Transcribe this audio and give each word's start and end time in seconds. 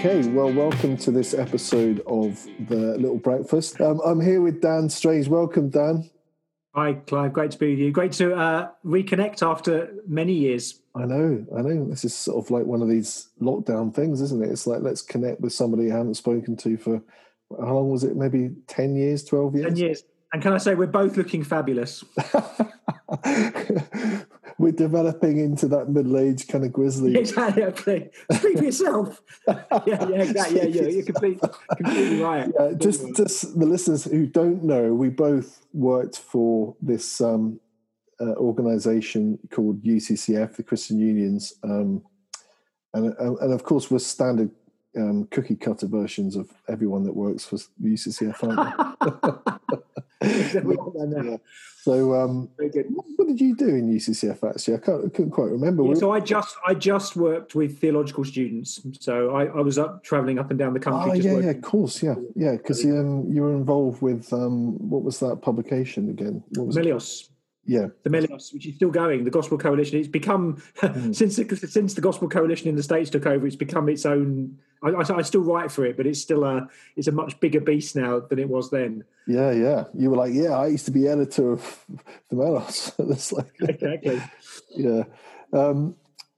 Okay, 0.00 0.26
well, 0.28 0.50
welcome 0.50 0.96
to 0.96 1.10
this 1.10 1.34
episode 1.34 2.00
of 2.06 2.42
the 2.70 2.96
Little 2.96 3.18
Breakfast. 3.18 3.78
Um, 3.82 4.00
I'm 4.02 4.18
here 4.18 4.40
with 4.40 4.62
Dan 4.62 4.88
Strange. 4.88 5.28
Welcome, 5.28 5.68
Dan. 5.68 6.08
Hi, 6.74 6.94
Clive. 6.94 7.34
Great 7.34 7.50
to 7.50 7.58
be 7.58 7.72
with 7.72 7.80
you. 7.80 7.90
Great 7.92 8.12
to 8.12 8.32
uh, 8.34 8.70
reconnect 8.82 9.46
after 9.46 9.92
many 10.08 10.32
years. 10.32 10.80
I 10.94 11.04
know, 11.04 11.44
I 11.54 11.60
know. 11.60 11.84
This 11.84 12.06
is 12.06 12.14
sort 12.14 12.42
of 12.42 12.50
like 12.50 12.64
one 12.64 12.80
of 12.80 12.88
these 12.88 13.28
lockdown 13.42 13.94
things, 13.94 14.22
isn't 14.22 14.42
it? 14.42 14.50
It's 14.50 14.66
like 14.66 14.80
let's 14.80 15.02
connect 15.02 15.42
with 15.42 15.52
somebody 15.52 15.84
you 15.84 15.92
haven't 15.92 16.14
spoken 16.14 16.56
to 16.56 16.78
for 16.78 17.02
how 17.60 17.74
long 17.74 17.90
was 17.90 18.02
it? 18.02 18.16
Maybe 18.16 18.52
ten 18.68 18.96
years, 18.96 19.22
twelve 19.22 19.54
years. 19.54 19.66
Ten 19.66 19.76
years. 19.76 20.04
And 20.32 20.42
can 20.42 20.52
I 20.52 20.58
say 20.58 20.74
we're 20.74 20.86
both 20.86 21.16
looking 21.16 21.42
fabulous? 21.42 22.04
we're 24.58 24.72
developing 24.72 25.38
into 25.38 25.66
that 25.68 25.88
middle-aged 25.88 26.48
kind 26.48 26.64
of 26.64 26.72
grizzly. 26.72 27.16
Exactly. 27.16 28.10
Speak 28.32 28.58
for 28.58 28.64
yourself. 28.64 29.22
yeah, 29.48 29.64
yeah, 29.86 30.22
exactly. 30.22 30.58
Yeah, 30.58 30.82
yeah, 30.82 30.88
you're 30.88 31.04
completely, 31.04 31.48
completely 31.76 32.22
right. 32.22 32.52
Yeah, 32.58 32.72
just, 32.76 33.16
just 33.16 33.58
the 33.58 33.66
listeners 33.66 34.04
who 34.04 34.26
don't 34.26 34.62
know, 34.62 34.94
we 34.94 35.08
both 35.08 35.66
worked 35.72 36.18
for 36.18 36.76
this 36.80 37.20
um, 37.20 37.58
uh, 38.20 38.34
organization 38.34 39.38
called 39.50 39.82
UCCF, 39.82 40.56
the 40.56 40.62
Christian 40.62 40.98
Unions, 40.98 41.54
um, 41.64 42.02
and 42.92 43.14
and 43.16 43.52
of 43.52 43.62
course 43.62 43.90
we're 43.90 44.00
standard 44.00 44.50
um, 44.96 45.26
cookie 45.30 45.56
cutter 45.56 45.86
versions 45.86 46.36
of 46.36 46.50
everyone 46.68 47.04
that 47.04 47.14
works 47.14 47.44
for 47.44 47.56
UCCF, 47.82 48.42
aren't 48.42 49.60
yeah. 50.22 51.36
So, 51.82 52.14
um, 52.14 52.50
what 53.16 53.26
did 53.26 53.40
you 53.40 53.56
do 53.56 53.68
in 53.68 53.90
UCCF? 53.90 54.46
Actually, 54.46 54.74
I, 54.74 54.78
can't, 54.78 55.06
I 55.06 55.08
couldn't 55.08 55.30
quite 55.30 55.50
remember. 55.50 55.82
Yeah, 55.84 55.94
so 55.94 56.12
I 56.12 56.20
just 56.20 56.56
I 56.66 56.74
just 56.74 57.16
worked 57.16 57.54
with 57.54 57.78
theological 57.78 58.24
students. 58.24 58.80
So 59.00 59.34
I, 59.34 59.46
I 59.46 59.60
was 59.60 59.78
up 59.78 60.04
traveling 60.04 60.38
up 60.38 60.50
and 60.50 60.58
down 60.58 60.74
the 60.74 60.80
country. 60.80 61.10
Oh 61.10 61.14
yeah, 61.14 61.32
working. 61.32 61.48
yeah, 61.48 61.54
of 61.54 61.62
course, 61.62 62.02
yeah, 62.02 62.16
yeah. 62.34 62.52
Because 62.52 62.84
um, 62.84 63.32
you 63.32 63.42
were 63.42 63.52
involved 63.52 64.02
with 64.02 64.30
um, 64.32 64.76
what 64.90 65.02
was 65.02 65.20
that 65.20 65.40
publication 65.40 66.10
again? 66.10 66.44
What 66.50 66.66
was 66.66 66.76
Melios. 66.76 67.22
It? 67.22 67.28
Yeah, 67.64 67.88
the 68.04 68.10
Melios, 68.10 68.52
which 68.52 68.66
is 68.66 68.76
still 68.76 68.90
going, 68.90 69.24
the 69.24 69.30
Gospel 69.30 69.58
Coalition. 69.58 69.98
It's 69.98 70.08
become 70.08 70.62
mm. 70.78 71.14
since 71.14 71.36
the, 71.36 71.56
since 71.56 71.94
the 71.94 72.00
Gospel 72.00 72.28
Coalition 72.28 72.68
in 72.68 72.74
the 72.74 72.82
states 72.82 73.10
took 73.10 73.26
over. 73.26 73.46
It's 73.46 73.56
become 73.56 73.88
its 73.88 74.06
own. 74.06 74.58
I, 74.82 74.88
I, 74.88 75.18
I, 75.18 75.22
still 75.22 75.42
write 75.42 75.70
for 75.70 75.84
it, 75.84 75.96
but 75.96 76.06
it's 76.06 76.20
still 76.20 76.44
a 76.44 76.66
it's 76.96 77.06
a 77.06 77.12
much 77.12 77.38
bigger 77.38 77.60
beast 77.60 77.96
now 77.96 78.20
than 78.20 78.38
it 78.38 78.48
was 78.48 78.70
then. 78.70 79.04
Yeah, 79.26 79.52
yeah. 79.52 79.84
You 79.94 80.10
were 80.10 80.16
like, 80.16 80.32
yeah, 80.32 80.58
I 80.58 80.68
used 80.68 80.86
to 80.86 80.90
be 80.90 81.06
editor 81.06 81.52
of 81.52 81.86
Themelios. 82.32 82.94
That's 82.96 83.32
like 83.34 83.52
exactly. 83.60 84.22
Yeah. 84.74 85.04
Um, 85.52 85.96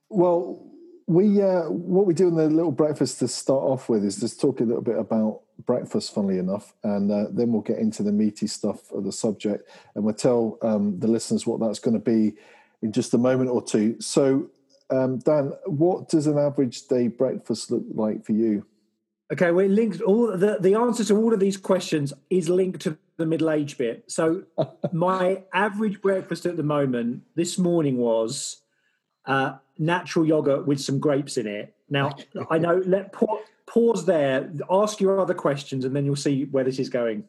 well, 0.08 0.66
we 1.06 1.40
uh, 1.40 1.70
what 1.70 2.06
we 2.06 2.14
do 2.14 2.28
in 2.28 2.34
the 2.34 2.48
little 2.48 2.72
breakfast 2.72 3.20
to 3.20 3.28
start 3.28 3.62
off 3.62 3.88
with 3.88 4.04
is 4.04 4.18
just 4.18 4.40
talk 4.40 4.60
a 4.60 4.64
little 4.64 4.82
bit 4.82 4.98
about 4.98 5.42
breakfast, 5.66 6.14
funnily 6.14 6.38
enough, 6.38 6.74
and 6.82 7.10
uh, 7.10 7.26
then 7.30 7.52
we'll 7.52 7.62
get 7.62 7.78
into 7.78 8.02
the 8.02 8.12
meaty 8.12 8.46
stuff 8.46 8.90
of 8.92 9.04
the 9.04 9.12
subject, 9.12 9.68
and 9.94 10.04
we'll 10.04 10.14
tell 10.14 10.58
um, 10.62 10.98
the 10.98 11.08
listeners 11.08 11.46
what 11.46 11.60
that's 11.60 11.78
going 11.78 11.94
to 11.94 12.00
be 12.00 12.34
in 12.82 12.92
just 12.92 13.14
a 13.14 13.18
moment 13.18 13.50
or 13.50 13.62
two. 13.62 14.00
So, 14.00 14.50
um, 14.90 15.18
Dan, 15.18 15.52
what 15.66 16.08
does 16.08 16.26
an 16.26 16.38
average 16.38 16.86
day 16.88 17.08
breakfast 17.08 17.70
look 17.70 17.84
like 17.94 18.24
for 18.24 18.32
you? 18.32 18.66
Okay, 19.32 19.50
well, 19.50 19.66
linked 19.66 20.02
all 20.02 20.36
the 20.36 20.58
the 20.60 20.74
answer 20.74 21.04
to 21.04 21.16
all 21.16 21.32
of 21.32 21.40
these 21.40 21.56
questions 21.56 22.12
is 22.28 22.48
linked 22.48 22.80
to 22.82 22.98
the 23.16 23.24
middle 23.24 23.50
age 23.50 23.78
bit. 23.78 24.04
So, 24.08 24.42
my 24.92 25.42
average 25.54 26.02
breakfast 26.02 26.44
at 26.44 26.56
the 26.56 26.62
moment 26.62 27.22
this 27.34 27.58
morning 27.58 27.96
was 27.96 28.58
uh, 29.24 29.54
natural 29.78 30.26
yogurt 30.26 30.66
with 30.66 30.80
some 30.80 30.98
grapes 30.98 31.36
in 31.36 31.46
it. 31.46 31.74
Now, 31.88 32.16
I 32.50 32.58
know. 32.58 32.82
Let 32.84 33.12
pause 33.72 34.04
there, 34.04 34.52
ask 34.70 35.00
your 35.00 35.18
other 35.20 35.34
questions, 35.34 35.84
and 35.84 35.96
then 35.96 36.04
you'll 36.04 36.16
see 36.16 36.44
where 36.44 36.64
this 36.64 36.78
is 36.78 36.88
going. 36.88 37.24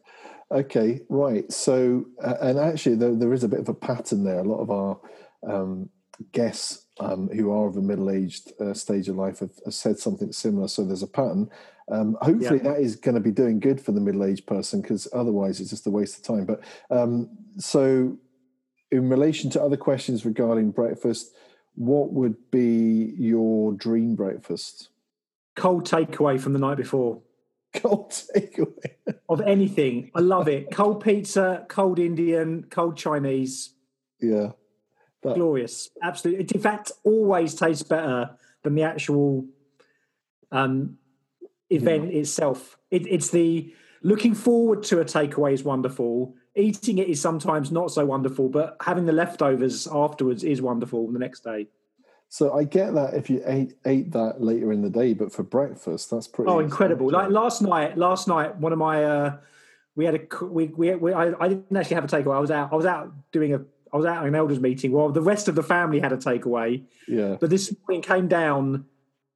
Okay, 0.52 1.02
right. 1.10 1.50
So, 1.52 2.06
uh, 2.24 2.36
and 2.42 2.60
actually, 2.60 2.96
there, 2.96 3.16
there 3.16 3.34
is 3.34 3.44
a 3.44 3.48
bit 3.48 3.60
of 3.60 3.70
a 3.70 3.74
pattern 3.74 4.24
there. 4.24 4.40
A 4.40 4.44
lot 4.44 4.60
of 4.60 4.70
our 4.70 5.00
um, 5.48 5.90
guests 6.32 6.86
um, 7.00 7.30
who 7.30 7.52
are 7.52 7.68
of 7.68 7.78
a 7.78 7.82
middle-aged 7.82 8.54
uh, 8.62 8.74
stage 8.74 9.08
of 9.08 9.16
life 9.16 9.40
have, 9.40 9.52
have, 9.66 9.74
said 9.74 9.98
something 9.98 10.32
similar. 10.32 10.68
So 10.68 10.84
there's 10.84 11.02
a 11.02 11.08
pattern. 11.08 11.50
Um, 11.90 12.18
hopefully, 12.22 12.62
yeah. 12.64 12.72
that 12.72 12.82
is 12.82 12.96
going 12.96 13.16
to 13.16 13.22
be 13.22 13.32
doing 13.32 13.60
good 13.60 13.82
for 13.82 13.92
the 13.94 14.02
middle-aged 14.02 14.46
person 14.46 14.82
because 14.82 15.08
otherwise, 15.14 15.60
it's 15.60 15.70
just 15.70 15.88
a 15.88 15.92
waste 15.92 16.18
of 16.18 16.24
time. 16.24 16.46
But 16.46 16.62
um, 16.92 17.30
so, 17.58 18.18
in 18.92 19.10
relation 19.10 19.50
to 19.52 19.62
other 19.62 19.78
questions 19.78 20.26
regarding 20.26 20.72
breakfast, 20.72 21.34
what 21.76 22.12
would 22.12 22.36
be 22.52 23.16
your 23.18 23.74
dream 23.74 24.16
breakfast? 24.16 24.90
Cold 25.56 25.88
takeaway 25.88 26.40
from 26.40 26.54
the 26.54 26.60
night 26.60 26.78
before. 26.78 27.22
Cold 27.74 28.12
takeaway 28.12 28.96
of 29.30 29.42
anything. 29.42 30.12
I 30.14 30.20
love 30.20 30.48
it. 30.48 30.72
Cold 30.72 31.04
pizza, 31.04 31.66
cold 31.70 32.00
Indian, 32.00 32.66
cold 32.70 32.98
Chinese. 32.98 33.74
Yeah. 34.22 34.52
That... 35.24 35.36
Glorious. 35.36 35.90
Absolutely. 36.02 36.46
In 36.54 36.62
fact, 36.62 36.92
always 37.04 37.56
tastes 37.56 37.84
better 37.84 38.32
than 38.64 38.76
the 38.76 38.84
actual 38.84 39.46
um, 40.52 40.98
event 41.70 42.14
yeah. 42.14 42.20
itself. 42.20 42.78
It, 42.92 43.08
it's 43.08 43.30
the 43.30 43.74
looking 44.02 44.36
forward 44.36 44.84
to 44.84 45.00
a 45.00 45.06
takeaway 45.06 45.54
is 45.54 45.64
wonderful. 45.64 46.36
Eating 46.56 47.00
it 47.00 47.08
is 47.08 47.20
sometimes 47.20 47.72
not 47.72 47.90
so 47.90 48.06
wonderful, 48.06 48.50
but 48.50 48.78
having 48.82 49.06
the 49.06 49.14
leftovers 49.14 49.88
afterwards 49.92 50.44
is 50.44 50.62
wonderful 50.62 51.12
the 51.12 51.20
next 51.20 51.44
day. 51.44 51.68
So 52.34 52.52
I 52.52 52.64
get 52.64 52.96
that 52.96 53.14
if 53.14 53.30
you 53.30 53.44
ate 53.46 53.76
ate 53.86 54.12
that 54.14 54.42
later 54.42 54.72
in 54.72 54.82
the 54.82 54.90
day, 54.90 55.14
but 55.14 55.32
for 55.32 55.44
breakfast, 55.44 56.10
that's 56.10 56.28
pretty. 56.28 56.50
Oh, 56.50 56.58
incredible! 56.58 57.12
Like 57.12 57.30
last 57.30 57.62
night, 57.62 57.96
last 57.96 58.28
night, 58.28 58.58
one 58.58 58.74
of 58.74 58.80
my 58.80 59.04
uh, 59.04 59.38
we 59.96 60.06
had 60.06 60.16
a 60.16 60.44
we 60.44 60.66
we, 60.70 60.96
we 60.96 61.14
I, 61.14 61.32
I 61.40 61.48
didn't 61.48 61.78
actually 61.78 61.94
have 61.94 62.06
a 62.06 62.08
takeaway. 62.08 62.36
I 62.36 62.40
was 62.40 62.50
out. 62.50 62.74
I 62.74 62.76
was 62.76 62.88
out 62.88 63.14
doing 63.32 63.54
a. 63.54 63.62
I 63.94 63.98
was 63.98 64.08
out 64.08 64.24
at 64.24 64.28
an 64.28 64.34
elders 64.34 64.60
meeting. 64.60 64.94
while 64.94 65.10
the 65.10 65.22
rest 65.22 65.48
of 65.48 65.54
the 65.54 65.62
family 65.62 66.00
had 66.00 66.12
a 66.12 66.18
takeaway. 66.18 66.84
Yeah. 67.08 67.38
But 67.40 67.52
this 67.52 67.72
morning 67.88 68.02
came 68.02 68.28
down. 68.28 68.86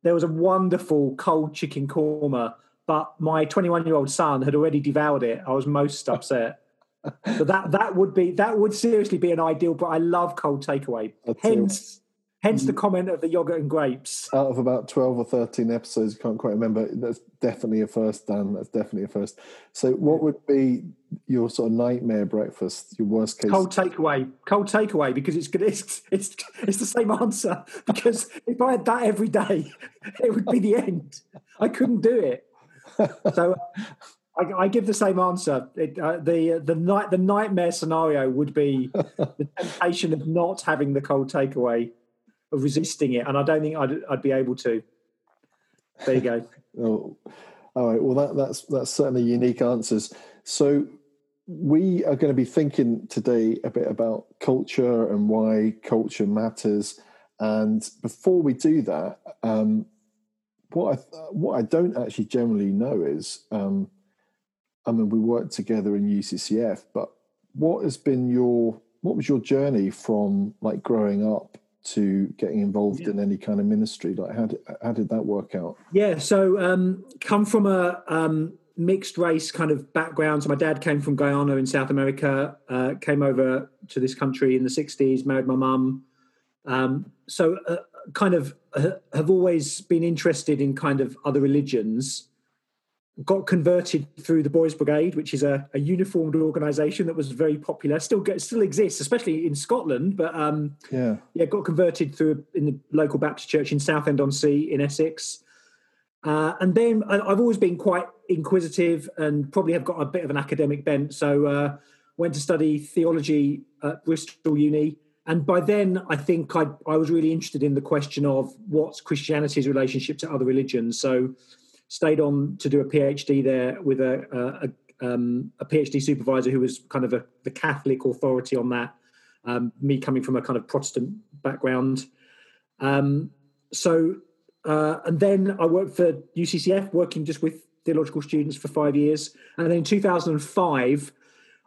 There 0.01 0.15
was 0.15 0.23
a 0.23 0.27
wonderful 0.27 1.13
cold 1.17 1.53
chicken 1.53 1.87
korma, 1.87 2.55
but 2.87 3.13
my 3.19 3.45
21 3.45 3.85
year 3.85 3.93
old 3.93 4.09
son 4.09 4.41
had 4.41 4.55
already 4.55 4.79
devoured 4.79 5.21
it. 5.21 5.43
I 5.45 5.51
was 5.51 5.67
most 5.67 6.09
upset. 6.09 6.61
but 7.03 7.45
that 7.45 7.69
that 7.73 7.95
would 7.95 8.15
be 8.15 8.31
that 8.31 8.57
would 8.57 8.73
seriously 8.73 9.19
be 9.19 9.31
an 9.31 9.39
ideal. 9.39 9.75
But 9.75 9.89
I 9.89 9.99
love 9.99 10.35
cold 10.35 10.65
takeaway. 10.65 11.13
That's 11.27 11.43
Hence. 11.43 11.97
It 11.97 12.06
Hence 12.43 12.65
the 12.65 12.73
mm. 12.73 12.77
comment 12.77 13.09
of 13.09 13.21
the 13.21 13.29
yogurt 13.29 13.61
and 13.61 13.69
grapes. 13.69 14.29
Out 14.31 14.47
of 14.47 14.59
about 14.59 14.87
12 14.87 15.17
or 15.17 15.25
13 15.25 15.71
episodes, 15.71 16.15
I 16.19 16.21
can't 16.21 16.37
quite 16.37 16.51
remember. 16.51 16.87
That's 16.93 17.19
definitely 17.41 17.81
a 17.81 17.87
first, 17.87 18.27
Dan. 18.27 18.53
That's 18.53 18.69
definitely 18.69 19.03
a 19.03 19.07
first. 19.07 19.39
So, 19.73 19.93
what 19.93 20.21
would 20.21 20.45
be 20.45 20.83
your 21.27 21.49
sort 21.49 21.71
of 21.71 21.77
nightmare 21.77 22.27
breakfast, 22.27 22.95
your 22.99 23.07
worst 23.07 23.39
case? 23.39 23.49
Cold 23.49 23.73
takeaway. 23.73 24.29
Cold 24.45 24.67
takeaway 24.67 25.15
because 25.15 25.35
it's 25.35 25.47
good. 25.47 25.61
It's, 25.67 26.03
it's, 26.11 26.35
it's 26.61 26.77
the 26.77 26.85
same 26.85 27.09
answer. 27.09 27.65
Because 27.87 28.29
if 28.45 28.61
I 28.61 28.71
had 28.71 28.85
that 28.85 29.03
every 29.03 29.29
day, 29.29 29.73
it 30.23 30.33
would 30.35 30.45
be 30.45 30.59
the 30.59 30.75
end. 30.75 31.21
I 31.59 31.69
couldn't 31.69 32.01
do 32.01 32.19
it. 32.19 32.45
So, 33.33 33.55
I, 34.37 34.63
I, 34.63 34.67
give 34.67 34.85
the 34.85 34.93
same 34.93 35.17
answer. 35.19 35.69
It, 35.75 35.97
uh, 35.97 36.17
the 36.17 36.61
the 36.63 36.75
night 36.75 37.11
the 37.11 37.17
nightmare 37.17 37.71
scenario 37.71 38.29
would 38.29 38.53
be 38.53 38.91
the 38.93 39.47
temptation 39.57 40.13
of 40.13 40.27
not 40.27 40.61
having 40.61 40.93
the 40.93 41.01
cold 41.01 41.31
takeaway 41.31 41.91
of 42.51 42.63
resisting 42.63 43.13
it, 43.13 43.27
and 43.27 43.37
I 43.37 43.43
don't 43.43 43.61
think 43.61 43.75
I'd, 43.75 44.03
I'd 44.09 44.21
be 44.21 44.31
able 44.31 44.55
to. 44.57 44.81
There 46.05 46.15
you 46.15 46.21
go. 46.21 46.47
oh, 46.79 47.17
all 47.75 47.91
right. 47.91 48.01
Well, 48.01 48.27
that, 48.27 48.35
that's 48.35 48.61
that's 48.63 48.91
certainly 48.91 49.23
unique 49.23 49.61
answers. 49.61 50.13
So 50.43 50.87
we 51.47 52.03
are 52.05 52.15
going 52.15 52.31
to 52.31 52.35
be 52.35 52.45
thinking 52.45 53.07
today 53.07 53.57
a 53.63 53.69
bit 53.69 53.87
about 53.87 54.25
culture 54.39 55.11
and 55.11 55.29
why 55.29 55.73
culture 55.83 56.27
matters. 56.27 56.99
And 57.39 57.87
before 58.01 58.41
we 58.41 58.53
do 58.53 58.81
that, 58.83 59.19
um, 59.43 59.85
what 60.71 60.97
I 60.97 61.01
what 61.31 61.57
I 61.57 61.61
don't 61.61 61.97
actually 61.97 62.25
generally 62.25 62.71
know 62.71 63.03
is, 63.03 63.45
um, 63.51 63.89
I 64.85 64.91
mean, 64.91 65.09
we 65.09 65.19
worked 65.19 65.53
together 65.53 65.95
in 65.95 66.09
UCCF, 66.09 66.83
but 66.93 67.09
what 67.53 67.83
has 67.83 67.97
been 67.97 68.29
your 68.29 68.79
what 69.01 69.15
was 69.15 69.29
your 69.29 69.39
journey 69.39 69.89
from 69.89 70.53
like 70.61 70.83
growing 70.83 71.25
up 71.25 71.57
to 71.87 72.27
getting 72.37 72.59
involved 72.59 73.01
yeah. 73.01 73.09
in 73.09 73.19
any 73.19 73.37
kind 73.37 73.59
of 73.59 73.65
ministry? 73.65 74.13
Like, 74.13 74.35
how 74.35 74.45
did, 74.47 74.59
how 74.81 74.91
did 74.91 75.09
that 75.09 75.25
work 75.25 75.55
out? 75.55 75.77
Yeah, 75.91 76.17
so 76.17 76.59
um, 76.59 77.05
come 77.21 77.45
from 77.45 77.65
a 77.65 78.03
um, 78.07 78.53
mixed 78.75 79.17
race 79.17 79.51
kind 79.51 79.71
of 79.71 79.93
background. 79.93 80.43
So 80.43 80.49
my 80.49 80.55
dad 80.55 80.81
came 80.81 81.01
from 81.01 81.15
Guyana 81.15 81.55
in 81.55 81.65
South 81.65 81.89
America, 81.89 82.57
uh, 82.69 82.95
came 83.01 83.23
over 83.23 83.71
to 83.89 83.99
this 83.99 84.13
country 84.13 84.55
in 84.55 84.63
the 84.63 84.69
60s, 84.69 85.25
married 85.25 85.47
my 85.47 85.55
mum. 85.55 86.03
Um, 86.65 87.11
so 87.27 87.57
uh, 87.67 87.77
kind 88.13 88.33
of 88.33 88.53
uh, 88.73 88.91
have 89.13 89.29
always 89.29 89.81
been 89.81 90.03
interested 90.03 90.61
in 90.61 90.75
kind 90.75 91.01
of 91.01 91.17
other 91.25 91.39
religions 91.39 92.29
got 93.25 93.47
converted 93.47 94.05
through 94.19 94.43
the 94.43 94.49
Boys 94.49 94.75
Brigade, 94.75 95.15
which 95.15 95.33
is 95.33 95.41
a, 95.41 95.67
a 95.73 95.79
uniformed 95.79 96.35
organisation 96.35 97.07
that 97.07 97.15
was 97.15 97.31
very 97.31 97.57
popular, 97.57 97.99
still 97.99 98.19
get, 98.19 98.41
still 98.41 98.61
exists, 98.61 99.01
especially 99.01 99.47
in 99.47 99.55
Scotland. 99.55 100.15
But 100.15 100.35
um, 100.35 100.75
yeah, 100.91 101.17
yeah, 101.33 101.45
got 101.45 101.65
converted 101.65 102.13
through 102.13 102.43
in 102.53 102.65
the 102.65 102.79
local 102.91 103.17
Baptist 103.17 103.49
church 103.49 103.71
in 103.71 103.79
Southend 103.79 104.21
on 104.21 104.31
Sea 104.31 104.71
in 104.71 104.81
Essex. 104.81 105.43
Uh, 106.23 106.53
and 106.59 106.75
then 106.75 107.03
I've 107.05 107.39
always 107.39 107.57
been 107.57 107.77
quite 107.77 108.05
inquisitive 108.27 109.09
and 109.17 109.51
probably 109.51 109.73
have 109.73 109.85
got 109.85 110.01
a 110.01 110.05
bit 110.05 110.23
of 110.23 110.29
an 110.29 110.37
academic 110.37 110.83
bent. 110.83 111.13
So 111.13 111.45
uh, 111.45 111.77
went 112.17 112.33
to 112.33 112.39
study 112.39 112.79
theology 112.79 113.61
at 113.81 114.03
Bristol 114.03 114.57
Uni. 114.57 114.97
And 115.25 115.45
by 115.45 115.59
then, 115.59 116.01
I 116.09 116.15
think 116.15 116.55
I, 116.55 116.67
I 116.85 116.97
was 116.97 117.09
really 117.09 117.31
interested 117.31 117.63
in 117.63 117.75
the 117.75 117.81
question 117.81 118.25
of 118.25 118.53
what's 118.67 119.01
Christianity's 119.01 119.67
relationship 119.67 120.17
to 120.19 120.31
other 120.31 120.45
religions. 120.45 120.99
So 120.99 121.35
stayed 121.87 122.19
on 122.19 122.57
to 122.57 122.69
do 122.69 122.81
a 122.81 122.85
PhD 122.85 123.43
there 123.43 123.81
with 123.81 124.01
a, 124.01 124.71
a, 125.01 125.05
um, 125.05 125.51
a 125.59 125.65
PhD 125.65 126.01
supervisor 126.01 126.51
who 126.51 126.59
was 126.59 126.81
kind 126.89 127.05
of 127.05 127.13
a, 127.13 127.23
the 127.43 127.51
Catholic 127.51 128.05
authority 128.05 128.55
on 128.55 128.69
that. 128.69 128.95
Um, 129.45 129.71
me 129.81 129.97
coming 129.97 130.23
from 130.23 130.35
a 130.35 130.41
kind 130.41 130.57
of 130.57 130.67
Protestant 130.67 131.13
background. 131.41 132.05
Um, 132.79 133.31
so, 133.71 134.17
uh, 134.65 134.99
and 135.05 135.19
then 135.19 135.55
I 135.59 135.65
worked 135.65 135.95
for 135.95 136.13
UCCF, 136.35 136.93
working 136.93 137.23
just 137.23 137.41
with 137.41 137.63
theological 137.85 138.21
students 138.21 138.57
for 138.57 138.67
five 138.67 138.95
years. 138.95 139.35
And 139.57 139.71
then 139.71 139.77
in 139.77 139.83
2005, 139.85 141.11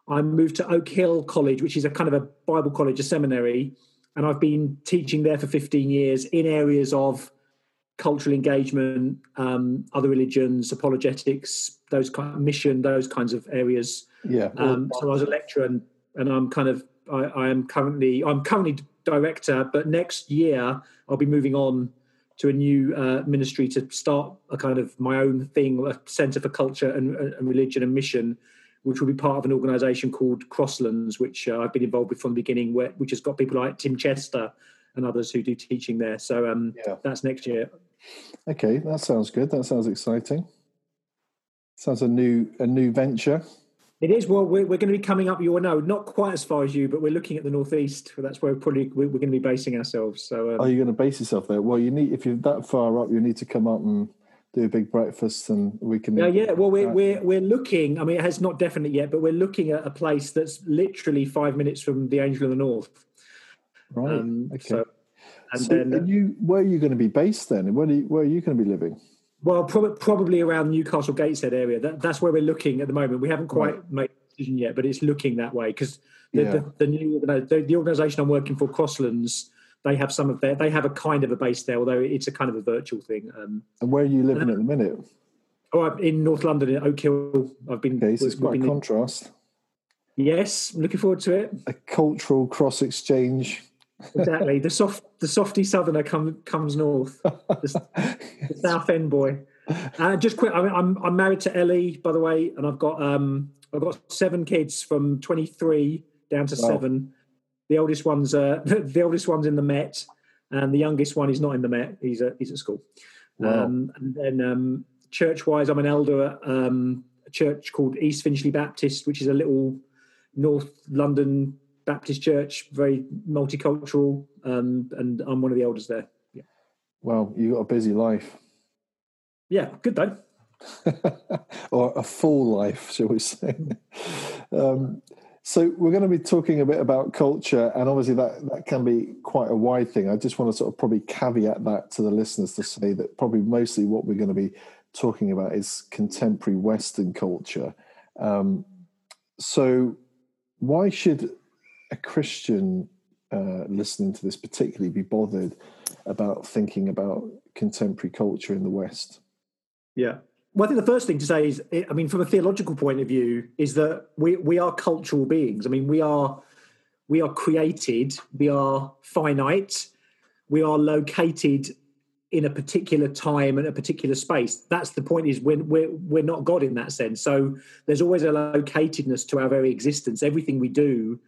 I 0.08 0.22
moved 0.22 0.56
to 0.56 0.68
Oak 0.68 0.88
Hill 0.88 1.22
College, 1.22 1.62
which 1.62 1.76
is 1.76 1.84
a 1.84 1.90
kind 1.90 2.08
of 2.08 2.14
a 2.14 2.26
Bible 2.46 2.70
college, 2.70 3.00
a 3.00 3.02
seminary. 3.02 3.72
And 4.16 4.26
I've 4.26 4.40
been 4.40 4.76
teaching 4.84 5.22
there 5.22 5.38
for 5.38 5.46
15 5.46 5.88
years 5.88 6.26
in 6.26 6.46
areas 6.46 6.92
of 6.92 7.30
cultural 8.00 8.34
engagement, 8.34 9.18
um, 9.36 9.84
other 9.92 10.08
religions, 10.08 10.72
apologetics, 10.72 11.78
those 11.90 12.08
kind 12.08 12.34
of 12.34 12.40
mission, 12.40 12.80
those 12.80 13.06
kinds 13.06 13.34
of 13.34 13.46
areas. 13.52 14.06
Yeah. 14.28 14.48
Um, 14.56 14.90
so 14.98 15.08
I 15.08 15.12
was 15.12 15.22
a 15.22 15.26
lecturer, 15.26 15.66
and, 15.66 15.82
and 16.16 16.28
I'm 16.28 16.48
kind 16.48 16.68
of 16.68 16.82
I, 17.12 17.24
I, 17.24 17.48
am 17.48 17.66
currently 17.66 18.24
I'm 18.24 18.42
currently 18.42 18.78
director, 19.04 19.68
but 19.72 19.86
next 19.86 20.30
year 20.30 20.80
I'll 21.08 21.16
be 21.18 21.26
moving 21.26 21.54
on 21.54 21.92
to 22.38 22.48
a 22.48 22.52
new 22.52 22.94
uh, 22.96 23.22
ministry 23.26 23.68
to 23.68 23.86
start 23.90 24.32
a 24.48 24.56
kind 24.56 24.78
of 24.78 24.98
my 24.98 25.18
own 25.18 25.46
thing, 25.48 25.86
a 25.86 26.00
centre 26.06 26.40
for 26.40 26.48
culture 26.48 26.90
and, 26.90 27.14
and, 27.16 27.46
religion 27.46 27.82
and 27.82 27.94
mission, 27.94 28.38
which 28.84 28.98
will 28.98 29.08
be 29.08 29.14
part 29.14 29.36
of 29.36 29.44
an 29.44 29.52
organisation 29.52 30.10
called 30.10 30.48
Crosslands, 30.48 31.20
which 31.20 31.48
uh, 31.48 31.60
I've 31.60 31.72
been 31.74 31.84
involved 31.84 32.08
with 32.08 32.20
from 32.20 32.30
the 32.30 32.40
beginning, 32.40 32.72
where, 32.72 32.92
which 32.96 33.10
has 33.10 33.20
got 33.20 33.36
people 33.36 33.60
like 33.60 33.76
Tim 33.76 33.94
Chester 33.94 34.50
and 34.96 35.04
others 35.04 35.30
who 35.30 35.42
do 35.42 35.54
teaching 35.54 35.98
there. 35.98 36.18
So 36.18 36.50
um, 36.50 36.72
yeah. 36.86 36.96
that's 37.02 37.22
next 37.24 37.46
year. 37.46 37.70
Okay, 38.48 38.78
that 38.78 39.00
sounds 39.00 39.30
good. 39.30 39.50
That 39.50 39.64
sounds 39.64 39.86
exciting. 39.86 40.46
Sounds 41.76 42.02
a 42.02 42.08
new 42.08 42.50
a 42.58 42.66
new 42.66 42.92
venture. 42.92 43.42
It 44.00 44.10
is. 44.10 44.26
Well, 44.26 44.44
we're, 44.44 44.62
we're 44.62 44.78
going 44.78 44.92
to 44.92 44.98
be 44.98 44.98
coming 44.98 45.28
up. 45.28 45.42
You 45.42 45.52
will 45.52 45.60
know, 45.60 45.78
not 45.78 46.06
quite 46.06 46.32
as 46.32 46.42
far 46.42 46.64
as 46.64 46.74
you, 46.74 46.88
but 46.88 47.02
we're 47.02 47.12
looking 47.12 47.36
at 47.36 47.44
the 47.44 47.50
northeast. 47.50 48.12
That's 48.16 48.40
where 48.40 48.54
we're 48.54 48.60
probably 48.60 48.88
we're, 48.88 49.08
going 49.08 49.20
to 49.20 49.26
be 49.28 49.38
basing 49.38 49.76
ourselves. 49.76 50.22
So, 50.22 50.54
um, 50.54 50.60
are 50.60 50.68
you 50.68 50.76
going 50.76 50.86
to 50.86 50.92
base 50.92 51.20
yourself 51.20 51.48
there? 51.48 51.60
Well, 51.60 51.78
you 51.78 51.90
need 51.90 52.12
if 52.12 52.24
you're 52.24 52.36
that 52.36 52.66
far 52.66 52.98
up, 52.98 53.10
you 53.10 53.20
need 53.20 53.36
to 53.38 53.44
come 53.44 53.66
up 53.66 53.80
and 53.80 54.08
do 54.54 54.64
a 54.64 54.68
big 54.68 54.90
breakfast, 54.90 55.50
and 55.50 55.78
we 55.80 55.98
can. 55.98 56.16
Yeah, 56.16 56.28
yeah. 56.28 56.52
Well, 56.52 56.70
we're 56.70 56.88
we're 56.88 57.22
we're 57.22 57.42
looking. 57.42 58.00
I 58.00 58.04
mean, 58.04 58.16
it 58.16 58.22
has 58.22 58.40
not 58.40 58.58
definite 58.58 58.92
yet, 58.92 59.10
but 59.10 59.20
we're 59.20 59.32
looking 59.32 59.70
at 59.70 59.86
a 59.86 59.90
place 59.90 60.30
that's 60.30 60.60
literally 60.66 61.26
five 61.26 61.56
minutes 61.56 61.82
from 61.82 62.08
the 62.08 62.20
Angel 62.20 62.44
of 62.44 62.50
the 62.50 62.56
North. 62.56 63.06
Right. 63.92 64.18
Um, 64.18 64.50
okay. 64.54 64.68
So, 64.68 64.84
and 65.52 65.62
so 65.62 65.84
then, 65.84 66.06
you, 66.06 66.36
where 66.40 66.60
are 66.60 66.64
you 66.64 66.78
going 66.78 66.90
to 66.90 66.96
be 66.96 67.08
based 67.08 67.48
then? 67.48 67.74
Where 67.74 67.86
are 67.86 67.92
you, 67.92 68.02
where 68.02 68.22
are 68.22 68.26
you 68.26 68.40
going 68.40 68.56
to 68.56 68.64
be 68.64 68.70
living? 68.70 69.00
Well, 69.42 69.64
prob- 69.64 69.98
probably 69.98 70.40
around 70.40 70.70
Newcastle 70.70 71.14
Gateshead 71.14 71.54
area. 71.54 71.80
That, 71.80 72.00
that's 72.00 72.20
where 72.20 72.32
we're 72.32 72.42
looking 72.42 72.80
at 72.80 72.86
the 72.86 72.92
moment. 72.92 73.20
We 73.20 73.28
haven't 73.28 73.48
quite 73.48 73.74
right. 73.74 73.90
made 73.90 74.10
a 74.10 74.30
decision 74.30 74.58
yet, 74.58 74.74
but 74.74 74.84
it's 74.84 75.02
looking 75.02 75.36
that 75.36 75.54
way 75.54 75.68
because 75.68 75.98
the, 76.32 76.42
yeah. 76.42 76.50
the, 76.50 76.72
the, 76.78 76.86
new 76.86 77.20
the, 77.20 77.64
the 77.66 77.76
organisation 77.76 78.20
I'm 78.20 78.28
working 78.28 78.56
for, 78.56 78.68
Crosslands, 78.68 79.48
they 79.82 79.96
have 79.96 80.12
some 80.12 80.28
of 80.28 80.40
their 80.40 80.54
they 80.54 80.68
have 80.70 80.84
a 80.84 80.90
kind 80.90 81.24
of 81.24 81.32
a 81.32 81.36
base 81.36 81.62
there, 81.62 81.78
although 81.78 82.00
it's 82.00 82.26
a 82.26 82.32
kind 82.32 82.50
of 82.50 82.56
a 82.56 82.60
virtual 82.60 83.00
thing. 83.00 83.30
Um, 83.36 83.62
and 83.80 83.90
where 83.90 84.04
are 84.04 84.06
you 84.06 84.22
living 84.22 84.50
at 84.50 84.56
the 84.56 84.62
minute? 84.62 84.98
Oh, 85.72 85.82
I'm 85.82 85.98
in 86.00 86.22
North 86.22 86.44
London, 86.44 86.68
in 86.68 86.82
Oak 86.82 87.00
Hill. 87.00 87.50
I've 87.70 87.80
been. 87.80 87.96
Okay, 87.96 88.16
so 88.16 88.26
it's 88.26 88.34
quite 88.34 88.60
a 88.60 88.66
contrast. 88.66 89.30
In, 90.16 90.26
yes, 90.26 90.74
I'm 90.74 90.82
looking 90.82 91.00
forward 91.00 91.20
to 91.20 91.32
it. 91.32 91.54
A 91.66 91.72
cultural 91.72 92.46
cross 92.46 92.82
exchange 92.82 93.62
exactly. 94.14 94.58
The 94.58 94.70
soft, 94.70 95.04
the 95.20 95.28
softy 95.28 95.64
southerner 95.64 96.02
come, 96.02 96.38
comes 96.44 96.76
north. 96.76 97.20
The, 97.22 97.82
the 98.48 98.56
Southend 98.56 99.10
boy. 99.10 99.40
Uh, 99.98 100.16
just 100.16 100.36
quick. 100.36 100.52
I 100.54 100.62
mean, 100.62 100.72
I'm 100.72 100.98
I'm 101.02 101.16
married 101.16 101.40
to 101.40 101.56
Ellie, 101.56 101.96
by 101.96 102.12
the 102.12 102.18
way, 102.20 102.52
and 102.56 102.66
I've 102.66 102.78
got 102.78 103.02
um 103.02 103.50
I've 103.72 103.80
got 103.80 103.98
seven 104.10 104.44
kids 104.44 104.82
from 104.82 105.20
23 105.20 106.04
down 106.30 106.46
to 106.46 106.56
wow. 106.60 106.68
seven. 106.68 107.12
The 107.68 107.78
oldest 107.78 108.04
one's 108.04 108.34
uh 108.34 108.60
the 108.64 109.02
oldest 109.02 109.28
one's 109.28 109.46
in 109.46 109.56
the 109.56 109.62
Met, 109.62 110.04
and 110.50 110.74
the 110.74 110.78
youngest 110.78 111.16
one 111.16 111.30
is 111.30 111.40
not 111.40 111.54
in 111.54 111.62
the 111.62 111.68
Met. 111.68 111.98
He's 112.00 112.20
at 112.22 112.36
he's 112.38 112.50
at 112.50 112.58
school. 112.58 112.82
Wow. 113.38 113.64
Um, 113.64 113.92
and 113.96 114.14
then 114.14 114.40
um, 114.40 114.84
church 115.10 115.46
wise, 115.46 115.68
I'm 115.68 115.78
an 115.78 115.86
elder 115.86 116.26
at 116.26 116.38
um, 116.44 117.04
a 117.26 117.30
church 117.30 117.72
called 117.72 117.96
East 117.96 118.22
Finchley 118.22 118.50
Baptist, 118.50 119.06
which 119.06 119.22
is 119.22 119.28
a 119.28 119.34
little 119.34 119.78
North 120.34 120.70
London 120.90 121.58
Baptist 121.92 122.22
church, 122.22 122.68
very 122.72 123.04
multicultural, 123.28 124.24
um, 124.44 124.88
and 124.92 125.20
I'm 125.22 125.42
one 125.42 125.50
of 125.50 125.58
the 125.58 125.64
elders 125.64 125.88
there. 125.88 126.06
Yeah. 126.32 126.42
Well, 127.02 127.32
you've 127.36 127.54
got 127.54 127.60
a 127.60 127.64
busy 127.64 127.92
life. 127.92 128.36
Yeah, 129.48 129.70
good 129.82 129.96
though. 129.96 130.16
or 131.72 131.92
a 131.96 132.02
full 132.02 132.56
life, 132.56 132.92
shall 132.92 133.08
we 133.08 133.18
say? 133.18 133.56
um, 134.52 135.02
so 135.42 135.72
we're 135.76 135.90
going 135.90 136.02
to 136.02 136.08
be 136.08 136.18
talking 136.18 136.60
a 136.60 136.66
bit 136.66 136.78
about 136.78 137.12
culture, 137.12 137.72
and 137.74 137.88
obviously 137.88 138.14
that 138.14 138.46
that 138.52 138.66
can 138.66 138.84
be 138.84 139.14
quite 139.24 139.50
a 139.50 139.56
wide 139.56 139.90
thing. 139.90 140.08
I 140.08 140.14
just 140.14 140.38
want 140.38 140.52
to 140.52 140.56
sort 140.56 140.72
of 140.72 140.78
probably 140.78 141.00
caveat 141.00 141.64
that 141.64 141.90
to 141.92 142.02
the 142.02 142.10
listeners 142.10 142.54
to 142.54 142.62
say 142.62 142.92
that 142.92 143.18
probably 143.18 143.40
mostly 143.40 143.84
what 143.84 144.04
we're 144.04 144.14
going 144.14 144.28
to 144.28 144.34
be 144.34 144.52
talking 144.92 145.32
about 145.32 145.54
is 145.54 145.88
contemporary 145.90 146.56
Western 146.56 147.12
culture. 147.12 147.74
Um, 148.18 148.64
so 149.40 149.96
why 150.60 150.90
should 150.90 151.30
a 151.90 151.96
Christian 151.96 152.88
uh, 153.32 153.64
listening 153.68 154.12
to 154.12 154.22
this 154.22 154.36
particularly 154.36 154.90
be 154.90 155.02
bothered 155.02 155.56
about 156.06 156.46
thinking 156.46 156.88
about 156.88 157.28
contemporary 157.54 158.10
culture 158.10 158.54
in 158.54 158.62
the 158.62 158.70
West? 158.70 159.20
Yeah. 159.94 160.18
Well, 160.54 160.64
I 160.64 160.72
think 160.72 160.80
the 160.80 160.92
first 160.92 161.06
thing 161.06 161.18
to 161.18 161.26
say 161.26 161.46
is, 161.46 161.62
I 161.72 161.92
mean, 161.92 162.08
from 162.08 162.20
a 162.20 162.24
theological 162.24 162.74
point 162.74 163.00
of 163.00 163.06
view, 163.06 163.48
is 163.56 163.74
that 163.74 164.06
we 164.16 164.36
we 164.36 164.58
are 164.58 164.74
cultural 164.74 165.24
beings. 165.24 165.64
I 165.64 165.70
mean, 165.70 165.86
we 165.86 166.00
are 166.00 166.42
we 167.06 167.20
are 167.22 167.32
created, 167.32 168.18
we 168.36 168.48
are 168.48 168.92
finite, 169.00 169.86
we 170.48 170.62
are 170.62 170.78
located 170.78 171.68
in 172.32 172.44
a 172.44 172.50
particular 172.50 173.08
time 173.08 173.58
and 173.58 173.66
a 173.66 173.72
particular 173.72 174.14
space. 174.14 174.56
That's 174.68 174.90
the 174.90 175.02
point. 175.02 175.28
Is 175.28 175.40
when 175.40 175.68
we're 175.68 175.90
we're 175.90 176.24
not 176.24 176.44
God 176.44 176.64
in 176.64 176.74
that 176.74 176.90
sense. 176.90 177.20
So 177.20 177.56
there's 177.86 178.02
always 178.02 178.24
a 178.24 178.28
locatedness 178.28 179.28
to 179.28 179.38
our 179.38 179.48
very 179.48 179.70
existence. 179.70 180.24
Everything 180.24 180.58
we 180.58 180.68
do 180.68 181.20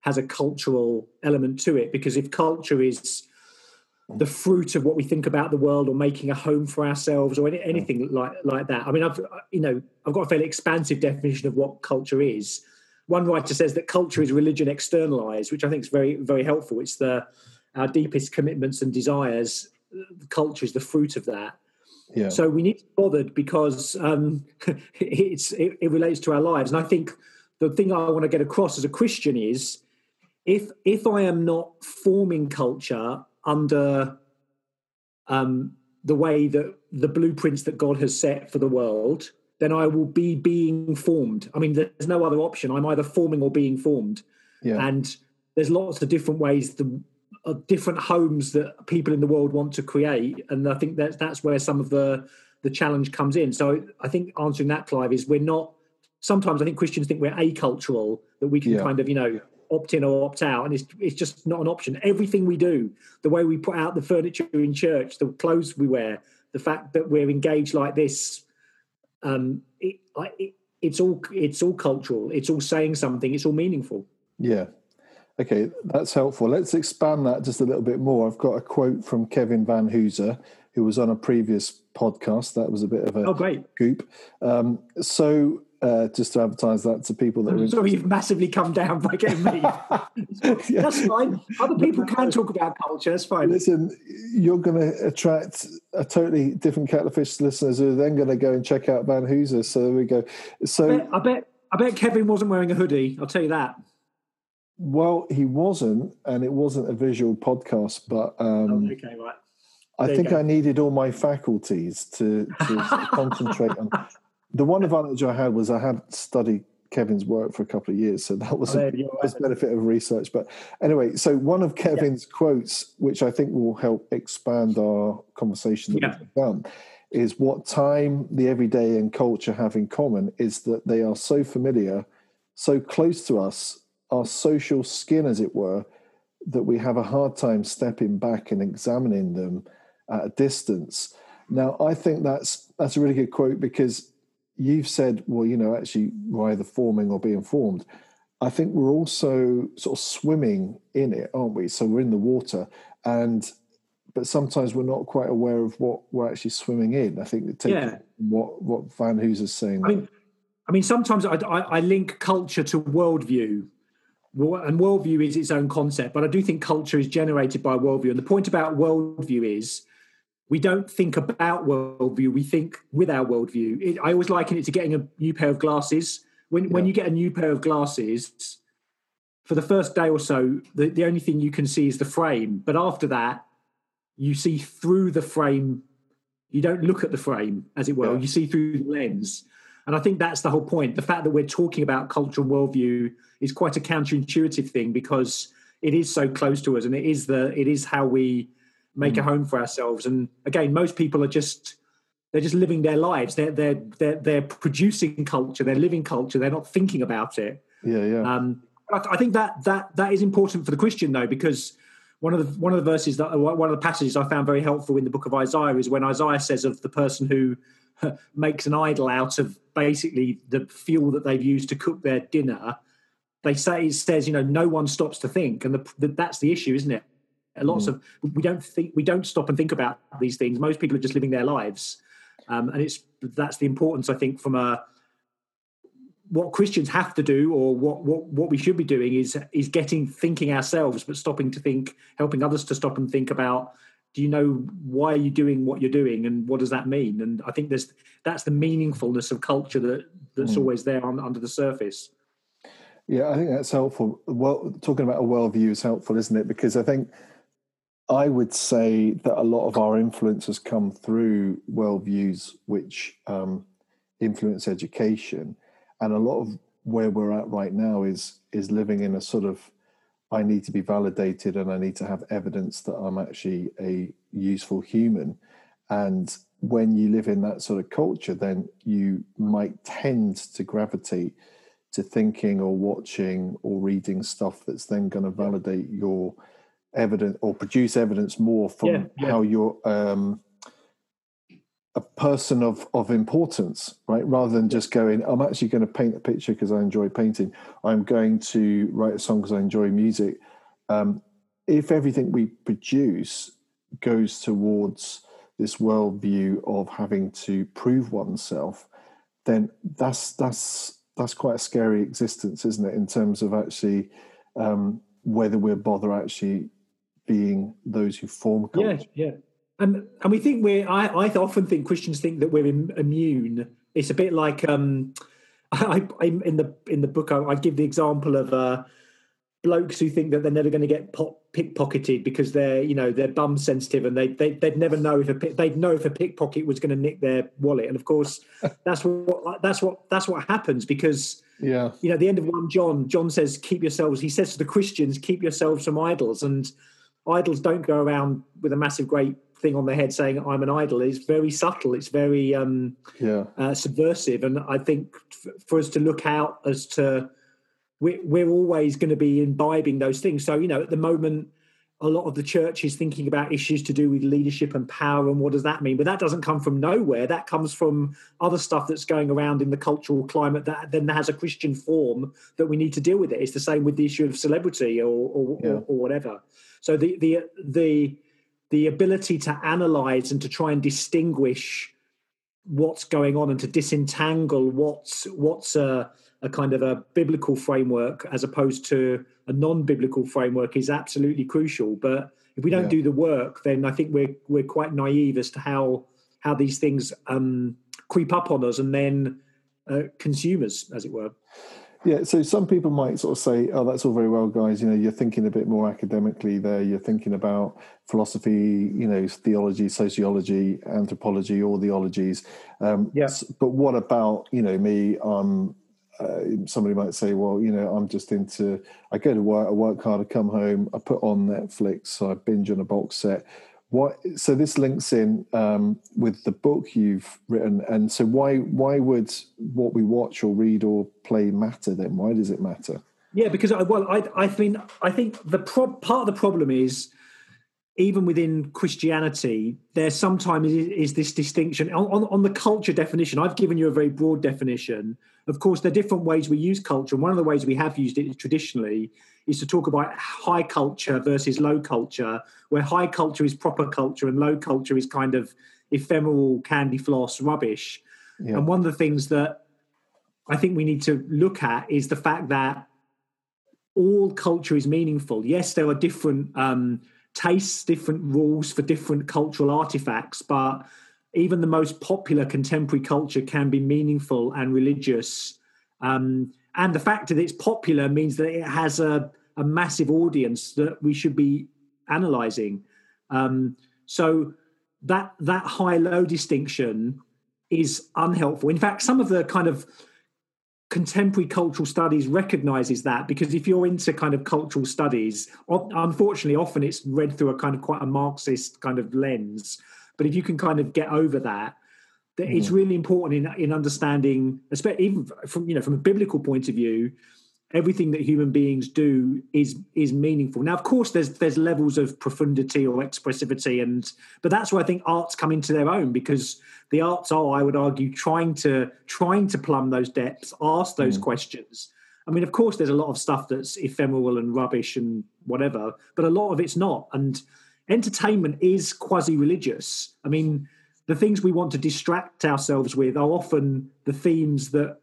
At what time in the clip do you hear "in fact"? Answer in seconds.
488.68-489.02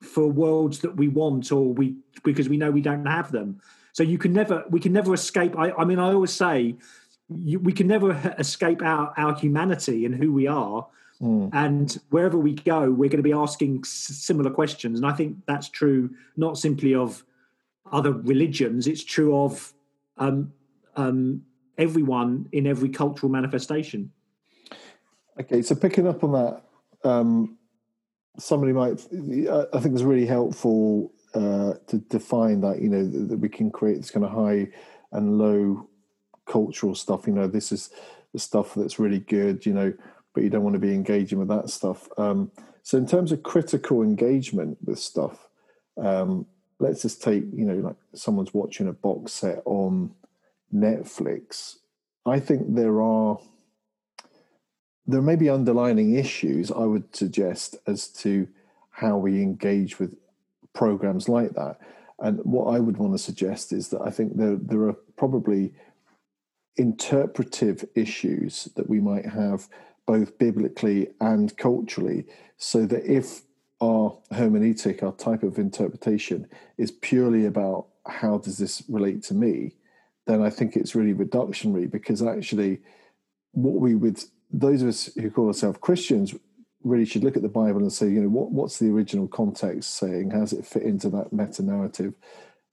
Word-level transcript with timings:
for 0.00 0.28
worlds 0.28 0.78
that 0.78 0.94
we 0.94 1.08
want 1.08 1.50
or 1.50 1.74
we 1.74 1.96
because 2.22 2.48
we 2.48 2.56
know 2.56 2.70
we 2.70 2.80
don't 2.80 3.04
have 3.04 3.32
them. 3.32 3.60
So 3.92 4.04
you 4.04 4.16
can 4.16 4.32
never 4.32 4.62
we 4.70 4.78
can 4.78 4.92
never 4.92 5.12
escape 5.12 5.58
i, 5.58 5.72
I 5.72 5.84
mean 5.84 5.98
i 5.98 6.12
always 6.12 6.30
say 6.30 6.76
you, 7.28 7.58
we 7.58 7.72
can 7.72 7.88
never 7.88 8.12
escape 8.38 8.80
our 8.80 9.12
our 9.16 9.34
humanity 9.34 10.06
and 10.06 10.14
who 10.14 10.32
we 10.32 10.46
are. 10.46 10.86
Mm. 11.20 11.50
and 11.52 12.00
wherever 12.08 12.38
we 12.38 12.54
go 12.54 12.90
we're 12.90 13.10
going 13.10 13.24
to 13.24 13.30
be 13.32 13.32
asking 13.32 13.84
similar 13.84 14.50
questions. 14.50 15.00
And 15.00 15.06
i 15.06 15.12
think 15.12 15.36
that's 15.46 15.68
true 15.68 16.10
not 16.36 16.58
simply 16.58 16.94
of 16.94 17.24
other 17.90 18.12
religions 18.12 18.86
it's 18.86 19.02
true 19.02 19.36
of 19.36 19.74
um, 20.16 20.52
um, 20.94 21.42
everyone 21.76 22.48
in 22.52 22.68
every 22.68 22.88
cultural 22.88 23.30
manifestation 23.32 24.12
okay 25.40 25.62
so 25.62 25.74
picking 25.74 26.06
up 26.06 26.22
on 26.22 26.32
that 26.32 26.62
um, 27.08 27.56
somebody 28.38 28.72
might 28.72 29.00
i 29.72 29.80
think 29.80 29.94
it's 29.94 30.02
really 30.02 30.26
helpful 30.26 31.12
uh, 31.34 31.74
to 31.86 31.98
define 32.08 32.60
that 32.60 32.80
you 32.82 32.88
know 32.88 33.04
that 33.04 33.38
we 33.38 33.48
can 33.48 33.70
create 33.70 33.96
this 33.96 34.10
kind 34.10 34.24
of 34.24 34.32
high 34.32 34.68
and 35.12 35.38
low 35.38 35.88
cultural 36.46 36.94
stuff 36.94 37.26
you 37.26 37.32
know 37.32 37.46
this 37.46 37.72
is 37.72 37.90
the 38.32 38.38
stuff 38.38 38.74
that's 38.74 38.98
really 38.98 39.20
good 39.20 39.64
you 39.64 39.72
know 39.72 39.92
but 40.34 40.42
you 40.42 40.50
don't 40.50 40.62
want 40.62 40.74
to 40.74 40.80
be 40.80 40.94
engaging 40.94 41.40
with 41.40 41.48
that 41.48 41.68
stuff. 41.68 42.08
Um, 42.16 42.52
so 42.84 42.96
in 42.96 43.06
terms 43.06 43.32
of 43.32 43.42
critical 43.42 44.02
engagement 44.02 44.78
with 44.84 44.98
stuff 44.98 45.48
um, 46.00 46.46
let's 46.78 47.02
just 47.02 47.22
take 47.22 47.44
you 47.52 47.64
know 47.64 47.74
like 47.74 47.96
someone's 48.14 48.54
watching 48.54 48.88
a 48.88 48.92
box 48.92 49.32
set 49.32 49.62
on 49.64 50.12
netflix. 50.74 51.76
I 52.26 52.40
think 52.40 52.74
there 52.74 53.00
are 53.02 53.38
there 55.12 55.22
may 55.22 55.36
be 55.36 55.48
underlining 55.48 56.14
issues, 56.14 56.70
I 56.70 56.84
would 56.84 57.14
suggest, 57.14 57.76
as 57.86 58.08
to 58.08 58.48
how 58.90 59.16
we 59.16 59.42
engage 59.42 59.98
with 59.98 60.16
programs 60.72 61.28
like 61.28 61.52
that. 61.54 61.78
And 62.18 62.38
what 62.44 62.74
I 62.74 62.80
would 62.80 62.98
want 62.98 63.12
to 63.14 63.18
suggest 63.18 63.72
is 63.72 63.88
that 63.88 64.02
I 64.02 64.10
think 64.10 64.36
there, 64.36 64.56
there 64.56 64.82
are 64.82 64.96
probably 65.16 65.72
interpretive 66.76 67.84
issues 67.94 68.68
that 68.76 68.88
we 68.88 69.00
might 69.00 69.26
have 69.26 69.68
both 70.06 70.38
biblically 70.38 71.08
and 71.20 71.56
culturally, 71.56 72.26
so 72.56 72.84
that 72.86 73.04
if 73.04 73.42
our 73.80 74.16
hermeneutic, 74.32 75.02
our 75.02 75.12
type 75.12 75.42
of 75.42 75.58
interpretation, 75.58 76.46
is 76.76 76.90
purely 76.90 77.46
about 77.46 77.86
how 78.06 78.38
does 78.38 78.58
this 78.58 78.82
relate 78.88 79.22
to 79.22 79.34
me, 79.34 79.74
then 80.26 80.42
I 80.42 80.50
think 80.50 80.76
it's 80.76 80.94
really 80.94 81.14
reductionary 81.14 81.90
because 81.90 82.22
actually 82.22 82.80
what 83.52 83.74
we 83.74 83.94
would 83.94 84.22
those 84.52 84.82
of 84.82 84.88
us 84.88 85.10
who 85.14 85.30
call 85.30 85.48
ourselves 85.48 85.78
Christians 85.80 86.34
really 86.82 87.04
should 87.04 87.24
look 87.24 87.36
at 87.36 87.42
the 87.42 87.48
Bible 87.48 87.80
and 87.80 87.92
say, 87.92 88.06
you 88.08 88.20
know, 88.22 88.28
what, 88.28 88.50
what's 88.50 88.78
the 88.78 88.90
original 88.90 89.28
context 89.28 89.96
saying? 89.96 90.30
How 90.30 90.40
does 90.40 90.52
it 90.52 90.66
fit 90.66 90.82
into 90.82 91.08
that 91.10 91.32
meta 91.32 91.62
narrative? 91.62 92.14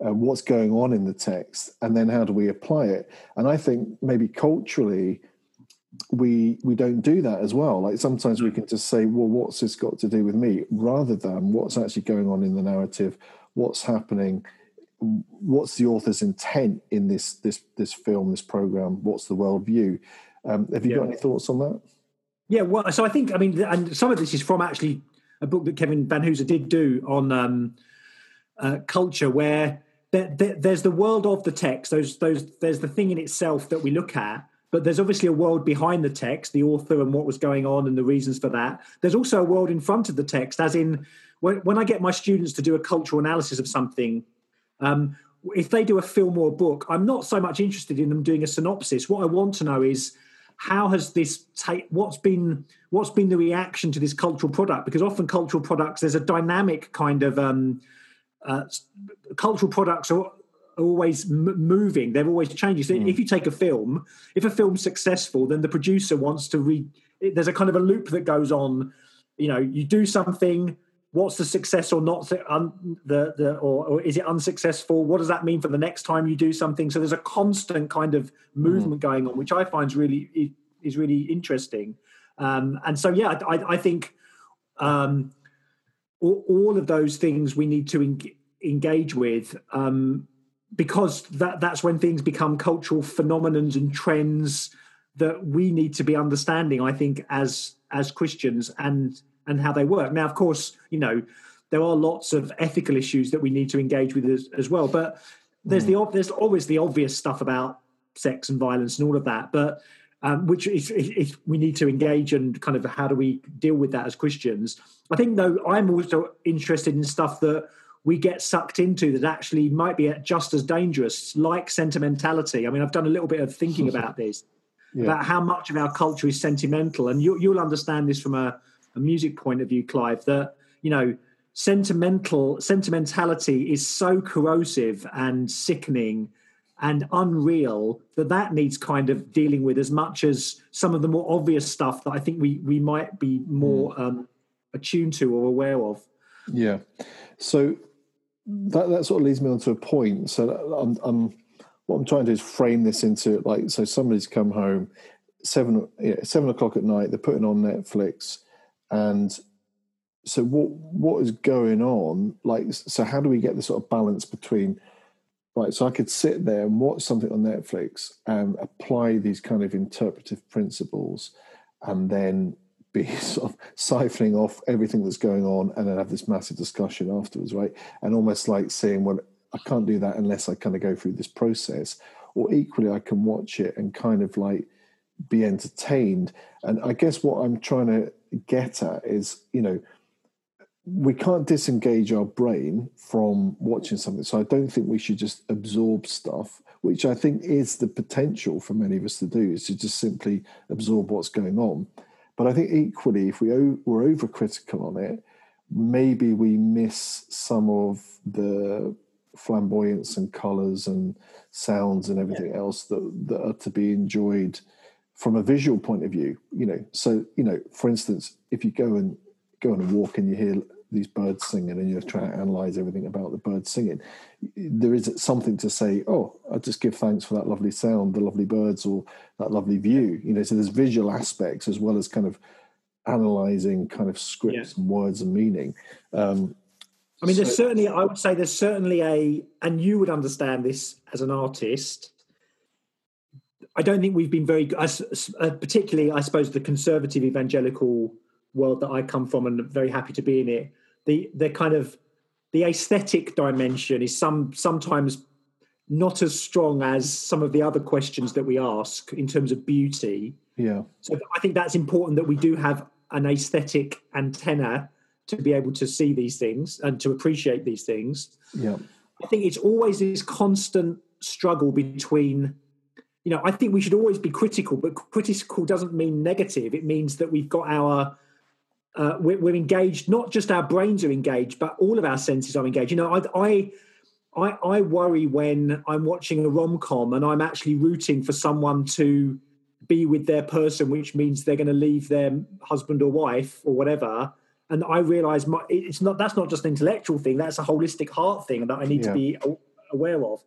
Uh, 0.03 0.13
what's 0.13 0.41
going 0.41 0.71
on 0.71 0.93
in 0.93 1.05
the 1.05 1.13
text? 1.13 1.71
And 1.81 1.95
then 1.95 2.07
how 2.07 2.23
do 2.23 2.33
we 2.33 2.47
apply 2.47 2.85
it? 2.85 3.11
And 3.35 3.47
I 3.47 3.57
think 3.57 3.89
maybe 4.01 4.27
culturally, 4.27 5.21
we 6.11 6.59
we 6.63 6.75
don't 6.75 7.01
do 7.01 7.21
that 7.23 7.39
as 7.39 7.53
well. 7.53 7.81
Like 7.81 7.97
sometimes 7.97 8.41
we 8.41 8.51
can 8.51 8.67
just 8.67 8.87
say, 8.87 9.05
well, 9.05 9.27
what's 9.27 9.59
this 9.59 9.75
got 9.75 9.97
to 9.99 10.07
do 10.07 10.23
with 10.23 10.35
me? 10.35 10.63
Rather 10.69 11.15
than 11.15 11.51
what's 11.53 11.77
actually 11.77 12.03
going 12.03 12.29
on 12.29 12.43
in 12.43 12.55
the 12.55 12.61
narrative, 12.61 13.17
what's 13.55 13.81
happening, 13.81 14.45
what's 14.99 15.75
the 15.75 15.87
author's 15.87 16.21
intent 16.21 16.81
in 16.91 17.07
this 17.07 17.33
this 17.33 17.61
this 17.77 17.93
film, 17.93 18.31
this 18.31 18.41
program, 18.41 19.03
what's 19.03 19.27
the 19.27 19.35
worldview? 19.35 19.99
Um, 20.47 20.67
have 20.73 20.85
you 20.85 20.91
yeah. 20.91 20.97
got 20.97 21.07
any 21.07 21.17
thoughts 21.17 21.49
on 21.49 21.59
that? 21.59 21.81
Yeah, 22.49 22.61
well, 22.61 22.89
so 22.91 23.03
I 23.05 23.09
think 23.09 23.33
I 23.33 23.37
mean, 23.37 23.61
and 23.61 23.95
some 23.95 24.11
of 24.11 24.17
this 24.17 24.33
is 24.33 24.41
from 24.41 24.61
actually 24.61 25.01
a 25.41 25.47
book 25.47 25.65
that 25.65 25.75
Kevin 25.75 26.07
Vanhoozer 26.07 26.47
did 26.47 26.69
do 26.69 27.03
on 27.07 27.31
um, 27.31 27.75
uh, 28.57 28.77
culture, 28.87 29.29
where 29.29 29.83
there, 30.11 30.33
there, 30.35 30.55
there's 30.55 30.81
the 30.81 30.91
world 30.91 31.25
of 31.25 31.43
the 31.43 31.51
text. 31.51 31.91
Those, 31.91 32.17
those, 32.17 32.57
there's 32.57 32.79
the 32.79 32.87
thing 32.87 33.11
in 33.11 33.17
itself 33.17 33.69
that 33.69 33.83
we 33.83 33.91
look 33.91 34.15
at, 34.15 34.47
but 34.71 34.83
there's 34.83 34.99
obviously 34.99 35.27
a 35.27 35.33
world 35.33 35.65
behind 35.65 36.03
the 36.03 36.09
text, 36.09 36.53
the 36.53 36.63
author 36.63 37.01
and 37.01 37.13
what 37.13 37.25
was 37.25 37.37
going 37.37 37.65
on 37.65 37.87
and 37.87 37.97
the 37.97 38.03
reasons 38.03 38.39
for 38.39 38.49
that. 38.49 38.81
There's 39.01 39.15
also 39.15 39.41
a 39.41 39.43
world 39.43 39.69
in 39.69 39.79
front 39.79 40.09
of 40.09 40.15
the 40.15 40.23
text, 40.23 40.59
as 40.59 40.75
in 40.75 41.05
when, 41.41 41.57
when 41.57 41.77
I 41.77 41.83
get 41.83 42.01
my 42.01 42.11
students 42.11 42.53
to 42.53 42.61
do 42.61 42.75
a 42.75 42.79
cultural 42.79 43.19
analysis 43.19 43.59
of 43.59 43.67
something. 43.67 44.23
Um, 44.79 45.17
if 45.55 45.69
they 45.69 45.83
do 45.83 45.97
a 45.97 46.01
film 46.01 46.37
or 46.37 46.49
a 46.49 46.51
book, 46.51 46.85
I'm 46.89 47.05
not 47.05 47.25
so 47.25 47.39
much 47.39 47.59
interested 47.59 47.99
in 47.99 48.09
them 48.09 48.23
doing 48.23 48.43
a 48.43 48.47
synopsis. 48.47 49.07
What 49.07 49.21
I 49.21 49.25
want 49.25 49.53
to 49.55 49.63
know 49.63 49.81
is 49.81 50.13
how 50.57 50.89
has 50.89 51.13
this 51.13 51.45
take 51.55 51.85
what's 51.89 52.17
been 52.17 52.65
what's 52.89 53.11
been 53.11 53.29
the 53.29 53.37
reaction 53.37 53.91
to 53.91 53.99
this 53.99 54.13
cultural 54.13 54.51
product? 54.51 54.85
Because 54.85 55.01
often 55.01 55.27
cultural 55.27 55.61
products 55.61 56.01
there's 56.01 56.15
a 56.15 56.19
dynamic 56.19 56.91
kind 56.91 57.23
of 57.23 57.39
um, 57.39 57.81
uh, 58.45 58.63
cultural 59.35 59.71
products 59.71 60.11
are 60.11 60.31
always 60.77 61.29
m- 61.29 61.67
moving. 61.67 62.13
They're 62.13 62.27
always 62.27 62.53
changing. 62.53 62.83
So 62.83 62.93
mm. 62.95 63.09
if 63.09 63.19
you 63.19 63.25
take 63.25 63.47
a 63.47 63.51
film 63.51 64.05
if 64.35 64.45
a 64.45 64.49
film's 64.49 64.81
successful 64.81 65.45
then 65.45 65.61
the 65.61 65.69
producer 65.69 66.17
wants 66.17 66.47
to 66.49 66.59
read 66.59 66.89
there's 67.21 67.47
a 67.47 67.53
kind 67.53 67.69
of 67.69 67.75
a 67.75 67.79
loop 67.79 68.09
that 68.09 68.21
goes 68.21 68.51
on. 68.51 68.93
You 69.37 69.49
know 69.49 69.59
you 69.59 69.83
do 69.83 70.05
something 70.05 70.75
what's 71.17 71.35
the 71.35 71.45
success 71.45 71.91
or 71.91 71.99
not 71.99 72.31
um, 72.47 72.97
the 73.05 73.33
the 73.37 73.55
or, 73.55 73.85
or, 73.87 74.01
is 74.01 74.17
it 74.17 74.25
unsuccessful? 74.25 75.03
What 75.03 75.17
does 75.17 75.27
that 75.27 75.43
mean 75.43 75.59
for 75.61 75.67
the 75.67 75.77
next 75.77 76.03
time 76.03 76.27
you 76.27 76.35
do 76.35 76.53
something? 76.53 76.91
So 76.91 76.99
there's 76.99 77.11
a 77.11 77.17
constant 77.17 77.89
kind 77.89 78.13
of 78.13 78.31
movement 78.53 78.99
mm. 78.99 79.07
going 79.07 79.27
on 79.27 79.37
which 79.37 79.51
i 79.51 79.63
find 79.63 79.89
is 79.91 79.95
really 79.95 80.53
is 80.83 80.97
really 80.97 81.21
interesting. 81.21 81.95
Um, 82.37 82.79
and 82.85 82.97
so 82.99 83.09
yeah 83.09 83.39
i, 83.47 83.55
I 83.75 83.77
think 83.77 84.13
um, 84.77 85.31
all, 86.19 86.45
all, 86.47 86.77
of 86.77 86.85
those 86.85 87.17
things 87.17 87.55
we 87.55 87.65
need 87.65 87.87
to 87.89 88.01
en- 88.03 88.21
engage 88.63 89.15
with 89.15 89.55
um, 89.73 90.27
because 90.75 91.23
that 91.23 91.59
that's 91.59 91.83
when 91.83 91.97
things 91.97 92.21
become 92.21 92.59
cultural 92.59 93.01
phenomenons 93.01 93.75
and 93.75 93.91
trends 93.91 94.69
that 95.15 95.47
we 95.47 95.71
need 95.71 95.95
to 95.95 96.03
be 96.03 96.15
understanding 96.15 96.79
i 96.79 96.91
think 96.91 97.25
as 97.29 97.75
as 97.89 98.11
christians 98.11 98.69
and 98.77 99.21
and 99.47 99.59
how 99.59 99.71
they 99.71 99.85
work 99.85 100.11
now 100.13 100.25
of 100.25 100.35
course 100.35 100.77
you 100.89 100.99
know 100.99 101.21
there 101.69 101.81
are 101.81 101.95
lots 101.95 102.33
of 102.33 102.51
ethical 102.59 102.95
issues 102.95 103.31
that 103.31 103.41
we 103.41 103.49
need 103.49 103.69
to 103.69 103.79
engage 103.79 104.15
with 104.15 104.25
as, 104.25 104.49
as 104.57 104.69
well 104.69 104.87
but 104.87 105.21
there's 105.65 105.85
mm. 105.85 106.05
the 106.05 106.11
there's 106.11 106.29
always 106.29 106.65
the 106.67 106.77
obvious 106.77 107.17
stuff 107.17 107.41
about 107.41 107.79
sex 108.15 108.49
and 108.49 108.59
violence 108.59 108.99
and 108.99 109.07
all 109.07 109.15
of 109.15 109.25
that 109.25 109.51
but 109.51 109.81
um, 110.23 110.47
which 110.47 110.65
is, 110.65 110.89
is, 110.89 111.37
we 111.45 111.59
need 111.59 111.75
to 111.75 111.87
engage 111.87 112.33
and 112.33 112.59
kind 112.59 112.75
of 112.75 112.83
how 112.85 113.07
do 113.07 113.13
we 113.13 113.39
deal 113.59 113.75
with 113.75 113.91
that 113.91 114.05
as 114.05 114.15
christians 114.15 114.79
i 115.11 115.15
think 115.15 115.35
though 115.35 115.59
i'm 115.67 115.89
also 115.89 116.31
interested 116.45 116.95
in 116.95 117.03
stuff 117.03 117.39
that 117.39 117.69
we 118.07 118.17
get 118.17 118.41
sucked 118.41 118.79
into 118.79 119.19
that 119.19 119.29
actually 119.29 119.67
might 119.67 119.97
be 119.97 120.09
just 120.23 120.53
as 120.53 120.63
dangerous, 120.63 121.35
like 121.35 121.69
sentimentality. 121.69 122.65
I 122.65 122.69
mean, 122.69 122.81
I've 122.81 122.93
done 122.93 123.05
a 123.05 123.09
little 123.09 123.27
bit 123.27 123.41
of 123.41 123.53
thinking 123.53 123.89
about 123.93 124.15
this, 124.15 124.45
yeah. 124.93 125.03
about 125.03 125.25
how 125.25 125.41
much 125.41 125.69
of 125.69 125.75
our 125.75 125.91
culture 125.91 126.25
is 126.29 126.39
sentimental, 126.39 127.09
and 127.09 127.21
you, 127.21 127.33
will 127.33 127.59
understand 127.59 128.07
this 128.07 128.21
from 128.21 128.33
a, 128.33 128.61
a 128.97 129.01
music 129.01 129.37
point 129.37 129.61
of 129.61 129.69
view, 129.69 129.83
Clive. 129.83 130.25
That 130.25 130.55
you 130.81 130.89
know, 130.89 131.17
sentimental 131.53 132.59
sentimentality 132.61 133.71
is 133.71 133.85
so 133.85 134.21
corrosive 134.21 135.05
and 135.13 135.49
sickening 135.49 136.29
and 136.79 137.07
unreal 137.11 137.99
that 138.15 138.29
that 138.29 138.53
needs 138.53 138.77
kind 138.77 139.09
of 139.09 139.31
dealing 139.31 139.63
with 139.63 139.79
as 139.79 139.89
much 139.89 140.23
as 140.23 140.61
some 140.71 140.93
of 140.93 141.01
the 141.01 141.07
more 141.07 141.25
obvious 141.27 141.69
stuff 141.71 142.03
that 142.03 142.11
I 142.11 142.19
think 142.19 142.41
we 142.41 142.59
we 142.63 142.79
might 142.79 143.19
be 143.19 143.41
more 143.47 143.95
mm. 143.95 143.99
um, 143.99 144.27
attuned 144.73 145.13
to 145.13 145.33
or 145.33 145.45
aware 145.45 145.81
of. 145.81 146.01
Yeah. 146.51 146.79
So 147.37 147.75
that 148.45 148.89
that 148.89 149.05
sort 149.05 149.21
of 149.21 149.25
leads 149.25 149.41
me 149.41 149.49
on 149.49 149.59
to 149.59 149.71
a 149.71 149.75
point. 149.75 150.29
So 150.29 150.49
I'm, 150.49 150.97
I'm 151.03 151.35
what 151.87 151.97
I'm 151.97 152.05
trying 152.05 152.25
to 152.25 152.31
do 152.31 152.33
is 152.33 152.41
frame 152.41 152.83
this 152.83 153.03
into 153.03 153.41
like 153.45 153.69
so 153.69 153.83
somebody's 153.85 154.27
come 154.27 154.51
home 154.51 154.89
seven 155.43 155.87
yeah, 155.99 156.15
seven 156.23 156.49
o'clock 156.49 156.77
at 156.77 156.83
night. 156.83 157.09
They're 157.09 157.19
putting 157.19 157.45
on 157.45 157.63
Netflix, 157.63 158.39
and 158.91 159.37
so 160.25 160.43
what 160.43 160.69
what 160.69 161.21
is 161.21 161.31
going 161.31 161.81
on? 161.81 162.35
Like 162.43 162.65
so, 162.69 163.03
how 163.03 163.21
do 163.21 163.29
we 163.29 163.39
get 163.39 163.55
the 163.55 163.61
sort 163.61 163.83
of 163.83 163.89
balance 163.89 164.25
between? 164.25 164.79
Right, 165.55 165.73
so 165.73 165.87
I 165.87 165.91
could 165.91 166.09
sit 166.09 166.45
there 166.45 166.61
and 166.61 166.79
watch 166.79 167.01
something 167.01 167.31
on 167.31 167.41
Netflix 167.41 168.11
and 168.27 168.55
apply 168.61 169.17
these 169.17 169.41
kind 169.41 169.63
of 169.63 169.73
interpretive 169.73 170.47
principles, 170.49 171.31
and 171.81 172.09
then 172.09 172.55
be 172.93 173.05
sort 173.17 173.51
of 173.51 173.57
siphoning 173.75 174.35
off 174.35 174.61
everything 174.67 175.03
that's 175.03 175.17
going 175.17 175.45
on 175.45 175.73
and 175.75 175.87
then 175.87 175.97
have 175.97 176.09
this 176.09 176.27
massive 176.27 176.57
discussion 176.57 177.09
afterwards, 177.11 177.53
right? 177.53 177.73
And 178.01 178.13
almost 178.13 178.47
like 178.47 178.71
saying, 178.71 179.03
well, 179.03 179.19
I 179.53 179.57
can't 179.59 179.85
do 179.85 179.99
that 179.99 180.17
unless 180.17 180.49
I 180.49 180.55
kind 180.55 180.75
of 180.75 180.81
go 180.81 180.95
through 180.95 181.13
this 181.13 181.27
process. 181.27 181.99
Or 182.35 182.53
equally, 182.53 182.91
I 182.91 182.99
can 182.99 183.23
watch 183.23 183.59
it 183.59 183.75
and 183.77 183.93
kind 183.93 184.21
of 184.21 184.37
like 184.37 184.65
be 185.29 185.43
entertained. 185.43 186.33
And 186.63 186.79
I 186.83 186.93
guess 186.93 187.23
what 187.23 187.37
I'm 187.37 187.59
trying 187.59 187.87
to 187.87 188.11
get 188.45 188.83
at 188.83 189.05
is, 189.05 189.41
you 189.53 189.61
know, 189.61 189.79
we 190.85 191.13
can't 191.13 191.45
disengage 191.45 192.13
our 192.13 192.25
brain 192.25 192.89
from 192.95 193.57
watching 193.59 193.97
something. 193.97 194.23
So 194.23 194.39
I 194.39 194.43
don't 194.43 194.69
think 194.69 194.87
we 194.87 194.97
should 194.97 195.17
just 195.17 195.43
absorb 195.49 196.07
stuff, 196.07 196.61
which 196.81 197.05
I 197.05 197.13
think 197.13 197.43
is 197.43 197.75
the 197.75 197.87
potential 197.87 198.61
for 198.61 198.73
many 198.73 198.95
of 198.97 199.03
us 199.03 199.19
to 199.19 199.25
do, 199.25 199.51
is 199.51 199.65
to 199.65 199.75
just 199.75 199.99
simply 199.99 200.43
absorb 200.69 201.11
what's 201.11 201.29
going 201.29 201.59
on. 201.59 201.87
But 202.37 202.47
I 202.47 202.53
think 202.53 202.71
equally, 202.71 203.27
if 203.27 203.41
we 203.41 203.49
were 203.49 204.07
overcritical 204.07 204.81
on 204.87 205.03
it, 205.03 205.23
maybe 205.69 206.33
we 206.33 206.55
miss 206.55 207.25
some 207.29 207.69
of 207.69 208.01
the 208.25 208.95
flamboyance 209.35 210.17
and 210.17 210.31
colours 210.31 210.87
and 210.87 211.15
sounds 211.51 212.09
and 212.09 212.19
everything 212.19 212.51
yeah. 212.51 212.57
else 212.57 212.83
that, 212.85 213.11
that 213.27 213.41
are 213.41 213.53
to 213.53 213.69
be 213.69 213.91
enjoyed 213.91 214.59
from 215.17 215.35
a 215.35 215.43
visual 215.43 215.77
point 215.77 216.05
of 216.05 216.11
view. 216.11 216.39
You 216.51 216.65
know, 216.67 216.85
so 216.93 217.25
you 217.35 217.43
know, 217.43 217.59
for 217.73 217.89
instance, 217.89 218.37
if 218.51 218.63
you 218.63 218.71
go 218.71 218.95
and 218.95 219.17
go 219.61 219.73
on 219.73 219.81
a 219.81 219.93
walk 219.93 220.17
and 220.17 220.29
you 220.29 220.35
hear 220.35 220.61
these 220.89 221.07
birds 221.07 221.45
singing 221.45 221.71
and 221.71 221.89
you're 221.89 222.01
trying 222.01 222.31
to 222.31 222.37
analyze 222.37 222.77
everything 222.77 223.07
about 223.07 223.31
the 223.31 223.37
birds 223.37 223.69
singing, 223.69 223.99
there 224.55 224.93
is 224.93 225.11
something 225.17 225.57
to 225.57 225.69
say, 225.69 226.03
oh, 226.07 226.39
I 226.53 226.59
just 226.59 226.79
give 226.79 226.95
thanks 226.95 227.25
for 227.25 227.33
that 227.33 227.47
lovely 227.47 227.71
sound, 227.71 228.13
the 228.13 228.21
lovely 228.21 228.45
birds, 228.45 228.85
or 228.85 229.03
that 229.39 229.51
lovely 229.51 229.77
view. 229.77 230.21
You 230.23 230.33
know, 230.33 230.43
so 230.43 230.55
there's 230.55 230.69
visual 230.69 231.11
aspects 231.11 231.67
as 231.67 231.77
well 231.79 231.97
as 231.97 232.07
kind 232.07 232.25
of 232.25 232.39
analyzing 233.05 233.87
kind 233.87 234.09
of 234.09 234.19
scripts 234.19 234.73
yeah. 234.75 234.81
and 234.81 234.87
words 234.87 235.21
and 235.21 235.33
meaning. 235.33 235.75
Um, 236.13 236.55
I 237.21 237.25
mean, 237.25 237.35
so, 237.35 237.43
there's 237.43 237.57
certainly, 237.57 237.87
I 237.87 238.03
would 238.03 238.17
say, 238.17 238.35
there's 238.35 238.53
certainly 238.53 239.01
a, 239.01 239.43
and 239.61 239.81
you 239.81 239.97
would 239.99 240.09
understand 240.09 240.63
this 240.63 240.97
as 241.13 241.21
an 241.21 241.31
artist. 241.31 242.11
I 243.77 243.83
don't 243.83 244.01
think 244.01 244.15
we've 244.15 244.31
been 244.31 244.45
very, 244.45 244.69
uh, 244.75 244.87
particularly, 245.51 246.11
I 246.11 246.21
suppose, 246.21 246.49
the 246.49 246.59
conservative 246.59 247.23
evangelical 247.23 248.13
world 248.53 248.81
that 248.81 248.89
I 248.89 249.03
come 249.03 249.27
from, 249.27 249.45
and 249.45 249.69
very 249.69 249.89
happy 249.89 250.13
to 250.13 250.21
be 250.21 250.41
in 250.41 250.49
it. 250.49 250.71
The 251.05 251.29
the 251.33 251.49
kind 251.49 251.73
of 251.73 251.95
the 252.53 252.63
aesthetic 252.63 253.35
dimension 253.35 254.01
is 254.01 254.17
some 254.17 254.51
sometimes 254.53 255.25
not 255.89 256.21
as 256.21 256.37
strong 256.37 256.81
as 256.81 257.11
some 257.11 257.41
of 257.41 257.53
the 257.53 257.61
other 257.61 257.79
questions 257.79 258.33
that 258.33 258.43
we 258.43 258.57
ask 258.57 259.13
in 259.13 259.27
terms 259.27 259.51
of 259.51 259.65
beauty. 259.65 260.33
Yeah. 260.57 260.81
So 261.01 261.17
I 261.35 261.39
think 261.39 261.53
that's 261.53 261.75
important 261.75 262.17
that 262.17 262.27
we 262.27 262.35
do 262.35 262.55
have 262.55 262.85
an 263.11 263.25
aesthetic 263.25 264.01
antenna 264.15 264.89
to 265.27 265.37
be 265.37 265.53
able 265.53 265.71
to 265.73 265.87
see 265.87 266.13
these 266.13 266.37
things 266.37 266.79
and 266.81 266.99
to 266.99 267.11
appreciate 267.11 267.63
these 267.63 267.83
things. 267.83 268.37
Yeah. 268.53 268.77
I 269.23 269.27
think 269.27 269.45
it's 269.45 269.57
always 269.57 269.99
this 269.99 270.21
constant 270.21 270.99
struggle 271.21 271.71
between 271.71 272.55
you 273.27 273.31
know, 273.31 273.41
I 273.43 273.51
think 273.51 273.73
we 273.73 273.81
should 273.81 273.93
always 273.93 274.17
be 274.17 274.29
critical, 274.29 274.77
but 274.77 274.95
critical 274.95 275.65
doesn't 275.65 275.91
mean 275.91 276.23
negative. 276.23 276.73
It 276.73 276.85
means 276.85 277.17
that 277.17 277.29
we've 277.29 277.49
got 277.49 277.67
our 277.67 278.17
uh, 278.95 279.17
we're, 279.19 279.37
we're, 279.37 279.53
engaged. 279.53 280.07
Not 280.07 280.31
just 280.31 280.49
our 280.49 280.63
brains 280.63 281.03
are 281.03 281.11
engaged, 281.11 281.59
but 281.59 281.75
all 281.77 281.99
of 281.99 282.05
our 282.05 282.17
senses 282.17 282.55
are 282.55 282.65
engaged. 282.65 282.89
You 282.89 282.95
know, 282.95 283.13
I, 283.13 283.69
I, 284.33 284.51
I, 284.63 284.79
worry 284.79 285.27
when 285.27 285.83
I'm 285.89 286.05
watching 286.05 286.45
a 286.45 286.47
rom 286.47 286.77
com 286.77 287.11
and 287.11 287.25
I'm 287.25 287.41
actually 287.41 287.75
rooting 287.75 288.23
for 288.23 288.31
someone 288.31 288.85
to 288.95 289.37
be 289.89 290.05
with 290.05 290.25
their 290.25 290.43
person, 290.43 290.89
which 290.89 291.13
means 291.13 291.43
they're 291.43 291.57
going 291.57 291.67
to 291.67 291.73
leave 291.73 292.07
their 292.07 292.31
husband 292.61 293.01
or 293.01 293.11
wife 293.11 293.59
or 293.65 293.75
whatever. 293.75 294.31
And 294.69 294.85
I 294.85 294.99
realize 294.99 295.47
my, 295.47 295.59
it's 295.67 296.01
not 296.01 296.17
that's 296.17 296.37
not 296.37 296.49
just 296.49 296.63
an 296.63 296.71
intellectual 296.71 297.19
thing; 297.19 297.35
that's 297.35 297.59
a 297.59 297.63
holistic 297.63 298.09
heart 298.09 298.47
thing 298.47 298.67
that 298.67 298.79
I 298.79 298.85
need 298.85 299.03
yeah. 299.03 299.11
to 299.11 299.13
be 299.13 299.37
aware 299.91 300.23
of. 300.23 300.41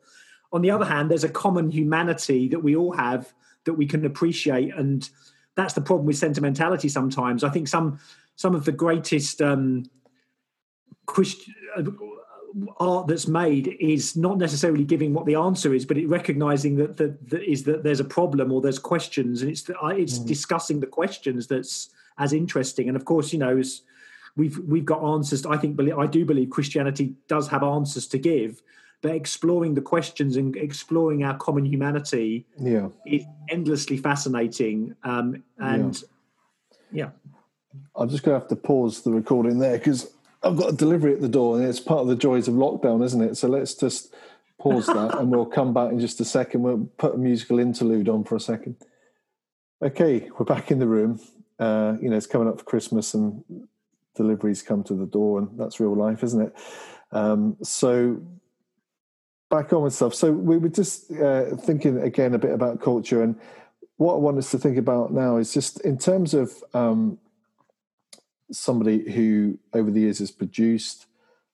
On 0.53 0.63
the 0.63 0.71
other 0.71 0.85
hand, 0.85 1.11
there's 1.11 1.25
a 1.25 1.29
common 1.29 1.71
humanity 1.71 2.49
that 2.49 2.61
we 2.61 2.75
all 2.75 2.93
have 2.93 3.33
that 3.65 3.75
we 3.75 3.87
can 3.87 4.05
appreciate, 4.05 4.75
and 4.75 5.09
that's 5.55 5.75
the 5.75 5.81
problem 5.81 6.07
with 6.07 6.17
sentimentality. 6.17 6.89
Sometimes 6.89 7.45
I 7.45 7.51
think 7.51 7.69
some 7.69 8.01
some 8.37 8.55
of 8.55 8.65
the 8.65 8.73
greatest 8.73 9.43
um, 9.43 9.85
Christ- 11.07 11.51
uh, 11.77 11.83
art 12.79 13.07
that's 13.07 13.29
made 13.29 13.77
is 13.81 14.17
not 14.17 14.39
necessarily 14.39 14.85
giving 14.85 15.13
what 15.13 15.27
the 15.27 15.35
answer 15.35 15.75
is, 15.75 15.87
but 15.87 15.97
it 15.97 16.09
recognizing 16.09 16.77
that 16.77 16.97
that, 16.97 17.31
that 17.31 17.43
is 17.49 17.65
that 17.65 17.83
there's 17.83 18.01
a 18.01 18.05
problem 18.05 18.53
or 18.53 18.61
there's 18.61 18.79
questions, 18.79 19.43
and 19.43 19.51
it's 19.51 19.63
the, 19.63 19.75
it's 19.91 20.19
mm. 20.19 20.27
discussing 20.27 20.81
the 20.81 20.87
questions 20.87 21.47
that's 21.47 21.91
as 22.19 22.33
interesting. 22.33 22.89
And 22.89 22.97
of 22.97 23.05
course, 23.05 23.33
you 23.33 23.39
know, 23.39 23.63
we've 24.37 24.59
we've 24.59 24.85
got 24.85 25.03
answers. 25.03 25.47
I 25.47 25.57
think 25.57 25.79
I 25.93 26.07
do 26.07 26.25
believe 26.25 26.51
Christianity 26.51 27.15
does 27.29 27.49
have 27.49 27.63
answers 27.63 28.07
to 28.09 28.19
give, 28.19 28.63
but 29.03 29.15
exploring 29.15 29.75
the 29.75 29.81
questions 29.81 30.37
and 30.37 30.57
exploring 30.57 31.25
our 31.25 31.37
common 31.39 31.65
humanity 31.65 32.47
yeah. 32.59 32.89
is 33.07 33.25
endlessly 33.49 33.97
fascinating. 33.97 34.95
Um, 35.05 35.43
and 35.59 36.03
yeah. 36.93 37.07
yeah. 37.07 37.11
I'm 37.97 38.09
just 38.09 38.23
going 38.23 38.35
to 38.35 38.41
have 38.41 38.49
to 38.49 38.57
pause 38.57 39.03
the 39.03 39.11
recording 39.11 39.59
there 39.59 39.79
because 39.79 40.13
I've 40.43 40.57
got 40.57 40.71
a 40.71 40.77
delivery 40.77 41.13
at 41.13 41.21
the 41.21 41.29
door, 41.29 41.57
and 41.57 41.65
it's 41.67 41.81
part 41.81 42.01
of 42.01 42.09
the 42.09 42.17
joys 42.17 42.49
of 42.49 42.55
lockdown, 42.55 43.05
isn't 43.05 43.23
it? 43.23 43.37
So 43.37 43.49
let's 43.49 43.75
just 43.75 44.15
pause 44.59 44.87
that, 44.87 45.19
and 45.19 45.31
we'll 45.31 45.47
come 45.47 45.73
back 45.73 45.93
in 45.93 46.01
just 46.01 46.21
a 46.21 46.25
second. 46.25 46.63
We'll 46.63 46.89
put 46.99 47.15
a 47.15 47.19
musical 47.19 47.59
interlude 47.59 48.09
on 48.09 48.25
for 48.25 48.37
a 48.37 48.41
second. 48.41 48.77
Okay, 49.83 50.31
we're 50.39 50.45
back 50.45 50.71
in 50.71 50.79
the 50.79 50.87
room. 50.87 51.21
Uh, 51.59 51.97
you 52.01 52.09
know, 52.09 52.17
it's 52.17 52.27
coming 52.27 52.49
up 52.49 52.59
for 52.59 52.65
Christmas 52.65 53.13
and 53.15 53.45
deliveries 54.15 54.63
come 54.63 54.83
to 54.85 54.95
the 54.95 55.07
door, 55.07 55.39
and 55.39 55.59
that's 55.59 55.81
real 55.81 55.95
life, 55.95 56.25
isn't 56.25 56.41
it? 56.41 56.55
Um, 57.13 57.57
so, 57.63 58.23
back 59.51 59.73
on 59.73 59.83
with 59.83 59.93
stuff. 59.93 60.15
So, 60.15 60.33
we 60.33 60.57
were 60.57 60.69
just 60.69 61.13
uh, 61.13 61.57
thinking 61.57 62.01
again 62.01 62.35
a 62.35 62.39
bit 62.39 62.53
about 62.53 62.81
culture, 62.81 63.23
and 63.23 63.39
what 63.97 64.15
I 64.15 64.17
want 64.17 64.39
us 64.39 64.51
to 64.53 64.59
think 64.59 64.79
about 64.79 65.13
now 65.13 65.37
is 65.37 65.53
just 65.53 65.81
in 65.81 65.99
terms 65.99 66.33
of 66.33 66.53
um, 66.73 67.19
somebody 68.51 69.11
who 69.11 69.59
over 69.75 69.91
the 69.91 70.01
years 70.01 70.19
has 70.21 70.31
produced 70.31 71.07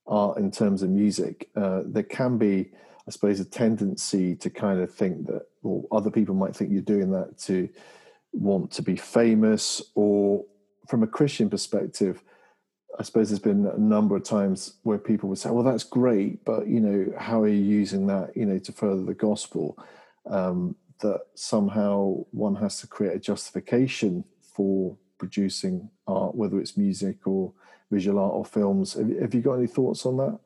art 0.07 0.39
in 0.39 0.51
terms 0.51 0.83
of 0.83 0.91
music, 0.91 1.49
uh, 1.57 1.83
there 1.85 2.03
can 2.03 2.39
be, 2.39 2.71
I 3.07 3.11
suppose, 3.11 3.41
a 3.41 3.45
tendency 3.45 4.37
to 4.37 4.51
kind 4.51 4.81
of 4.81 4.95
think 4.95 5.27
that, 5.27 5.43
or 5.63 5.85
other 5.91 6.11
people 6.11 6.35
might 6.35 6.55
think 6.55 6.71
you're 6.71 6.83
doing 6.83 7.11
that 7.13 7.39
to 7.41 7.69
want 8.33 8.71
to 8.73 8.83
be 8.83 8.97
famous, 8.97 9.83
or 9.95 10.45
from 10.89 11.03
a 11.03 11.07
Christian 11.07 11.51
perspective, 11.51 12.23
I 12.99 13.03
suppose 13.03 13.29
there's 13.29 13.39
been 13.41 13.67
a 13.67 13.79
number 13.79 14.17
of 14.17 14.25
times 14.25 14.75
where 14.83 14.99
people 14.99 15.29
would 15.29 15.39
say, 15.39 15.51
"Well, 15.51 15.65
that's 15.65 15.85
great, 15.85 16.45
but 16.45 16.67
you 16.67 16.81
know, 16.81 17.13
how 17.19 17.43
are 17.43 17.49
you 17.49 17.63
using 17.63 18.07
that, 18.07 18.37
you 18.37 18.47
know, 18.47 18.59
to 18.59 18.73
further 18.73 19.03
the 19.03 19.15
gospel?" 19.15 19.79
Um, 20.27 20.77
that 21.01 21.21
somehow 21.35 22.25
one 22.31 22.57
has 22.57 22.81
to 22.81 22.87
create 22.87 23.15
a 23.15 23.19
justification 23.19 24.25
for 24.41 24.97
producing 25.19 25.91
art, 26.07 26.35
whether 26.35 26.59
it's 26.59 26.77
music 26.77 27.27
or 27.27 27.53
visual 27.91 28.19
art 28.19 28.33
or 28.33 28.45
films. 28.45 28.95
Have, 28.95 29.11
have 29.21 29.35
you 29.35 29.43
got 29.43 29.55
any 29.55 29.67
thoughts 29.67 30.07
on 30.07 30.17
that? 30.17 30.39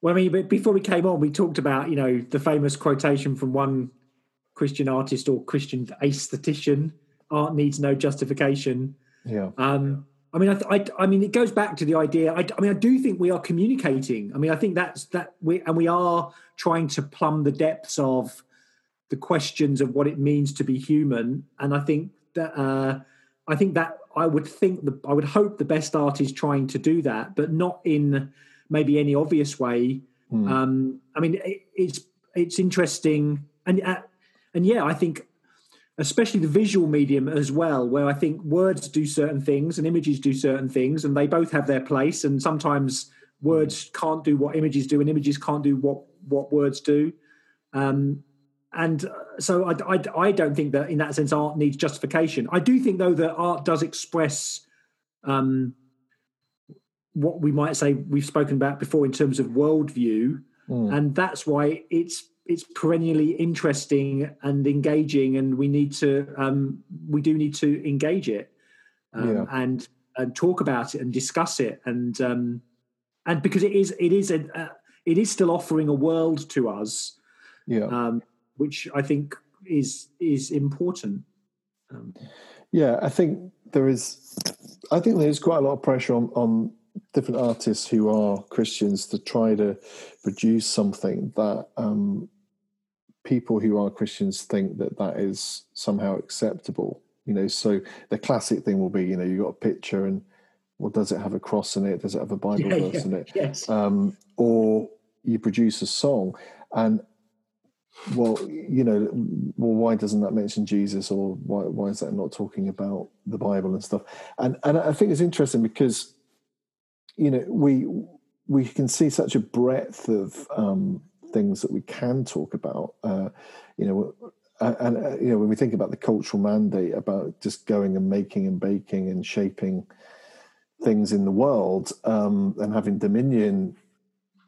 Well, 0.00 0.14
I 0.14 0.16
mean, 0.16 0.48
before 0.48 0.72
we 0.72 0.80
came 0.80 1.06
on, 1.06 1.20
we 1.20 1.30
talked 1.30 1.58
about 1.58 1.90
you 1.90 1.96
know 1.96 2.20
the 2.20 2.38
famous 2.38 2.76
quotation 2.76 3.34
from 3.34 3.52
one 3.52 3.90
Christian 4.54 4.88
artist 4.88 5.28
or 5.28 5.42
Christian 5.44 5.86
aesthetician: 6.02 6.92
"Art 7.30 7.54
needs 7.54 7.80
no 7.80 7.94
justification." 7.94 8.96
Yeah. 9.24 9.50
Um, 9.56 10.06
I 10.34 10.38
mean, 10.38 10.50
I, 10.50 10.74
I, 10.74 10.84
I, 10.98 11.06
mean, 11.06 11.22
it 11.22 11.30
goes 11.30 11.52
back 11.52 11.76
to 11.76 11.84
the 11.84 11.94
idea. 11.94 12.32
I, 12.32 12.40
I, 12.40 12.60
mean, 12.60 12.70
I 12.72 12.74
do 12.74 12.98
think 12.98 13.20
we 13.20 13.30
are 13.30 13.38
communicating. 13.38 14.32
I 14.34 14.38
mean, 14.38 14.50
I 14.50 14.56
think 14.56 14.74
that's 14.74 15.04
that 15.06 15.34
we 15.40 15.62
and 15.62 15.76
we 15.76 15.86
are 15.86 16.32
trying 16.56 16.88
to 16.88 17.02
plumb 17.02 17.44
the 17.44 17.52
depths 17.52 17.98
of 18.00 18.42
the 19.10 19.16
questions 19.16 19.80
of 19.80 19.94
what 19.94 20.08
it 20.08 20.18
means 20.18 20.52
to 20.54 20.64
be 20.64 20.76
human. 20.76 21.44
And 21.60 21.72
I 21.72 21.80
think 21.80 22.10
that 22.34 22.58
uh, 22.58 23.00
I 23.46 23.54
think 23.54 23.74
that 23.74 23.98
I 24.16 24.26
would 24.26 24.46
think 24.46 24.84
the 24.84 24.98
I 25.06 25.12
would 25.12 25.24
hope 25.24 25.58
the 25.58 25.64
best 25.64 25.94
art 25.94 26.20
is 26.20 26.32
trying 26.32 26.66
to 26.68 26.78
do 26.78 27.00
that, 27.02 27.36
but 27.36 27.52
not 27.52 27.80
in 27.84 28.32
maybe 28.68 28.98
any 28.98 29.14
obvious 29.14 29.60
way. 29.60 30.00
Mm. 30.32 30.50
Um, 30.50 31.00
I 31.14 31.20
mean, 31.20 31.34
it, 31.44 31.62
it's 31.76 32.00
it's 32.34 32.58
interesting, 32.58 33.44
and 33.66 33.80
uh, 33.82 34.02
and 34.52 34.66
yeah, 34.66 34.84
I 34.84 34.94
think 34.94 35.28
especially 35.98 36.40
the 36.40 36.48
visual 36.48 36.88
medium 36.88 37.28
as 37.28 37.52
well, 37.52 37.88
where 37.88 38.06
I 38.06 38.12
think 38.12 38.42
words 38.42 38.88
do 38.88 39.06
certain 39.06 39.40
things 39.40 39.78
and 39.78 39.86
images 39.86 40.18
do 40.18 40.32
certain 40.32 40.68
things, 40.68 41.04
and 41.04 41.16
they 41.16 41.26
both 41.26 41.52
have 41.52 41.66
their 41.66 41.80
place. 41.80 42.24
And 42.24 42.42
sometimes 42.42 43.10
words 43.40 43.90
can't 43.94 44.24
do 44.24 44.36
what 44.36 44.56
images 44.56 44.86
do, 44.86 45.00
and 45.00 45.08
images 45.08 45.38
can't 45.38 45.62
do 45.62 45.76
what 45.76 46.02
what 46.28 46.52
words 46.52 46.80
do. 46.80 47.12
Um, 47.72 48.24
and 48.72 49.04
uh, 49.04 49.10
so 49.38 49.64
I, 49.64 49.94
I, 49.94 50.02
I, 50.16 50.32
don't 50.32 50.54
think 50.54 50.72
that 50.72 50.90
in 50.90 50.98
that 50.98 51.14
sense 51.14 51.32
art 51.32 51.56
needs 51.56 51.76
justification. 51.76 52.48
I 52.50 52.58
do 52.60 52.80
think 52.80 52.98
though 52.98 53.14
that 53.14 53.34
art 53.34 53.64
does 53.64 53.82
express 53.82 54.66
um, 55.22 55.74
what 57.12 57.40
we 57.40 57.52
might 57.52 57.76
say 57.76 57.92
we've 57.92 58.24
spoken 58.24 58.54
about 58.54 58.80
before 58.80 59.06
in 59.06 59.12
terms 59.12 59.38
of 59.38 59.46
worldview, 59.46 60.42
mm. 60.68 60.96
and 60.96 61.14
that's 61.14 61.46
why 61.46 61.84
it's 61.90 62.24
it's 62.46 62.64
perennially 62.74 63.30
interesting 63.32 64.30
and 64.42 64.66
engaging, 64.66 65.36
and 65.36 65.56
we 65.56 65.68
need 65.68 65.92
to 65.94 66.26
um, 66.36 66.82
we 67.08 67.20
do 67.20 67.34
need 67.34 67.54
to 67.56 67.88
engage 67.88 68.28
it 68.28 68.50
um, 69.12 69.36
yeah. 69.36 69.44
and 69.50 69.88
and 70.16 70.36
talk 70.36 70.60
about 70.60 70.94
it 70.94 71.00
and 71.00 71.12
discuss 71.12 71.58
it 71.60 71.80
and 71.86 72.20
um, 72.20 72.60
and 73.26 73.42
because 73.42 73.62
it 73.62 73.72
is 73.72 73.94
it 73.98 74.12
is 74.12 74.30
a, 74.30 74.46
uh, 74.58 74.68
it 75.06 75.18
is 75.18 75.30
still 75.30 75.50
offering 75.50 75.88
a 75.88 75.94
world 75.94 76.48
to 76.50 76.68
us. 76.68 77.18
Yeah 77.66 77.86
um, 77.86 78.22
which 78.56 78.88
I 78.94 79.02
think 79.02 79.34
is 79.66 80.08
is 80.20 80.50
important. 80.50 81.22
Um, 81.90 82.14
yeah, 82.72 82.98
I 83.02 83.08
think 83.08 83.52
there 83.72 83.88
is. 83.88 84.36
I 84.90 85.00
think 85.00 85.18
there's 85.18 85.38
quite 85.38 85.58
a 85.58 85.60
lot 85.60 85.72
of 85.72 85.82
pressure 85.82 86.14
on, 86.14 86.30
on 86.34 86.72
different 87.12 87.40
artists 87.40 87.86
who 87.86 88.08
are 88.08 88.42
Christians 88.44 89.06
to 89.06 89.18
try 89.18 89.54
to 89.54 89.76
produce 90.22 90.66
something 90.66 91.32
that 91.36 91.66
um, 91.76 92.28
people 93.24 93.58
who 93.58 93.82
are 93.82 93.90
Christians 93.90 94.42
think 94.42 94.78
that 94.78 94.98
that 94.98 95.18
is 95.18 95.62
somehow 95.72 96.16
acceptable. 96.16 97.00
You 97.26 97.34
know, 97.34 97.48
so 97.48 97.80
the 98.10 98.18
classic 98.18 98.64
thing 98.64 98.78
will 98.78 98.90
be, 98.90 99.04
you 99.04 99.16
know, 99.16 99.24
you 99.24 99.42
got 99.42 99.48
a 99.48 99.52
picture 99.54 100.06
and 100.06 100.22
well, 100.78 100.90
does 100.90 101.12
it 101.12 101.20
have 101.20 101.34
a 101.34 101.40
cross 101.40 101.76
in 101.76 101.86
it? 101.86 102.02
Does 102.02 102.14
it 102.14 102.18
have 102.18 102.32
a 102.32 102.36
Bible 102.36 102.64
yeah, 102.64 102.78
verse 102.78 102.94
yeah, 102.94 103.00
in 103.02 103.12
it? 103.14 103.32
Yes. 103.34 103.68
Um, 103.68 104.16
or 104.36 104.88
you 105.22 105.38
produce 105.38 105.80
a 105.82 105.86
song, 105.86 106.36
and 106.72 107.00
well, 108.14 108.38
you 108.50 108.84
know, 108.84 109.08
well, 109.56 109.74
why 109.74 109.94
doesn't 109.94 110.20
that 110.20 110.32
mention 110.32 110.66
Jesus, 110.66 111.10
or 111.10 111.36
why 111.36 111.62
why 111.62 111.88
is 111.88 112.00
that 112.00 112.12
not 112.12 112.32
talking 112.32 112.68
about 112.68 113.08
the 113.26 113.38
Bible 113.38 113.72
and 113.72 113.84
stuff? 113.84 114.02
And 114.38 114.56
and 114.64 114.76
I 114.76 114.92
think 114.92 115.12
it's 115.12 115.20
interesting 115.20 115.62
because, 115.62 116.14
you 117.16 117.30
know, 117.30 117.44
we 117.48 117.86
we 118.48 118.64
can 118.64 118.88
see 118.88 119.08
such 119.08 119.34
a 119.34 119.40
breadth 119.40 120.08
of 120.08 120.46
um, 120.54 121.02
things 121.34 121.60
that 121.60 121.70
we 121.70 121.82
can 121.82 122.24
talk 122.24 122.54
about. 122.54 122.94
Uh, 123.02 123.28
you 123.76 123.86
know, 123.86 124.14
and 124.60 124.96
uh, 124.96 125.16
you 125.18 125.28
know, 125.28 125.38
when 125.38 125.48
we 125.48 125.56
think 125.56 125.74
about 125.74 125.90
the 125.90 125.96
cultural 125.96 126.42
mandate 126.42 126.94
about 126.94 127.40
just 127.40 127.66
going 127.66 127.96
and 127.96 128.08
making 128.08 128.46
and 128.46 128.60
baking 128.60 129.10
and 129.10 129.26
shaping 129.26 129.86
things 130.82 131.12
in 131.12 131.24
the 131.24 131.30
world 131.30 131.92
um, 132.04 132.54
and 132.58 132.72
having 132.72 132.98
dominion 132.98 133.76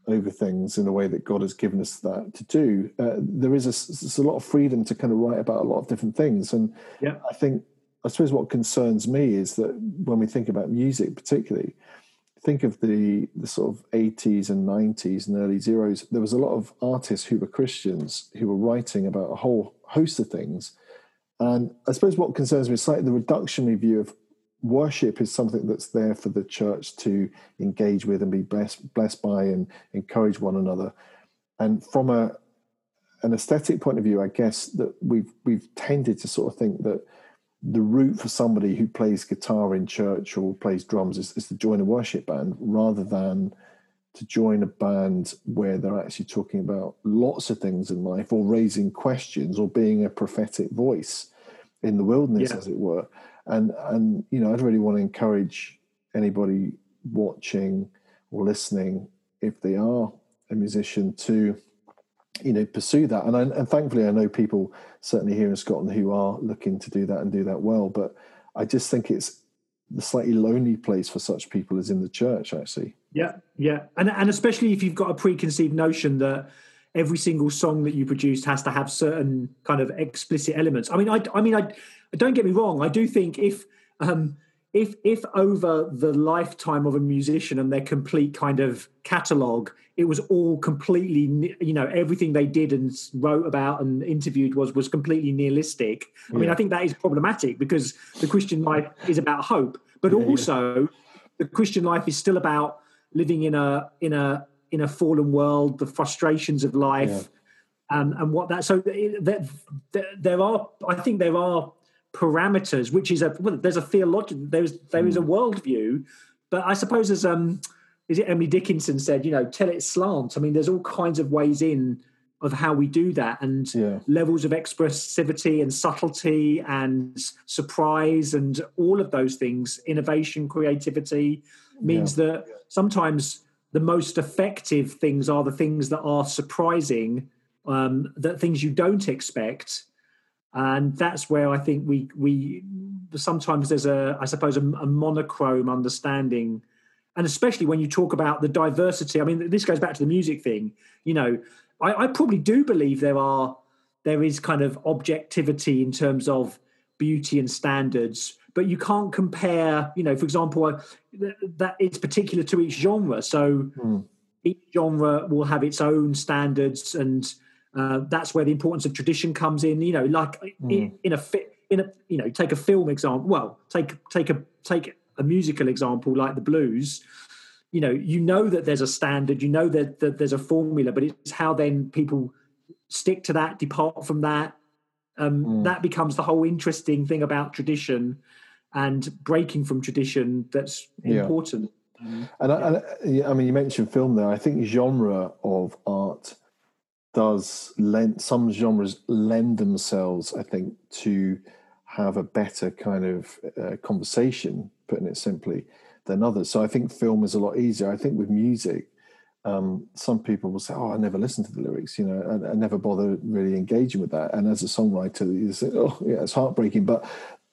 over 0.08 0.30
things 0.30 0.78
in 0.78 0.86
a 0.86 0.92
way 0.92 1.08
that 1.08 1.24
God 1.24 1.42
has 1.42 1.52
given 1.52 1.80
us 1.80 1.98
that 2.00 2.32
to 2.34 2.44
do, 2.44 2.90
uh, 2.98 3.16
there 3.18 3.54
is 3.54 3.66
a, 3.66 4.20
a, 4.20 4.24
lot 4.24 4.36
of 4.36 4.44
freedom 4.44 4.84
to 4.84 4.94
kind 4.94 5.12
of 5.12 5.18
write 5.18 5.40
about 5.40 5.64
a 5.64 5.68
lot 5.68 5.78
of 5.78 5.88
different 5.88 6.16
things. 6.16 6.52
And 6.52 6.72
yeah. 7.00 7.16
I 7.28 7.34
think, 7.34 7.64
I 8.04 8.08
suppose 8.08 8.32
what 8.32 8.48
concerns 8.48 9.08
me 9.08 9.34
is 9.34 9.56
that 9.56 9.74
when 10.04 10.20
we 10.20 10.26
think 10.28 10.48
about 10.48 10.70
music, 10.70 11.16
particularly, 11.16 11.74
think 12.40 12.62
of 12.62 12.80
the, 12.80 13.28
the 13.34 13.46
sort 13.46 13.74
of 13.74 13.90
80s 13.90 14.50
and 14.50 14.68
90s 14.68 15.26
and 15.26 15.36
early 15.36 15.58
zeros, 15.58 16.06
there 16.10 16.20
was 16.20 16.32
a 16.32 16.38
lot 16.38 16.54
of 16.54 16.72
artists 16.80 17.26
who 17.26 17.38
were 17.38 17.46
Christians 17.46 18.30
who 18.38 18.46
were 18.48 18.56
writing 18.56 19.06
about 19.06 19.32
a 19.32 19.36
whole 19.36 19.74
host 19.82 20.18
of 20.18 20.28
things. 20.28 20.72
And 21.40 21.74
I 21.88 21.92
suppose 21.92 22.16
what 22.16 22.34
concerns 22.34 22.68
me 22.68 22.74
is 22.74 22.82
slightly 22.82 23.04
the 23.04 23.10
reductionary 23.10 23.78
view 23.78 24.00
of 24.00 24.14
worship 24.62 25.20
is 25.20 25.32
something 25.32 25.66
that's 25.66 25.88
there 25.88 26.14
for 26.14 26.28
the 26.28 26.44
church 26.44 26.96
to 26.96 27.28
engage 27.60 28.04
with 28.06 28.22
and 28.22 28.30
be 28.30 28.42
blessed, 28.42 28.94
blessed 28.94 29.22
by 29.22 29.44
and 29.44 29.66
encourage 29.92 30.40
one 30.40 30.56
another. 30.56 30.92
And 31.58 31.84
from 31.84 32.10
a 32.10 32.32
an 33.22 33.32
aesthetic 33.32 33.80
point 33.80 33.98
of 33.98 34.04
view, 34.04 34.20
I 34.22 34.28
guess 34.28 34.66
that 34.66 34.94
we've 35.00 35.32
we've 35.44 35.74
tended 35.74 36.18
to 36.18 36.28
sort 36.28 36.52
of 36.52 36.58
think 36.58 36.82
that 36.82 37.02
the 37.68 37.80
route 37.80 38.20
for 38.20 38.28
somebody 38.28 38.76
who 38.76 38.86
plays 38.86 39.24
guitar 39.24 39.74
in 39.74 39.86
church 39.86 40.36
or 40.36 40.54
plays 40.54 40.84
drums 40.84 41.18
is, 41.18 41.36
is 41.36 41.48
to 41.48 41.54
join 41.54 41.80
a 41.80 41.84
worship 41.84 42.26
band 42.26 42.56
rather 42.60 43.02
than 43.02 43.52
to 44.14 44.24
join 44.26 44.62
a 44.62 44.66
band 44.66 45.34
where 45.44 45.76
they're 45.76 46.00
actually 46.00 46.24
talking 46.26 46.60
about 46.60 46.94
lots 47.04 47.50
of 47.50 47.58
things 47.58 47.90
in 47.90 48.04
life 48.04 48.32
or 48.32 48.44
raising 48.44 48.90
questions 48.90 49.58
or 49.58 49.68
being 49.68 50.04
a 50.04 50.10
prophetic 50.10 50.70
voice 50.70 51.30
in 51.82 51.98
the 51.98 52.04
wilderness, 52.04 52.50
yeah. 52.50 52.56
as 52.56 52.66
it 52.68 52.76
were 52.76 53.06
and 53.46 53.72
and 53.78 54.24
you 54.30 54.40
know 54.40 54.52
i'd 54.52 54.60
really 54.60 54.78
want 54.78 54.96
to 54.96 55.00
encourage 55.00 55.78
anybody 56.14 56.72
watching 57.12 57.88
or 58.30 58.44
listening 58.44 59.08
if 59.40 59.60
they 59.60 59.76
are 59.76 60.12
a 60.50 60.54
musician 60.54 61.12
to 61.14 61.56
you 62.42 62.52
know 62.52 62.66
pursue 62.66 63.06
that. 63.06 63.24
And 63.24 63.36
I, 63.36 63.42
and 63.42 63.68
thankfully 63.68 64.06
i 64.06 64.10
know 64.10 64.28
people 64.28 64.72
certainly 65.00 65.34
here 65.34 65.48
in 65.48 65.56
scotland 65.56 65.92
who 65.96 66.12
are 66.12 66.38
looking 66.40 66.78
to 66.80 66.90
do 66.90 67.06
that 67.06 67.18
and 67.18 67.32
do 67.32 67.44
that 67.44 67.60
well 67.60 67.88
but 67.88 68.14
i 68.54 68.64
just 68.64 68.90
think 68.90 69.10
it's 69.10 69.42
the 69.90 70.02
slightly 70.02 70.32
lonely 70.32 70.76
place 70.76 71.08
for 71.08 71.18
such 71.18 71.48
people 71.48 71.78
is 71.78 71.90
in 71.90 72.02
the 72.02 72.08
church 72.08 72.52
actually. 72.52 72.94
Yeah 73.12 73.36
yeah. 73.56 73.84
And 73.96 74.10
and 74.10 74.28
especially 74.28 74.72
if 74.72 74.82
you've 74.82 74.94
got 74.94 75.10
a 75.10 75.14
preconceived 75.14 75.74
notion 75.74 76.18
that 76.18 76.50
every 76.94 77.18
single 77.18 77.50
song 77.50 77.84
that 77.84 77.94
you 77.94 78.06
produce 78.06 78.44
has 78.44 78.62
to 78.62 78.70
have 78.70 78.90
certain 78.90 79.54
kind 79.64 79.80
of 79.80 79.90
explicit 79.90 80.56
elements. 80.56 80.90
I 80.90 80.96
mean 80.96 81.08
i 81.08 81.22
i 81.34 81.40
mean 81.40 81.54
i 81.54 81.72
don't 82.16 82.34
get 82.34 82.44
me 82.44 82.50
wrong. 82.50 82.82
I 82.82 82.88
do 82.88 83.06
think 83.06 83.38
if 83.38 83.64
um, 84.00 84.36
if 84.76 84.94
if 85.04 85.24
over 85.34 85.88
the 85.90 86.12
lifetime 86.12 86.86
of 86.86 86.94
a 86.94 87.00
musician 87.00 87.58
and 87.58 87.72
their 87.72 87.80
complete 87.80 88.34
kind 88.34 88.60
of 88.60 88.88
catalog, 89.04 89.70
it 89.96 90.04
was 90.04 90.20
all 90.20 90.58
completely, 90.58 91.56
you 91.60 91.72
know, 91.72 91.86
everything 91.86 92.34
they 92.34 92.44
did 92.44 92.74
and 92.74 92.92
wrote 93.14 93.46
about 93.46 93.80
and 93.80 94.02
interviewed 94.02 94.54
was 94.54 94.74
was 94.74 94.88
completely 94.88 95.32
nihilistic. 95.32 96.04
I 96.32 96.36
mean, 96.36 96.50
I 96.50 96.54
think 96.54 96.70
that 96.70 96.84
is 96.84 96.92
problematic 96.92 97.58
because 97.58 97.94
the 98.20 98.26
Christian 98.26 98.62
life 98.62 98.86
is 99.08 99.16
about 99.16 99.44
hope, 99.44 99.80
but 100.02 100.12
yeah, 100.12 100.18
also 100.18 100.80
yeah. 100.82 100.86
the 101.38 101.46
Christian 101.46 101.82
life 101.82 102.06
is 102.06 102.16
still 102.16 102.36
about 102.36 102.80
living 103.14 103.44
in 103.44 103.54
a 103.54 103.90
in 104.02 104.12
a 104.12 104.46
in 104.72 104.82
a 104.82 104.88
fallen 104.88 105.32
world, 105.32 105.78
the 105.78 105.86
frustrations 105.86 106.64
of 106.64 106.74
life. 106.74 107.30
Um, 107.88 108.14
and 108.18 108.32
what 108.32 108.50
that 108.50 108.64
so 108.64 108.80
that, 108.80 109.48
that 109.92 110.06
there 110.18 110.40
are 110.40 110.68
i 110.88 110.94
think 110.96 111.20
there 111.20 111.36
are 111.36 111.72
parameters, 112.16 112.92
which 112.92 113.10
is 113.10 113.22
a 113.22 113.36
well, 113.38 113.56
there's 113.56 113.76
a 113.76 113.82
theological 113.82 114.46
there's 114.48 114.78
there 114.90 115.06
is 115.06 115.16
a 115.16 115.20
hmm. 115.20 115.30
worldview, 115.30 116.04
but 116.50 116.64
I 116.64 116.74
suppose 116.74 117.10
as 117.10 117.24
um 117.24 117.60
is 118.08 118.18
it 118.18 118.28
Emily 118.28 118.46
Dickinson 118.46 118.98
said, 118.98 119.24
you 119.24 119.32
know, 119.32 119.44
tell 119.44 119.68
it 119.68 119.82
slant. 119.82 120.36
I 120.36 120.40
mean, 120.40 120.52
there's 120.52 120.68
all 120.68 120.80
kinds 120.80 121.18
of 121.18 121.32
ways 121.32 121.60
in 121.60 122.00
of 122.42 122.52
how 122.52 122.72
we 122.72 122.86
do 122.86 123.12
that 123.14 123.40
and 123.40 123.74
yeah. 123.74 123.98
levels 124.06 124.44
of 124.44 124.50
expressivity 124.50 125.62
and 125.62 125.72
subtlety 125.72 126.60
and 126.60 127.18
surprise 127.46 128.34
and 128.34 128.60
all 128.76 129.00
of 129.00 129.10
those 129.10 129.36
things 129.36 129.80
innovation 129.86 130.46
creativity 130.46 131.42
means 131.80 132.16
yeah. 132.16 132.26
that 132.26 132.46
sometimes 132.68 133.40
the 133.72 133.80
most 133.80 134.18
effective 134.18 134.92
things 134.92 135.30
are 135.30 135.44
the 135.44 135.50
things 135.50 135.88
that 135.88 136.00
are 136.00 136.26
surprising 136.26 137.28
um, 137.66 138.12
that 138.16 138.38
things 138.38 138.62
you 138.62 138.70
don't 138.70 139.08
expect 139.08 139.84
and 140.56 140.96
that's 140.96 141.30
where 141.30 141.50
i 141.50 141.58
think 141.58 141.86
we 141.86 142.08
we 142.16 142.64
sometimes 143.14 143.68
there's 143.68 143.86
a 143.86 144.18
i 144.20 144.24
suppose 144.24 144.56
a, 144.56 144.60
a 144.60 144.86
monochrome 144.86 145.68
understanding. 145.68 146.62
And 147.18 147.24
especially 147.24 147.64
when 147.64 147.80
you 147.80 147.86
talk 147.86 148.12
about 148.12 148.42
the 148.42 148.48
diversity 148.48 149.20
i 149.20 149.24
mean 149.24 149.48
this 149.48 149.64
goes 149.64 149.78
back 149.78 149.94
to 149.94 150.00
the 150.00 150.08
music 150.08 150.42
thing. 150.42 150.72
You 151.04 151.14
know 151.14 151.38
I, 151.80 152.04
I 152.04 152.06
probably 152.08 152.38
do 152.38 152.64
believe 152.64 153.00
there 153.00 153.18
are 153.18 153.56
there 154.04 154.22
is 154.22 154.40
kind 154.40 154.62
of 154.62 154.78
objectivity 154.84 155.82
in 155.82 155.92
terms 155.92 156.28
of 156.28 156.58
beauty 156.98 157.38
and 157.38 157.50
standards 157.50 158.34
but 158.54 158.66
you 158.66 158.76
can't 158.76 159.12
compare 159.12 159.92
you 159.96 160.02
know 160.02 160.16
for 160.16 160.24
example 160.24 160.66
uh, 160.66 160.78
that 161.56 161.76
it's 161.78 161.98
particular 161.98 162.42
to 162.44 162.60
each 162.60 162.74
genre. 162.74 163.22
So 163.22 163.70
mm. 163.78 164.04
each 164.44 164.64
genre 164.74 165.26
will 165.26 165.44
have 165.44 165.62
its 165.64 165.80
own 165.80 166.14
standards 166.14 166.94
and 166.94 167.32
uh, 167.76 168.00
that's 168.08 168.34
where 168.34 168.44
the 168.44 168.50
importance 168.50 168.86
of 168.86 168.94
tradition 168.94 169.34
comes 169.34 169.62
in 169.62 169.82
you 169.82 169.92
know 169.92 170.06
like 170.06 170.40
mm. 170.40 170.72
in, 170.72 170.98
in, 171.04 171.12
a 171.12 171.18
fit 171.18 171.54
in 171.68 171.80
a 171.80 171.92
you 172.08 172.16
know 172.16 172.30
take 172.30 172.50
a 172.50 172.56
film 172.56 172.88
example 172.88 173.28
well 173.28 173.58
take 173.68 173.94
take 174.08 174.30
a 174.30 174.42
take 174.64 174.94
a 175.18 175.22
musical 175.22 175.68
example 175.68 176.16
like 176.16 176.34
the 176.34 176.40
blues 176.40 177.04
you 177.72 177.80
know 177.80 177.90
you 177.90 178.20
know 178.20 178.48
that 178.48 178.64
there's 178.64 178.80
a 178.80 178.86
standard 178.86 179.42
you 179.42 179.48
know 179.48 179.68
that, 179.68 180.00
that 180.00 180.16
there's 180.16 180.32
a 180.32 180.38
formula 180.38 180.90
but 180.90 181.02
it's 181.02 181.30
how 181.30 181.52
then 181.52 181.90
people 181.90 182.32
stick 182.88 183.22
to 183.24 183.32
that 183.32 183.58
depart 183.58 184.06
from 184.06 184.22
that 184.22 184.56
um, 185.18 185.44
mm. 185.44 185.64
that 185.64 185.82
becomes 185.82 186.16
the 186.16 186.22
whole 186.22 186.44
interesting 186.44 187.06
thing 187.06 187.22
about 187.22 187.52
tradition 187.52 188.18
and 188.74 189.22
breaking 189.22 189.64
from 189.64 189.82
tradition 189.82 190.46
that's 190.52 190.88
yeah. 191.02 191.20
important 191.20 191.70
and, 192.40 192.52
I, 192.52 192.82
and 193.02 193.24
I 193.24 193.32
mean 193.32 193.46
you 193.46 193.52
mentioned 193.52 193.90
film 193.92 194.16
there 194.16 194.28
i 194.28 194.38
think 194.38 194.64
genre 194.64 195.32
of 195.42 195.76
art 195.86 196.34
does 197.16 197.72
lend 197.78 198.20
some 198.20 198.52
genres 198.52 199.00
lend 199.08 199.58
themselves 199.58 200.34
i 200.34 200.42
think 200.42 200.74
to 200.90 201.38
have 201.96 202.16
a 202.16 202.22
better 202.22 202.70
kind 202.70 203.04
of 203.04 203.38
uh, 203.60 203.76
conversation 203.82 204.70
putting 204.86 205.06
it 205.06 205.16
simply 205.16 205.64
than 206.06 206.22
others. 206.22 206.50
So 206.50 206.62
I 206.62 206.66
think 206.66 206.92
film 206.92 207.24
is 207.24 207.34
a 207.34 207.38
lot 207.38 207.58
easier. 207.58 207.90
I 207.90 207.96
think 207.96 208.18
with 208.18 208.30
music, 208.30 208.88
um, 209.44 209.86
some 209.94 210.18
people 210.18 210.50
will 210.50 210.60
say, 210.60 210.74
"Oh, 210.74 210.92
I 210.92 210.96
never 210.96 211.18
listen 211.18 211.44
to 211.44 211.52
the 211.52 211.60
lyrics," 211.60 211.98
you 211.98 212.06
know, 212.06 212.20
I, 212.28 212.50
I, 212.50 212.54
never 212.54 212.78
bother 212.78 213.16
really 213.22 213.54
engaging 213.56 214.00
with 214.00 214.10
that. 214.10 214.34
And 214.34 214.48
as 214.48 214.62
a 214.62 214.66
songwriter, 214.66 215.32
you 215.32 215.52
say, 215.52 215.70
"Oh, 215.72 215.96
yeah, 216.04 216.22
it's 216.22 216.32
heartbreaking," 216.32 216.84
but 216.84 217.08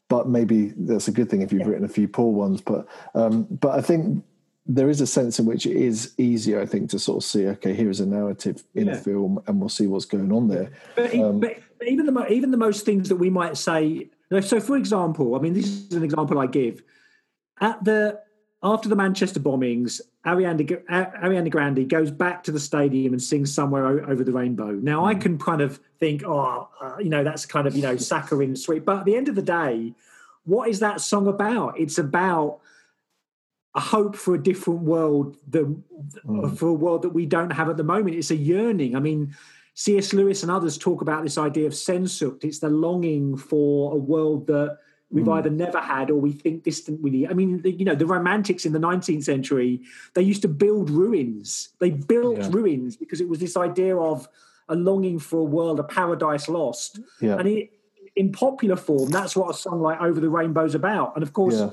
but 0.09 0.27
maybe 0.27 0.73
that's 0.75 1.07
a 1.07 1.11
good 1.11 1.29
thing 1.29 1.41
if 1.41 1.51
you've 1.51 1.61
yeah. 1.61 1.67
written 1.67 1.85
a 1.85 1.89
few 1.89 2.07
poor 2.07 2.33
ones. 2.33 2.61
But 2.61 2.87
um, 3.13 3.43
but 3.43 3.77
I 3.77 3.81
think 3.81 4.23
there 4.65 4.89
is 4.89 5.01
a 5.01 5.07
sense 5.07 5.39
in 5.39 5.45
which 5.45 5.65
it 5.65 5.75
is 5.75 6.13
easier, 6.17 6.61
I 6.61 6.65
think, 6.65 6.89
to 6.91 6.99
sort 6.99 7.17
of 7.17 7.23
see, 7.23 7.47
okay, 7.47 7.73
here 7.73 7.89
is 7.89 7.99
a 7.99 8.05
narrative 8.05 8.63
in 8.75 8.87
yeah. 8.87 8.93
a 8.93 8.95
film, 8.95 9.41
and 9.45 9.59
we'll 9.59 9.69
see 9.69 9.87
what's 9.87 10.05
going 10.05 10.31
on 10.31 10.47
there. 10.47 10.71
But, 10.95 11.13
um, 11.15 11.39
but 11.39 11.57
even 11.85 12.05
the 12.05 12.31
even 12.31 12.51
the 12.51 12.57
most 12.57 12.85
things 12.85 13.09
that 13.09 13.17
we 13.17 13.29
might 13.29 13.57
say. 13.57 14.09
So, 14.41 14.59
for 14.59 14.77
example, 14.77 15.35
I 15.35 15.39
mean, 15.39 15.53
this 15.53 15.67
is 15.67 15.93
an 15.93 16.03
example 16.03 16.39
I 16.39 16.47
give 16.47 16.81
at 17.61 17.83
the 17.83 18.19
after 18.63 18.87
the 18.87 18.95
Manchester 18.95 19.41
bombings, 19.41 19.99
Ariana, 20.25 20.65
Ariana 20.89 21.49
Grande 21.49 21.87
goes 21.89 22.09
back 22.09 22.43
to 22.45 22.51
the 22.51 22.59
stadium 22.59 23.13
and 23.13 23.21
sings 23.21 23.53
"Somewhere 23.53 24.09
Over 24.09 24.23
the 24.23 24.31
Rainbow." 24.31 24.71
Now, 24.71 25.05
I 25.05 25.13
hmm. 25.13 25.19
can 25.19 25.37
kind 25.37 25.61
of 25.61 25.79
think, 25.99 26.23
oh, 26.25 26.69
uh, 26.81 26.95
you 26.99 27.09
know, 27.09 27.23
that's 27.23 27.45
kind 27.45 27.67
of 27.67 27.75
you 27.75 27.81
know 27.81 27.97
saccharine 27.97 28.55
sweet, 28.55 28.85
but 28.85 28.99
at 28.99 29.05
the 29.05 29.15
end 29.15 29.27
of 29.27 29.35
the 29.35 29.41
day, 29.41 29.93
what 30.45 30.69
is 30.69 30.79
that 30.79 31.01
song 31.01 31.27
about? 31.27 31.79
It's 31.79 31.97
about 31.97 32.59
a 33.75 33.79
hope 33.79 34.15
for 34.15 34.35
a 34.35 34.41
different 34.41 34.81
world, 34.81 35.37
the, 35.47 35.75
mm. 36.25 36.57
for 36.57 36.67
a 36.67 36.73
world 36.73 37.01
that 37.01 37.09
we 37.09 37.25
don't 37.25 37.51
have 37.51 37.69
at 37.69 37.77
the 37.77 37.83
moment. 37.83 38.15
It's 38.15 38.31
a 38.31 38.35
yearning. 38.35 38.95
I 38.95 38.99
mean, 38.99 39.35
C.S. 39.73 40.13
Lewis 40.13 40.43
and 40.43 40.51
others 40.51 40.77
talk 40.77 41.01
about 41.01 41.23
this 41.23 41.37
idea 41.37 41.65
of 41.65 41.73
Sehnsucht. 41.73 42.43
It's 42.43 42.59
the 42.59 42.69
longing 42.69 43.35
for 43.35 43.93
a 43.93 43.97
world 43.97 44.47
that 44.47 44.77
we've 45.09 45.25
mm. 45.25 45.37
either 45.37 45.49
never 45.49 45.79
had 45.79 46.11
or 46.11 46.15
we 46.15 46.33
think 46.33 46.63
distantly. 46.63 47.27
I 47.27 47.33
mean, 47.33 47.61
you 47.63 47.85
know, 47.85 47.95
the 47.95 48.05
Romantics 48.05 48.65
in 48.65 48.73
the 48.73 48.79
19th 48.79 49.23
century, 49.23 49.81
they 50.13 50.21
used 50.21 50.43
to 50.43 50.47
build 50.47 50.89
ruins. 50.89 51.69
They 51.79 51.89
built 51.89 52.37
yeah. 52.37 52.49
ruins 52.51 52.95
because 52.95 53.21
it 53.21 53.29
was 53.29 53.39
this 53.39 53.57
idea 53.57 53.97
of 53.97 54.27
a 54.69 54.75
longing 54.75 55.19
for 55.19 55.39
a 55.39 55.43
world, 55.43 55.79
a 55.79 55.83
paradise 55.83 56.47
lost. 56.47 56.99
Yeah. 57.19 57.37
And 57.37 57.47
it, 57.47 57.71
in 58.15 58.31
popular 58.31 58.75
form, 58.75 59.09
that's 59.09 59.35
what 59.35 59.49
a 59.49 59.57
song 59.57 59.81
like 59.81 59.99
Over 59.99 60.19
the 60.19 60.29
Rainbow's 60.29 60.75
about. 60.75 61.15
And 61.15 61.23
of 61.23 61.33
course, 61.33 61.55
yeah. 61.59 61.71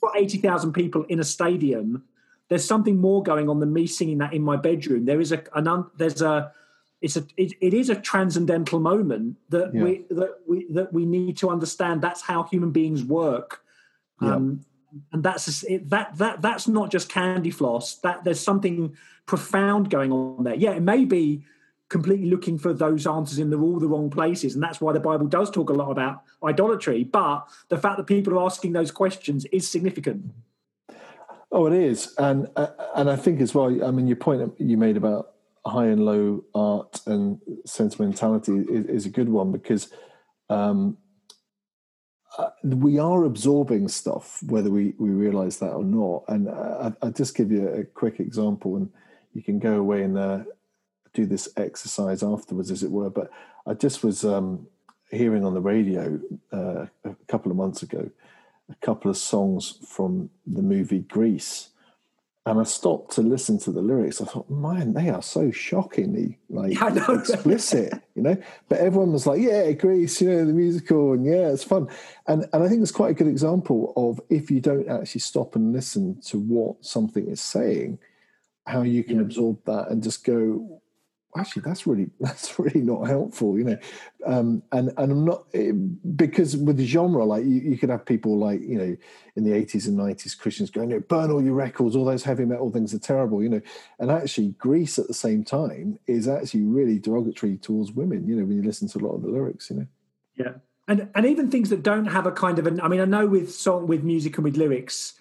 For 0.00 0.10
80,000 0.16 0.72
people 0.72 1.04
in 1.04 1.20
a 1.20 1.24
stadium, 1.24 2.04
there's 2.48 2.64
something 2.64 2.96
more 2.96 3.22
going 3.22 3.48
on 3.48 3.60
than 3.60 3.72
me 3.72 3.86
singing 3.86 4.18
that 4.18 4.32
in 4.32 4.42
my 4.42 4.56
bedroom. 4.56 5.04
There 5.04 5.20
is 5.20 5.30
a, 5.30 5.44
an, 5.54 5.86
there's 5.96 6.22
a, 6.22 6.52
it's 7.00 7.16
a 7.16 7.24
it, 7.36 7.52
it 7.60 7.74
is 7.74 7.88
a 7.88 7.94
transcendental 7.94 8.80
moment 8.80 9.36
that 9.48 9.74
yeah. 9.74 9.82
we 9.82 10.04
that 10.10 10.34
we 10.46 10.66
that 10.70 10.92
we 10.92 11.06
need 11.06 11.36
to 11.38 11.48
understand 11.48 12.02
that's 12.02 12.20
how 12.22 12.42
human 12.44 12.70
beings 12.70 13.02
work 13.02 13.62
yeah. 14.20 14.34
um, 14.34 14.64
and 15.12 15.22
that's 15.22 15.62
it, 15.64 15.88
that 15.88 16.16
that 16.18 16.42
that's 16.42 16.68
not 16.68 16.90
just 16.90 17.08
candy 17.08 17.50
floss 17.50 17.94
that 17.96 18.22
there's 18.24 18.40
something 18.40 18.94
profound 19.24 19.88
going 19.88 20.12
on 20.12 20.44
there 20.44 20.54
yeah 20.54 20.72
it 20.72 20.82
may 20.82 21.04
be 21.04 21.42
completely 21.90 22.30
looking 22.30 22.56
for 22.56 22.72
those 22.72 23.06
answers 23.06 23.38
in 23.38 23.50
the, 23.50 23.58
all 23.58 23.78
the 23.78 23.86
wrong 23.86 24.08
places. 24.08 24.54
And 24.54 24.62
that's 24.62 24.80
why 24.80 24.94
the 24.94 25.00
bible 25.00 25.26
does 25.26 25.50
talk 25.50 25.68
a 25.68 25.74
lot 25.74 25.90
about 25.90 26.22
idolatry. 26.42 27.04
But 27.04 27.46
the 27.68 27.76
fact 27.76 27.98
that 27.98 28.04
people 28.04 28.38
are 28.38 28.44
asking 28.46 28.72
those 28.72 28.90
questions 28.90 29.44
is 29.52 29.68
significant. 29.68 30.32
Oh 31.52 31.66
it 31.66 31.74
is. 31.74 32.14
And 32.16 32.48
uh, 32.56 32.68
and 32.94 33.10
i 33.10 33.16
think 33.16 33.40
as 33.40 33.54
well 33.54 33.84
i 33.84 33.90
mean 33.90 34.06
your 34.06 34.16
point 34.16 34.54
you 34.58 34.76
made 34.78 34.96
about 34.96 35.34
high 35.66 35.86
and 35.86 36.04
low 36.04 36.42
art 36.54 37.00
and 37.06 37.38
sentimentality 37.66 38.64
is, 38.70 38.86
is 38.86 39.06
a 39.06 39.10
good 39.10 39.28
one 39.28 39.52
because 39.52 39.92
um, 40.48 40.96
uh, 42.38 42.50
we 42.62 42.98
are 42.98 43.24
absorbing 43.24 43.88
stuff, 43.88 44.42
whether 44.44 44.70
we, 44.70 44.94
we 44.98 45.10
realize 45.10 45.58
that 45.58 45.72
or 45.72 45.84
not. 45.84 46.24
And 46.28 46.48
I, 46.48 46.92
will 47.02 47.12
just 47.12 47.36
give 47.36 47.50
you 47.50 47.68
a 47.68 47.84
quick 47.84 48.20
example, 48.20 48.76
and 48.76 48.90
you 49.34 49.42
can 49.42 49.58
go 49.58 49.74
away 49.74 50.02
and 50.02 50.16
uh, 50.16 50.40
do 51.12 51.26
this 51.26 51.48
exercise 51.56 52.22
afterwards, 52.22 52.70
as 52.70 52.82
it 52.82 52.90
were. 52.90 53.10
But 53.10 53.30
I 53.66 53.74
just 53.74 54.02
was 54.02 54.24
um, 54.24 54.66
hearing 55.10 55.44
on 55.44 55.54
the 55.54 55.60
radio 55.60 56.20
uh, 56.52 56.86
a 57.04 57.14
couple 57.28 57.50
of 57.50 57.56
months 57.56 57.82
ago 57.82 58.10
a 58.70 58.86
couple 58.86 59.10
of 59.10 59.16
songs 59.16 59.78
from 59.84 60.30
the 60.46 60.62
movie 60.62 61.00
Grease 61.00 61.70
and 62.46 62.58
I 62.58 62.62
stopped 62.62 63.12
to 63.12 63.20
listen 63.20 63.58
to 63.60 63.70
the 63.70 63.82
lyrics. 63.82 64.20
I 64.20 64.24
thought, 64.24 64.48
man, 64.48 64.94
they 64.94 65.10
are 65.10 65.22
so 65.22 65.50
shockingly 65.50 66.38
like 66.48 66.72
explicit, 67.08 67.92
you 68.14 68.22
know. 68.22 68.36
But 68.68 68.80
everyone 68.80 69.12
was 69.12 69.26
like, 69.26 69.42
"Yeah, 69.42 69.70
Grease, 69.72 70.22
you 70.22 70.30
know, 70.30 70.46
the 70.46 70.52
musical, 70.54 71.12
and 71.12 71.24
yeah, 71.24 71.48
it's 71.48 71.62
fun." 71.62 71.88
And 72.26 72.46
and 72.52 72.64
I 72.64 72.68
think 72.68 72.80
it's 72.80 72.90
quite 72.92 73.10
a 73.10 73.14
good 73.14 73.26
example 73.26 73.92
of 73.94 74.20
if 74.30 74.50
you 74.50 74.60
don't 74.60 74.88
actually 74.88 75.20
stop 75.20 75.54
and 75.54 75.74
listen 75.74 76.18
to 76.22 76.38
what 76.38 76.82
something 76.82 77.28
is 77.28 77.42
saying, 77.42 77.98
how 78.66 78.82
you 78.82 79.04
can 79.04 79.16
yeah. 79.16 79.22
absorb 79.22 79.62
that 79.66 79.90
and 79.90 80.02
just 80.02 80.24
go, 80.24 80.80
actually 81.36 81.62
that's 81.62 81.86
really 81.86 82.10
that's 82.20 82.58
really 82.58 82.80
not 82.80 83.06
helpful 83.06 83.58
you 83.58 83.64
know. 83.64 83.76
Um, 84.26 84.62
and 84.72 84.92
and 84.98 85.12
i'm 85.12 85.24
not 85.24 85.44
eh, 85.54 85.72
because 86.16 86.56
with 86.56 86.76
the 86.76 86.86
genre 86.86 87.24
like 87.24 87.44
you, 87.44 87.60
you, 87.60 87.78
could 87.78 87.88
have 87.88 88.04
people 88.04 88.38
like 88.38 88.60
you 88.60 88.76
know 88.76 88.96
in 89.36 89.44
the 89.44 89.50
80s 89.50 89.86
and 89.86 89.98
90s 89.98 90.36
christians 90.36 90.70
going 90.70 90.98
burn 91.08 91.30
all 91.30 91.42
your 91.42 91.54
records 91.54 91.96
all 91.96 92.04
those 92.04 92.24
heavy 92.24 92.44
metal 92.44 92.70
things 92.70 92.92
are 92.92 92.98
terrible 92.98 93.42
you 93.42 93.48
know. 93.48 93.60
And 93.98 94.10
actually 94.10 94.50
Grease 94.58 94.98
at 94.98 95.08
the 95.08 95.14
same 95.14 95.44
time 95.44 95.98
is 96.06 96.28
actually 96.28 96.64
really 96.64 96.98
derogatory 96.98 97.56
towards 97.56 97.92
women 97.92 98.26
you 98.26 98.36
know 98.36 98.44
when 98.44 98.56
you 98.56 98.62
listen 98.62 98.88
to 98.88 98.98
a 98.98 99.04
lot 99.06 99.14
of 99.14 99.22
the 99.22 99.28
lyrics 99.28 99.70
you 99.70 99.76
know. 99.76 99.86
Yeah. 100.36 100.52
And 100.88 101.08
and 101.14 101.24
even 101.24 101.50
things 101.50 101.70
that 101.70 101.82
don't 101.82 102.06
have 102.06 102.26
a 102.26 102.32
kind 102.32 102.58
of 102.58 102.66
an 102.66 102.80
i 102.80 102.88
mean 102.88 103.00
i 103.00 103.04
know 103.04 103.26
with 103.26 103.54
song 103.54 103.86
with 103.86 104.02
music 104.02 104.36
and 104.36 104.44
with 104.44 104.56
lyrics 104.56 105.14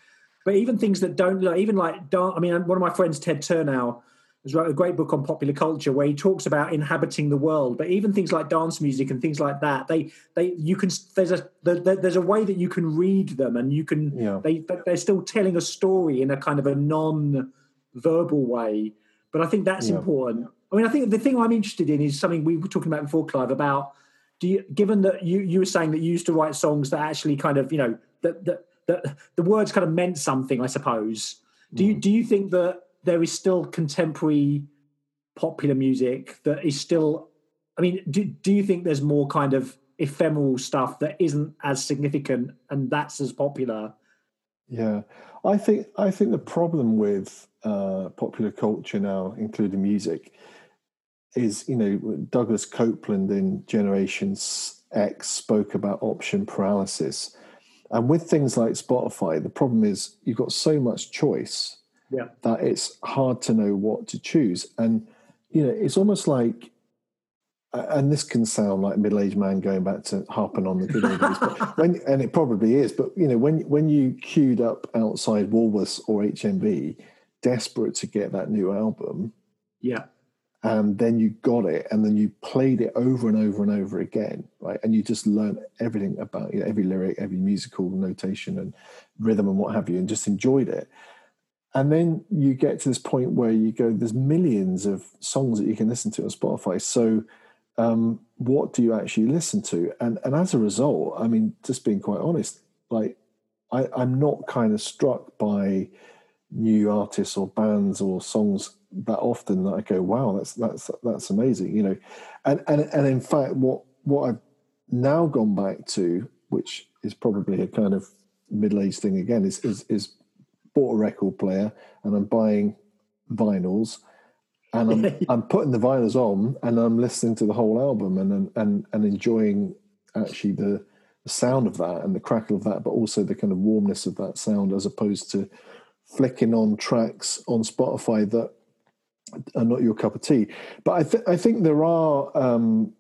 but 0.44 0.56
even 0.56 0.78
things 0.78 1.00
that 1.02 1.16
don't 1.16 1.42
like 1.42 1.60
even 1.60 1.76
like 1.76 1.96
i 2.14 2.40
mean 2.40 2.54
one 2.66 2.78
of 2.78 2.82
my 2.82 2.90
friends 2.90 3.20
ted 3.20 3.42
Turnau 3.42 4.02
has 4.44 4.56
wrote 4.56 4.70
a 4.70 4.74
great 4.74 4.96
book 4.96 5.12
on 5.12 5.24
popular 5.24 5.54
culture 5.54 5.92
where 5.92 6.08
he 6.08 6.14
talks 6.14 6.46
about 6.46 6.74
inhabiting 6.74 7.30
the 7.30 7.38
world. 7.38 7.78
But 7.78 7.88
even 7.88 8.14
things 8.14 8.32
like 8.32 8.50
dance 8.50 8.80
music 8.80 9.12
and 9.12 9.22
things 9.22 9.40
like 9.40 9.60
that, 9.62 9.88
they 9.88 10.12
they 10.36 10.54
you 10.58 10.76
can 10.76 10.90
there's 11.16 11.32
a 11.32 11.50
there's 11.64 12.16
a 12.16 12.22
way 12.22 12.46
that 12.46 12.58
you 12.58 12.70
can 12.70 12.96
read 12.96 13.30
them, 13.30 13.58
and 13.58 13.74
you 13.74 13.84
can 13.84 14.18
yeah. 14.18 14.40
they 14.44 14.64
they're 14.86 14.98
still 14.98 15.22
telling 15.22 15.58
a 15.58 15.62
story 15.62 16.22
in 16.22 16.32
a 16.32 16.38
kind 16.38 16.60
of 16.60 16.68
a 16.68 16.76
non-verbal 16.76 18.46
way. 18.46 18.94
But 19.32 19.42
I 19.42 19.48
think 19.48 19.66
that's 19.66 19.90
yeah. 19.90 19.98
important. 19.98 20.48
I 20.72 20.76
mean, 20.76 20.86
I 20.86 20.90
think 20.90 21.10
the 21.10 21.20
thing 21.20 21.38
I'm 21.38 21.52
interested 21.52 21.90
in 21.90 22.02
is 22.02 22.20
something 22.20 22.44
we 22.44 22.58
were 22.58 22.68
talking 22.68 22.92
about 22.92 23.04
before, 23.04 23.26
Clive, 23.26 23.52
about 23.52 23.94
do 24.40 24.48
you, 24.48 24.64
given 24.74 25.02
that 25.02 25.24
you 25.24 25.42
you 25.42 25.60
were 25.60 25.66
saying 25.66 25.92
that 25.92 26.00
you 26.00 26.12
used 26.12 26.26
to 26.28 26.34
write 26.34 26.56
songs 26.56 26.92
that 26.92 27.02
actually 27.02 27.36
kind 27.36 27.58
of 27.58 27.72
you 27.72 27.78
know 27.78 27.98
that 28.22 28.46
that 28.46 28.66
that 28.88 29.18
the 29.36 29.44
words 29.44 29.72
kind 29.72 29.86
of 29.86 29.92
meant 29.92 30.18
something, 30.18 30.62
I 30.62 30.68
suppose. 30.68 31.36
Do 31.74 31.84
you 31.84 31.96
mm. 31.96 32.02
do 32.02 32.10
you 32.10 32.24
think 32.24 32.52
that 32.52 32.84
there 33.04 33.22
is 33.24 33.32
still 33.32 33.66
contemporary 33.66 34.64
popular 35.36 35.76
music 35.76 36.42
that 36.44 36.66
is 36.66 36.80
still? 36.80 37.30
I 37.78 37.82
mean, 37.82 38.04
do 38.10 38.24
do 38.26 38.54
you 38.54 38.64
think 38.64 38.84
there's 38.84 39.02
more 39.02 39.28
kind 39.28 39.54
of 39.54 39.78
ephemeral 39.98 40.58
stuff 40.58 41.00
that 41.00 41.18
isn't 41.20 41.54
as 41.64 41.84
significant 41.84 42.52
and 42.70 42.90
that's 42.90 43.22
as 43.22 43.32
popular? 43.32 43.94
Yeah, 44.68 45.02
I 45.44 45.58
think 45.58 45.88
I 45.98 46.12
think 46.12 46.32
the 46.32 46.38
problem 46.38 46.98
with 46.98 47.48
uh, 47.64 48.10
popular 48.18 48.52
culture 48.52 49.00
now, 49.00 49.36
including 49.38 49.82
music, 49.82 50.34
is 51.36 51.68
you 51.68 51.76
know 51.76 51.98
Douglas 52.30 52.66
Coupland 52.66 53.32
in 53.32 53.66
Generation 53.66 54.36
X 54.92 55.30
spoke 55.30 55.74
about 55.74 56.00
option 56.02 56.46
paralysis, 56.46 57.36
and 57.92 58.08
with 58.08 58.24
things 58.24 58.58
like 58.58 58.74
Spotify, 58.74 59.42
the 59.42 59.50
problem 59.50 59.84
is 59.84 60.18
you've 60.24 60.38
got 60.38 60.52
so 60.52 60.80
much 60.80 61.12
choice 61.12 61.79
yeah. 62.10 62.28
that 62.42 62.62
it's 62.62 62.98
hard 63.04 63.42
to 63.44 63.54
know 63.54 63.76
what 63.76 64.08
to 64.10 64.20
choose, 64.20 64.68
and 64.78 65.08
you 65.50 65.64
know 65.64 65.70
it's 65.70 65.98
almost 65.98 66.28
like. 66.28 66.72
And 67.72 68.12
this 68.12 68.24
can 68.24 68.48
sound 68.48 68.82
like 68.82 68.96
a 68.96 69.00
middle-aged 69.00 69.38
man 69.38 69.60
going 69.60 69.84
back 69.84 70.02
to 70.06 70.26
harping 70.28 70.66
on 70.66 70.80
the 70.80 70.88
good 70.88 71.06
old 71.06 71.22
days, 71.22 71.38
but 71.40 71.78
when 71.78 72.02
and 72.08 72.20
it 72.20 72.34
probably 72.34 72.74
is. 72.74 72.92
But 72.92 73.12
you 73.16 73.28
know, 73.28 73.38
when 73.38 73.60
when 73.70 73.90
you 73.90 74.18
queued 74.24 74.60
up 74.60 74.90
outside 74.96 75.52
Woolworths 75.52 76.02
or 76.08 76.24
HMV, 76.24 76.96
desperate 77.44 77.94
to 77.96 78.08
get 78.08 78.32
that 78.32 78.50
new 78.50 78.74
album, 78.74 79.34
yeah, 79.82 80.06
and 80.64 80.98
then 80.98 81.20
you 81.20 81.30
got 81.42 81.66
it 81.66 81.88
and 81.90 82.04
then 82.04 82.18
you 82.18 82.30
played 82.42 82.82
it 82.82 82.92
over 82.96 83.30
and 83.30 83.38
over 83.38 83.64
and 83.64 83.72
over 83.72 84.00
again 84.00 84.44
right 84.60 84.80
and 84.84 84.94
you 84.94 85.02
just 85.02 85.26
learned 85.26 85.60
everything 85.80 86.18
about 86.20 86.54
you 86.54 86.60
know, 86.60 86.66
every 86.66 86.84
lyric 86.84 87.16
every 87.18 87.38
musical 87.38 87.90
notation 87.90 88.60
and 88.60 88.74
rhythm 89.20 89.48
and 89.48 89.58
what 89.58 89.74
have 89.74 89.90
you 89.90 89.98
and 89.98 90.10
just 90.10 90.28
enjoyed 90.28 90.68
it 90.68 90.90
and 91.74 91.92
then 91.92 92.24
you 92.32 92.54
get 92.54 92.80
to 92.80 92.90
this 92.90 92.98
point 92.98 93.32
where 93.32 93.52
you 93.52 93.72
go 93.72 93.92
there's 93.92 94.14
millions 94.14 94.86
of 94.86 95.06
songs 95.20 95.60
that 95.60 95.68
you 95.68 95.76
can 95.76 95.90
listen 95.90 96.12
to 96.12 96.24
on 96.24 96.30
spotify. 96.30 96.82
So 96.82 97.24
um, 97.78 98.20
what 98.36 98.74
do 98.74 98.84
you 98.84 98.94
actually 98.94 99.28
listen 99.28 99.62
to? 99.64 99.94
And 100.02 100.20
and 100.24 100.36
as 100.36 100.54
a 100.54 100.58
result 100.58 101.16
i 101.18 101.28
mean 101.28 101.56
just 101.64 101.86
being 101.86 102.00
quite 102.00 102.20
honest 102.20 102.60
like 102.90 103.18
I, 103.72 103.88
i'm 103.96 104.20
not 104.20 104.48
kind 104.48 104.74
of 104.74 104.82
struck 104.82 105.38
by 105.38 105.90
new 106.52 106.92
artists 106.92 107.38
or 107.38 107.48
bands 107.48 108.02
or 108.02 108.22
songs 108.22 108.76
that 108.92 109.20
often 109.20 109.64
that 109.64 109.74
I 109.74 109.82
go, 109.82 110.02
wow, 110.02 110.34
that's 110.38 110.54
that's 110.54 110.90
that's 111.04 111.30
amazing, 111.30 111.76
you 111.76 111.84
know, 111.84 111.98
and 112.46 112.64
and 112.68 112.82
and 112.82 113.08
in 113.08 113.22
fact, 113.22 113.56
what 113.56 113.84
what 114.04 114.30
I've 114.30 114.40
now 114.90 115.28
gone 115.28 115.56
back 115.56 115.86
to, 115.88 116.28
which 116.50 116.88
is 117.04 117.14
probably 117.14 117.62
a 117.62 117.68
kind 117.68 117.94
of 117.94 118.08
middle 118.50 118.82
aged 118.82 119.00
thing 119.00 119.18
again, 119.18 119.46
is 119.46 119.60
is 119.60 119.86
is 119.90 120.14
bought 120.80 120.94
a 120.94 120.98
record 120.98 121.38
player 121.38 121.72
and 122.04 122.16
I'm 122.16 122.26
buying 122.26 122.76
vinyls, 123.32 124.00
and 124.74 124.92
I'm 124.92 125.18
I'm 125.30 125.44
putting 125.44 125.72
the 125.72 125.80
vinyls 125.80 126.16
on 126.16 126.56
and 126.64 126.80
I'm 126.80 126.98
listening 126.98 127.36
to 127.36 127.46
the 127.46 127.54
whole 127.54 127.80
album 127.80 128.18
and 128.18 128.52
and 128.56 128.86
and 128.94 129.06
enjoying 129.06 129.76
actually 130.16 130.54
the 130.54 130.86
the 131.24 131.30
sound 131.30 131.68
of 131.68 131.78
that 131.78 132.04
and 132.04 132.16
the 132.16 132.20
crackle 132.20 132.56
of 132.56 132.64
that, 132.64 132.84
but 132.84 132.92
also 132.92 133.24
the 133.24 133.36
kind 133.36 133.52
of 133.52 133.60
warmness 133.60 134.06
of 134.06 134.16
that 134.16 134.38
sound 134.38 134.72
as 134.72 134.86
opposed 134.86 135.30
to 135.32 135.50
flicking 136.06 136.54
on 136.54 136.78
tracks 136.78 137.44
on 137.48 137.62
Spotify 137.62 138.30
that 138.32 138.52
are 139.56 139.66
not 139.66 139.82
your 139.82 139.94
cup 139.94 140.16
of 140.16 140.22
tea. 140.22 140.48
But 140.84 140.92
I, 140.94 141.04
th- 141.04 141.24
I 141.28 141.36
think 141.36 141.64
there 141.64 141.84
are, 141.84 142.36
um, 142.36 142.94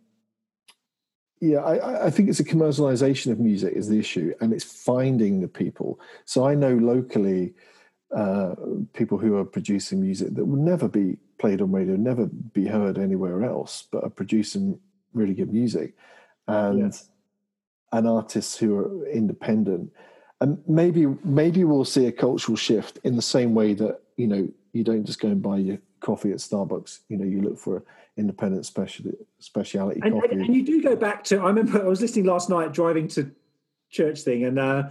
yeah, 1.41 1.59
I, 1.59 2.07
I, 2.07 2.09
think 2.09 2.29
it's 2.29 2.41
a 2.41 2.45
commercialization 2.45 3.31
of 3.31 3.39
music 3.39 3.73
is 3.73 3.87
the 3.87 3.97
issue, 3.97 4.33
and 4.41 4.51
it's 4.51 4.63
finding 4.63 5.39
the 5.39 5.47
people. 5.47 5.99
So 6.25 6.45
I 6.45 6.53
know 6.53 6.75
locally 6.75 7.53
uh, 8.15 8.55
people 8.93 9.17
who 9.17 9.37
are 9.37 9.45
producing 9.45 10.01
music 10.01 10.35
that 10.35 10.45
will 10.45 10.61
never 10.61 10.89
be 10.89 11.17
played 11.37 11.61
on 11.61 11.71
radio, 11.71 11.95
never 11.95 12.25
be 12.25 12.67
heard 12.67 12.97
anywhere 12.97 13.43
else, 13.43 13.87
but 13.89 14.03
are 14.03 14.09
producing 14.09 14.79
really 15.13 15.33
good 15.33 15.53
music, 15.53 15.95
and 16.47 16.79
yes. 16.79 17.09
and 17.93 18.07
artists 18.07 18.57
who 18.57 18.77
are 18.77 19.07
independent. 19.07 19.91
And 20.41 20.61
maybe 20.67 21.05
maybe 21.23 21.63
we'll 21.63 21.85
see 21.85 22.07
a 22.07 22.11
cultural 22.11 22.57
shift 22.57 22.99
in 23.05 23.15
the 23.15 23.21
same 23.21 23.53
way 23.55 23.73
that 23.75 24.01
you 24.17 24.27
know 24.27 24.49
you 24.73 24.83
don't 24.83 25.05
just 25.05 25.21
go 25.21 25.29
and 25.29 25.41
buy 25.41 25.57
your 25.57 25.77
coffee 26.01 26.31
at 26.31 26.37
Starbucks. 26.37 26.99
You 27.07 27.17
know, 27.17 27.25
you 27.25 27.41
look 27.41 27.57
for 27.57 27.83
independent 28.17 28.65
special 28.65 29.11
speciality 29.39 30.01
and, 30.03 30.13
coffee. 30.13 30.27
And, 30.31 30.41
and, 30.41 30.55
you 30.55 30.63
do 30.63 30.81
go 30.81 30.95
back 30.95 31.23
to. 31.25 31.39
I 31.39 31.47
remember 31.47 31.83
I 31.83 31.87
was 31.87 32.01
listening 32.01 32.25
last 32.25 32.49
night 32.49 32.73
driving 32.73 33.07
to 33.09 33.31
church 33.89 34.21
thing, 34.21 34.43
and 34.43 34.59
uh, 34.59 34.89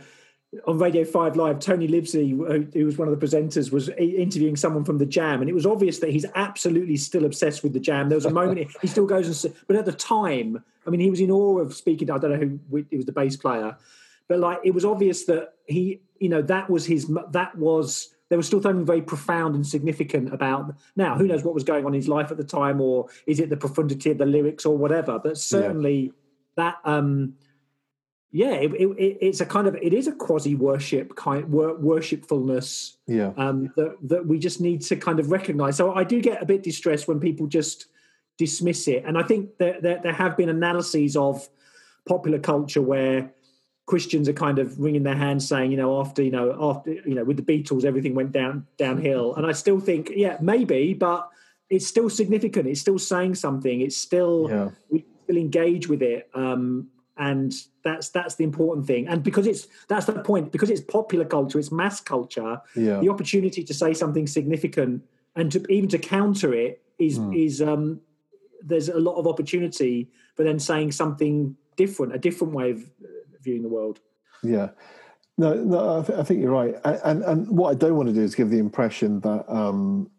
on 0.66 0.78
Radio 0.78 1.04
Five 1.04 1.36
Live, 1.36 1.60
Tony 1.60 1.86
Livesey, 1.86 2.30
who 2.30 2.84
was 2.84 2.96
one 2.96 3.08
of 3.08 3.18
the 3.18 3.26
presenters, 3.26 3.70
was 3.70 3.90
interviewing 3.90 4.56
someone 4.56 4.84
from 4.84 4.98
the 4.98 5.06
Jam, 5.06 5.40
and 5.40 5.50
it 5.50 5.54
was 5.54 5.66
obvious 5.66 5.98
that 5.98 6.10
he's 6.10 6.24
absolutely 6.34 6.96
still 6.96 7.24
obsessed 7.24 7.62
with 7.62 7.74
the 7.74 7.80
Jam. 7.80 8.08
There 8.08 8.16
was 8.16 8.24
a 8.24 8.30
moment 8.30 8.70
he 8.80 8.86
still 8.86 9.06
goes 9.06 9.44
and, 9.44 9.54
but 9.66 9.76
at 9.76 9.84
the 9.84 9.92
time, 9.92 10.64
I 10.86 10.90
mean, 10.90 11.00
he 11.00 11.10
was 11.10 11.20
in 11.20 11.30
awe 11.30 11.58
of 11.58 11.74
speaking. 11.74 12.10
I 12.10 12.18
don't 12.18 12.30
know 12.30 12.36
who 12.38 12.78
it 12.78 12.96
was, 12.96 13.04
the 13.04 13.12
bass 13.12 13.36
player, 13.36 13.76
but 14.26 14.38
like 14.38 14.58
it 14.64 14.72
was 14.72 14.84
obvious 14.84 15.24
that 15.26 15.54
he, 15.66 16.00
you 16.18 16.30
know, 16.30 16.42
that 16.42 16.70
was 16.70 16.86
his. 16.86 17.12
That 17.30 17.54
was 17.56 18.14
there 18.28 18.38
was 18.38 18.46
still 18.46 18.62
something 18.62 18.84
very 18.84 19.02
profound 19.02 19.54
and 19.54 19.66
significant 19.66 20.32
about. 20.32 20.74
Now, 20.96 21.16
who 21.16 21.26
knows 21.26 21.44
what 21.44 21.54
was 21.54 21.64
going 21.64 21.84
on 21.86 21.94
in 21.94 22.00
his 22.00 22.08
life 22.08 22.30
at 22.30 22.36
the 22.36 22.44
time, 22.44 22.80
or 22.80 23.08
is 23.26 23.40
it 23.40 23.50
the 23.50 23.56
profundity 23.56 24.10
of 24.10 24.18
the 24.18 24.26
lyrics 24.26 24.66
or 24.66 24.76
whatever? 24.76 25.18
But 25.18 25.38
certainly 25.38 25.96
yeah. 25.96 26.10
that, 26.56 26.76
um, 26.84 27.34
yeah, 28.30 28.52
it, 28.52 28.72
it, 28.72 29.18
it's 29.20 29.40
a 29.40 29.46
kind 29.46 29.66
of 29.66 29.74
it 29.76 29.94
is 29.94 30.06
a 30.06 30.12
quasi 30.12 30.54
worship 30.54 31.16
kind 31.16 31.46
worshipfulness. 31.46 32.96
Yeah, 33.06 33.32
um, 33.38 33.72
that 33.76 33.96
that 34.02 34.26
we 34.26 34.38
just 34.38 34.60
need 34.60 34.82
to 34.82 34.96
kind 34.96 35.18
of 35.18 35.30
recognize. 35.30 35.76
So 35.76 35.94
I 35.94 36.04
do 36.04 36.20
get 36.20 36.42
a 36.42 36.46
bit 36.46 36.62
distressed 36.62 37.08
when 37.08 37.20
people 37.20 37.46
just 37.46 37.86
dismiss 38.36 38.86
it, 38.86 39.04
and 39.06 39.16
I 39.16 39.22
think 39.22 39.56
that 39.58 39.82
there, 39.82 40.00
there 40.02 40.12
have 40.12 40.36
been 40.36 40.50
analyses 40.50 41.16
of 41.16 41.48
popular 42.06 42.38
culture 42.38 42.82
where 42.82 43.32
Christians 43.88 44.28
are 44.28 44.34
kind 44.34 44.58
of 44.58 44.78
wringing 44.78 45.02
their 45.02 45.16
hands, 45.16 45.48
saying, 45.48 45.70
you 45.70 45.78
know, 45.78 45.98
after 45.98 46.22
you 46.22 46.30
know, 46.30 46.54
after 46.60 46.92
you 46.92 47.14
know, 47.14 47.24
with 47.24 47.38
the 47.38 47.42
Beatles, 47.42 47.84
everything 47.84 48.14
went 48.14 48.32
down 48.32 48.66
downhill. 48.76 49.34
And 49.34 49.46
I 49.46 49.52
still 49.52 49.80
think, 49.80 50.10
yeah, 50.14 50.36
maybe, 50.42 50.92
but 50.92 51.28
it's 51.70 51.86
still 51.86 52.10
significant. 52.10 52.68
It's 52.68 52.82
still 52.82 52.98
saying 52.98 53.36
something. 53.36 53.80
It's 53.80 53.96
still 53.96 54.46
yeah. 54.50 54.68
we 54.90 55.06
still 55.24 55.38
engage 55.38 55.88
with 55.88 56.02
it, 56.02 56.28
um, 56.34 56.88
and 57.16 57.50
that's 57.82 58.10
that's 58.10 58.34
the 58.34 58.44
important 58.44 58.86
thing. 58.86 59.08
And 59.08 59.22
because 59.22 59.46
it's 59.46 59.66
that's 59.88 60.04
the 60.04 60.20
point. 60.22 60.52
Because 60.52 60.68
it's 60.68 60.82
popular 60.82 61.24
culture, 61.24 61.58
it's 61.58 61.72
mass 61.72 61.98
culture. 61.98 62.60
Yeah. 62.76 63.00
The 63.00 63.08
opportunity 63.08 63.64
to 63.64 63.72
say 63.72 63.94
something 63.94 64.26
significant 64.26 65.02
and 65.34 65.50
to 65.52 65.64
even 65.72 65.88
to 65.88 65.98
counter 65.98 66.52
it 66.52 66.82
is 66.98 67.18
mm. 67.18 67.34
is 67.34 67.62
um, 67.62 68.02
there's 68.62 68.90
a 68.90 69.00
lot 69.00 69.16
of 69.16 69.26
opportunity, 69.26 70.10
but 70.36 70.44
then 70.44 70.58
saying 70.58 70.92
something 70.92 71.56
different, 71.76 72.14
a 72.14 72.18
different 72.18 72.52
way 72.52 72.72
of 72.72 72.82
viewing 73.42 73.62
the 73.62 73.68
world. 73.68 74.00
Yeah. 74.42 74.70
No, 75.36 75.54
no, 75.54 76.00
I, 76.00 76.02
th- 76.04 76.18
I 76.18 76.22
think 76.24 76.40
you're 76.40 76.50
right. 76.50 76.74
And, 76.84 77.22
and 77.22 77.56
what 77.56 77.70
I 77.70 77.74
don't 77.74 77.96
want 77.96 78.08
to 78.08 78.14
do 78.14 78.22
is 78.22 78.34
give 78.34 78.50
the 78.50 78.58
impression 78.58 79.20
that 79.20 79.44
um, 79.48 80.10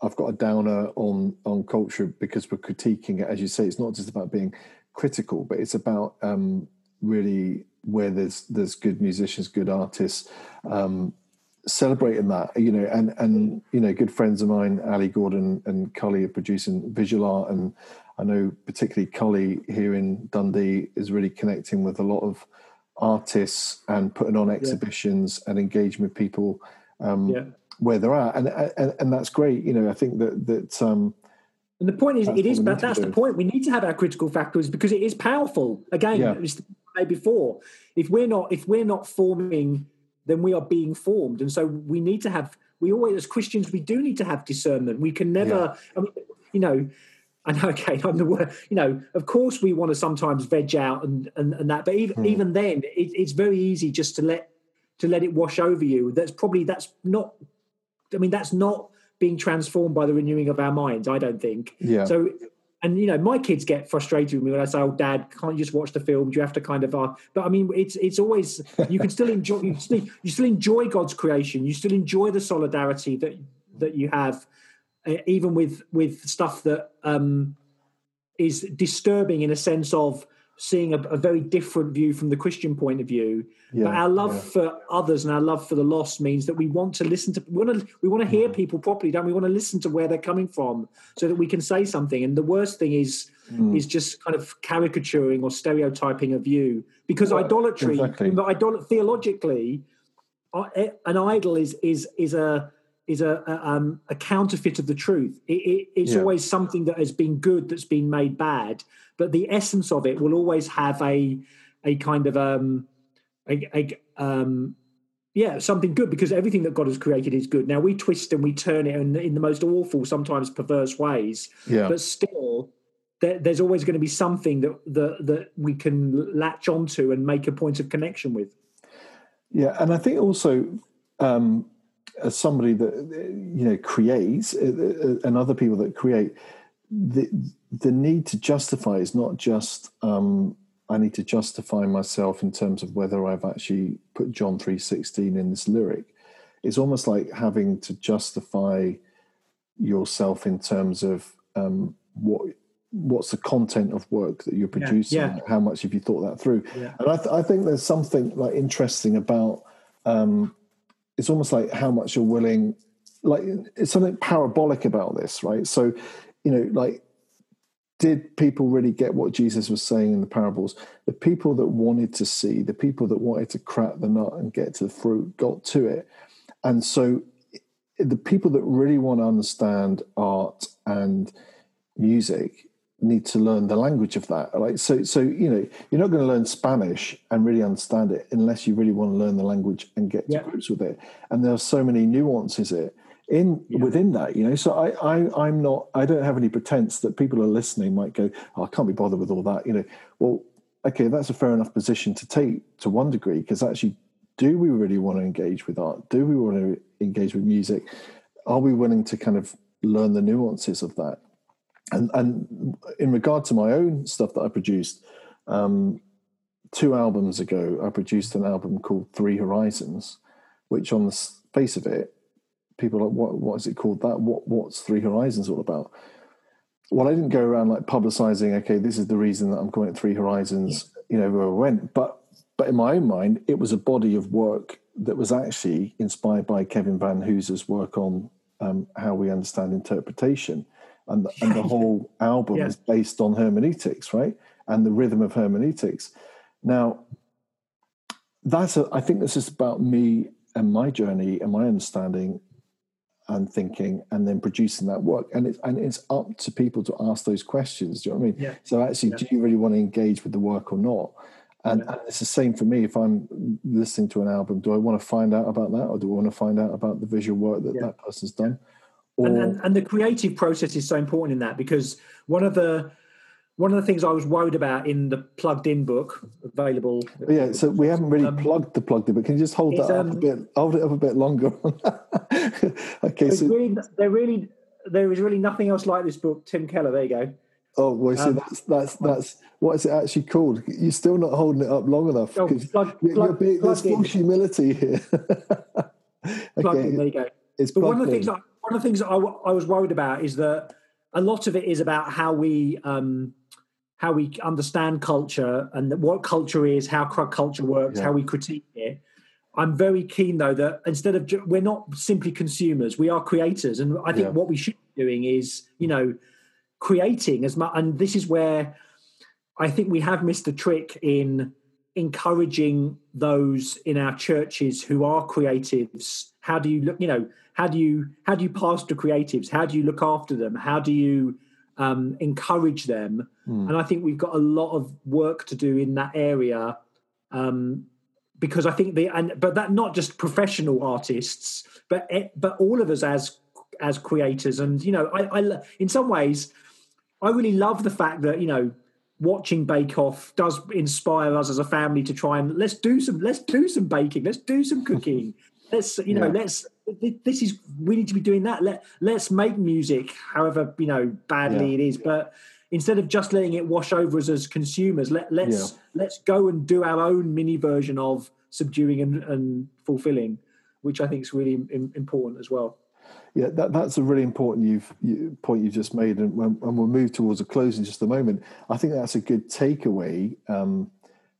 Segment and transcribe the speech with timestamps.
[0.00, 3.28] I've got a downer on on culture because we're critiquing it.
[3.28, 4.54] As you say, it's not just about being
[4.92, 6.68] critical, but it's about um,
[7.02, 10.28] really where there's there's good musicians, good artists,
[10.70, 11.12] um,
[11.66, 12.50] celebrating that.
[12.56, 16.28] You know, and and you know, good friends of mine, Ali Gordon and Cully, are
[16.28, 17.72] producing visual art and
[18.18, 22.46] I know particularly Cully here in Dundee is really connecting with a lot of
[22.96, 25.50] artists and putting on exhibitions yeah.
[25.50, 26.60] and engaging with people
[27.00, 27.44] um, yeah.
[27.80, 29.64] where they're at, and, and and that's great.
[29.64, 30.82] You know, I think that that.
[30.82, 31.14] Um,
[31.80, 33.36] and the point is, it is, but that's the point.
[33.36, 35.82] We need to have our critical factors because it is powerful.
[35.90, 36.34] Again, yeah.
[36.34, 37.60] it before,
[37.96, 39.86] if we're not if we're not forming,
[40.24, 42.56] then we are being formed, and so we need to have.
[42.80, 45.00] We always, as Christians, we do need to have discernment.
[45.00, 46.12] We can never, I mean,
[46.52, 46.88] you know,
[47.46, 48.52] I know, okay, I'm the word.
[48.70, 51.94] You know, of course, we want to sometimes veg out and and, and that, but
[51.94, 52.26] even mm.
[52.26, 54.50] even then, it, it's very easy just to let
[54.98, 56.12] to let it wash over you.
[56.12, 57.34] That's probably that's not.
[58.14, 58.88] I mean, that's not
[59.18, 61.06] being transformed by the renewing of our minds.
[61.06, 61.74] I don't think.
[61.80, 62.04] Yeah.
[62.04, 62.30] So,
[62.82, 65.58] and you know my kids get frustrated with me when I say, "Oh, Dad, can't
[65.58, 66.30] you just watch the film?
[66.30, 69.10] Do you have to kind of?" Uh, but I mean, it's it's always you can
[69.10, 71.66] still enjoy you still, you still enjoy God's creation.
[71.66, 73.36] You still enjoy the solidarity that
[73.80, 74.46] that you have,
[75.26, 77.56] even with with stuff that um,
[78.38, 80.26] is disturbing in a sense of
[80.56, 83.44] seeing a, a, very different view from the Christian point of view.
[83.72, 84.40] Yeah, but our love yeah.
[84.40, 87.44] for others and our love for the lost means that we want to listen to
[87.48, 88.54] we want to we want to hear mm.
[88.54, 89.32] people properly, don't we?
[89.32, 90.88] We want to listen to where they're coming from
[91.18, 92.22] so that we can say something.
[92.22, 93.76] And the worst thing is mm.
[93.76, 98.30] is just kind of caricaturing or stereotyping a view because idolatry, exactly.
[98.46, 99.82] idol- theologically,
[100.52, 100.68] uh,
[101.04, 102.72] an idol is is is a
[103.06, 105.40] is a, a, um, a counterfeit of the truth.
[105.46, 106.20] It, it, it's yeah.
[106.20, 108.82] always something that has been good that's been made bad,
[109.18, 111.38] but the essence of it will always have a
[111.84, 112.86] a kind of um,
[113.48, 114.74] a, a um,
[115.34, 117.68] yeah something good because everything that God has created is good.
[117.68, 121.50] Now we twist and we turn it in, in the most awful, sometimes perverse ways,
[121.66, 121.88] yeah.
[121.88, 122.70] but still.
[123.20, 127.24] There, there's always going to be something that, that that we can latch onto and
[127.24, 128.54] make a point of connection with.
[129.50, 130.66] Yeah, and I think also
[131.20, 131.64] um,
[132.22, 136.34] as somebody that you know creates uh, uh, and other people that create
[136.90, 137.28] the
[137.72, 140.56] the need to justify is not just um,
[140.88, 145.36] I need to justify myself in terms of whether I've actually put John three sixteen
[145.36, 146.04] in this lyric.
[146.62, 148.94] It's almost like having to justify
[149.78, 152.42] yourself in terms of um, what
[152.94, 155.18] what's the content of work that you're producing.
[155.18, 155.42] Yeah, yeah.
[155.48, 156.62] How much have you thought that through?
[156.76, 156.94] Yeah.
[157.00, 159.64] And I, th- I, think there's something like interesting about
[160.06, 160.54] um,
[161.16, 162.74] it's almost like how much you're willing
[163.22, 163.42] like
[163.76, 165.66] it's something parabolic about this right?
[165.66, 165.92] So
[166.44, 167.02] you know like
[168.00, 170.74] did people really get what jesus was saying in the parables?
[171.06, 174.52] The people that wanted to see the people that wanted to crack the nut and
[174.52, 176.08] get to the fruit got to it.
[176.62, 177.22] And so
[177.98, 181.32] the people that really want to understand art and
[181.96, 182.66] music
[183.00, 184.58] need to learn the language of that.
[184.58, 188.28] Like so, so you know, you're not going to learn Spanish and really understand it
[188.30, 190.98] unless you really want to learn the language and get to grips with it.
[191.30, 192.94] And there are so many nuances it
[193.28, 193.82] in yeah.
[193.82, 194.36] within that.
[194.36, 195.88] You know, so I, I, I'm not.
[195.94, 198.94] I don't have any pretense that people are listening might go, oh, I can't be
[198.94, 199.66] bothered with all that.
[199.66, 199.84] You know,
[200.18, 200.42] well,
[200.86, 203.96] okay, that's a fair enough position to take to one degree because actually,
[204.36, 206.08] do we really want to engage with art?
[206.08, 207.84] Do we want to engage with music?
[208.46, 211.18] Are we willing to kind of learn the nuances of that?
[211.92, 215.04] And and in regard to my own stuff that I produced,
[215.46, 216.00] um,
[216.72, 220.18] two albums ago, I produced an album called Three Horizons,
[220.68, 222.14] which on the face of it,
[222.78, 224.02] people are like, what what is it called?
[224.02, 225.90] That what what's Three Horizons all about?
[226.90, 228.54] Well, I didn't go around like publicizing.
[228.60, 230.90] Okay, this is the reason that I'm calling it Three Horizons.
[231.08, 232.18] You know, where I went, but
[232.56, 236.46] but in my own mind, it was a body of work that was actually inspired
[236.46, 238.30] by Kevin Vanhoozer's work on
[238.60, 240.66] um, how we understand interpretation
[241.08, 242.66] and the, and the whole album yeah.
[242.66, 244.36] is based on hermeneutics, right?
[244.66, 246.12] And the rhythm of hermeneutics.
[246.62, 247.00] Now,
[248.44, 252.40] that's a, I think this is about me and my journey and my understanding
[253.28, 256.94] and thinking and then producing that work and it's and it's up to people to
[257.00, 258.54] ask those questions do you know what i mean yeah.
[258.64, 259.16] so actually yeah.
[259.16, 261.10] do you really want to engage with the work or not
[261.64, 261.92] and, yeah.
[261.92, 263.26] and, it's the same for me if i'm
[263.64, 266.14] listening to an album do i want to find out about that or do i
[266.14, 268.58] want to find out about the visual work that that person's done
[269.18, 272.90] and, and, and the creative process is so important in that because one of the
[273.56, 277.02] one of the things I was worried about in the plugged in book available.
[277.28, 279.76] Yeah, so we haven't really um, plugged the plugged in, but can you just hold
[279.76, 281.52] that um, up a bit, hold it up a bit longer?
[283.04, 284.48] okay, so really, there really
[284.86, 286.90] there is really nothing else like this book, Tim Keller.
[286.90, 287.34] There you go.
[287.76, 290.62] Oh, well, so um, that's that's that's what is it actually called?
[290.66, 292.36] You're still not holding it up long enough.
[292.36, 295.00] Oh, plug, you're, plug, you're, there's false humility here.
[296.58, 297.28] okay, in, there you go.
[297.56, 299.92] It's but one of the things I, one of the things I, I was worried
[299.92, 300.74] about is that
[301.12, 303.34] a lot of it is about how we um,
[303.98, 308.04] how we understand culture and what culture is, how culture works, yeah.
[308.04, 309.00] how we critique it.
[309.54, 313.98] I'm very keen though that instead of we're not simply consumers, we are creators, and
[314.06, 314.30] I think yeah.
[314.30, 316.14] what we should be doing is you know
[316.78, 317.72] creating as much.
[317.74, 318.74] And this is where
[319.58, 321.52] I think we have missed the trick in
[321.96, 326.30] encouraging those in our churches who are creatives.
[326.40, 326.96] How do you look?
[326.98, 329.48] You know, how do you how do you pastor creatives?
[329.48, 330.54] How do you look after them?
[330.54, 331.38] How do you
[331.78, 333.28] um, encourage them?
[333.48, 333.68] Mm.
[333.68, 336.78] and i think we've got a lot of work to do in that area
[337.30, 337.84] um,
[338.38, 342.88] because i think the and but that not just professional artists but but all of
[342.90, 343.38] us as
[343.80, 344.60] as creators.
[344.60, 346.52] And you know I, I in some ways
[347.20, 348.70] i really love the fact that you know
[349.20, 353.20] watching Bake Off does inspire us as a family to try and let's do some
[353.20, 355.34] let's do some baking, let's do some cooking,
[355.72, 356.32] let's you know yeah.
[356.32, 356.66] let's
[357.24, 361.16] this is we need to be doing that let let's make music however you know
[361.28, 361.74] badly yeah.
[361.74, 362.34] it is but
[362.74, 365.78] instead of just letting it wash over us as consumers, let, let's yeah.
[365.94, 370.38] let's go and do our own mini version of subduing and, and fulfilling,
[370.82, 371.54] which I think is really
[371.94, 372.76] important as well.
[373.34, 376.88] Yeah, that, that's a really important you've, you, point you just made, and, and, we'll
[376.88, 378.42] move towards a close in just a moment.
[378.68, 380.90] I think that's a good takeaway um,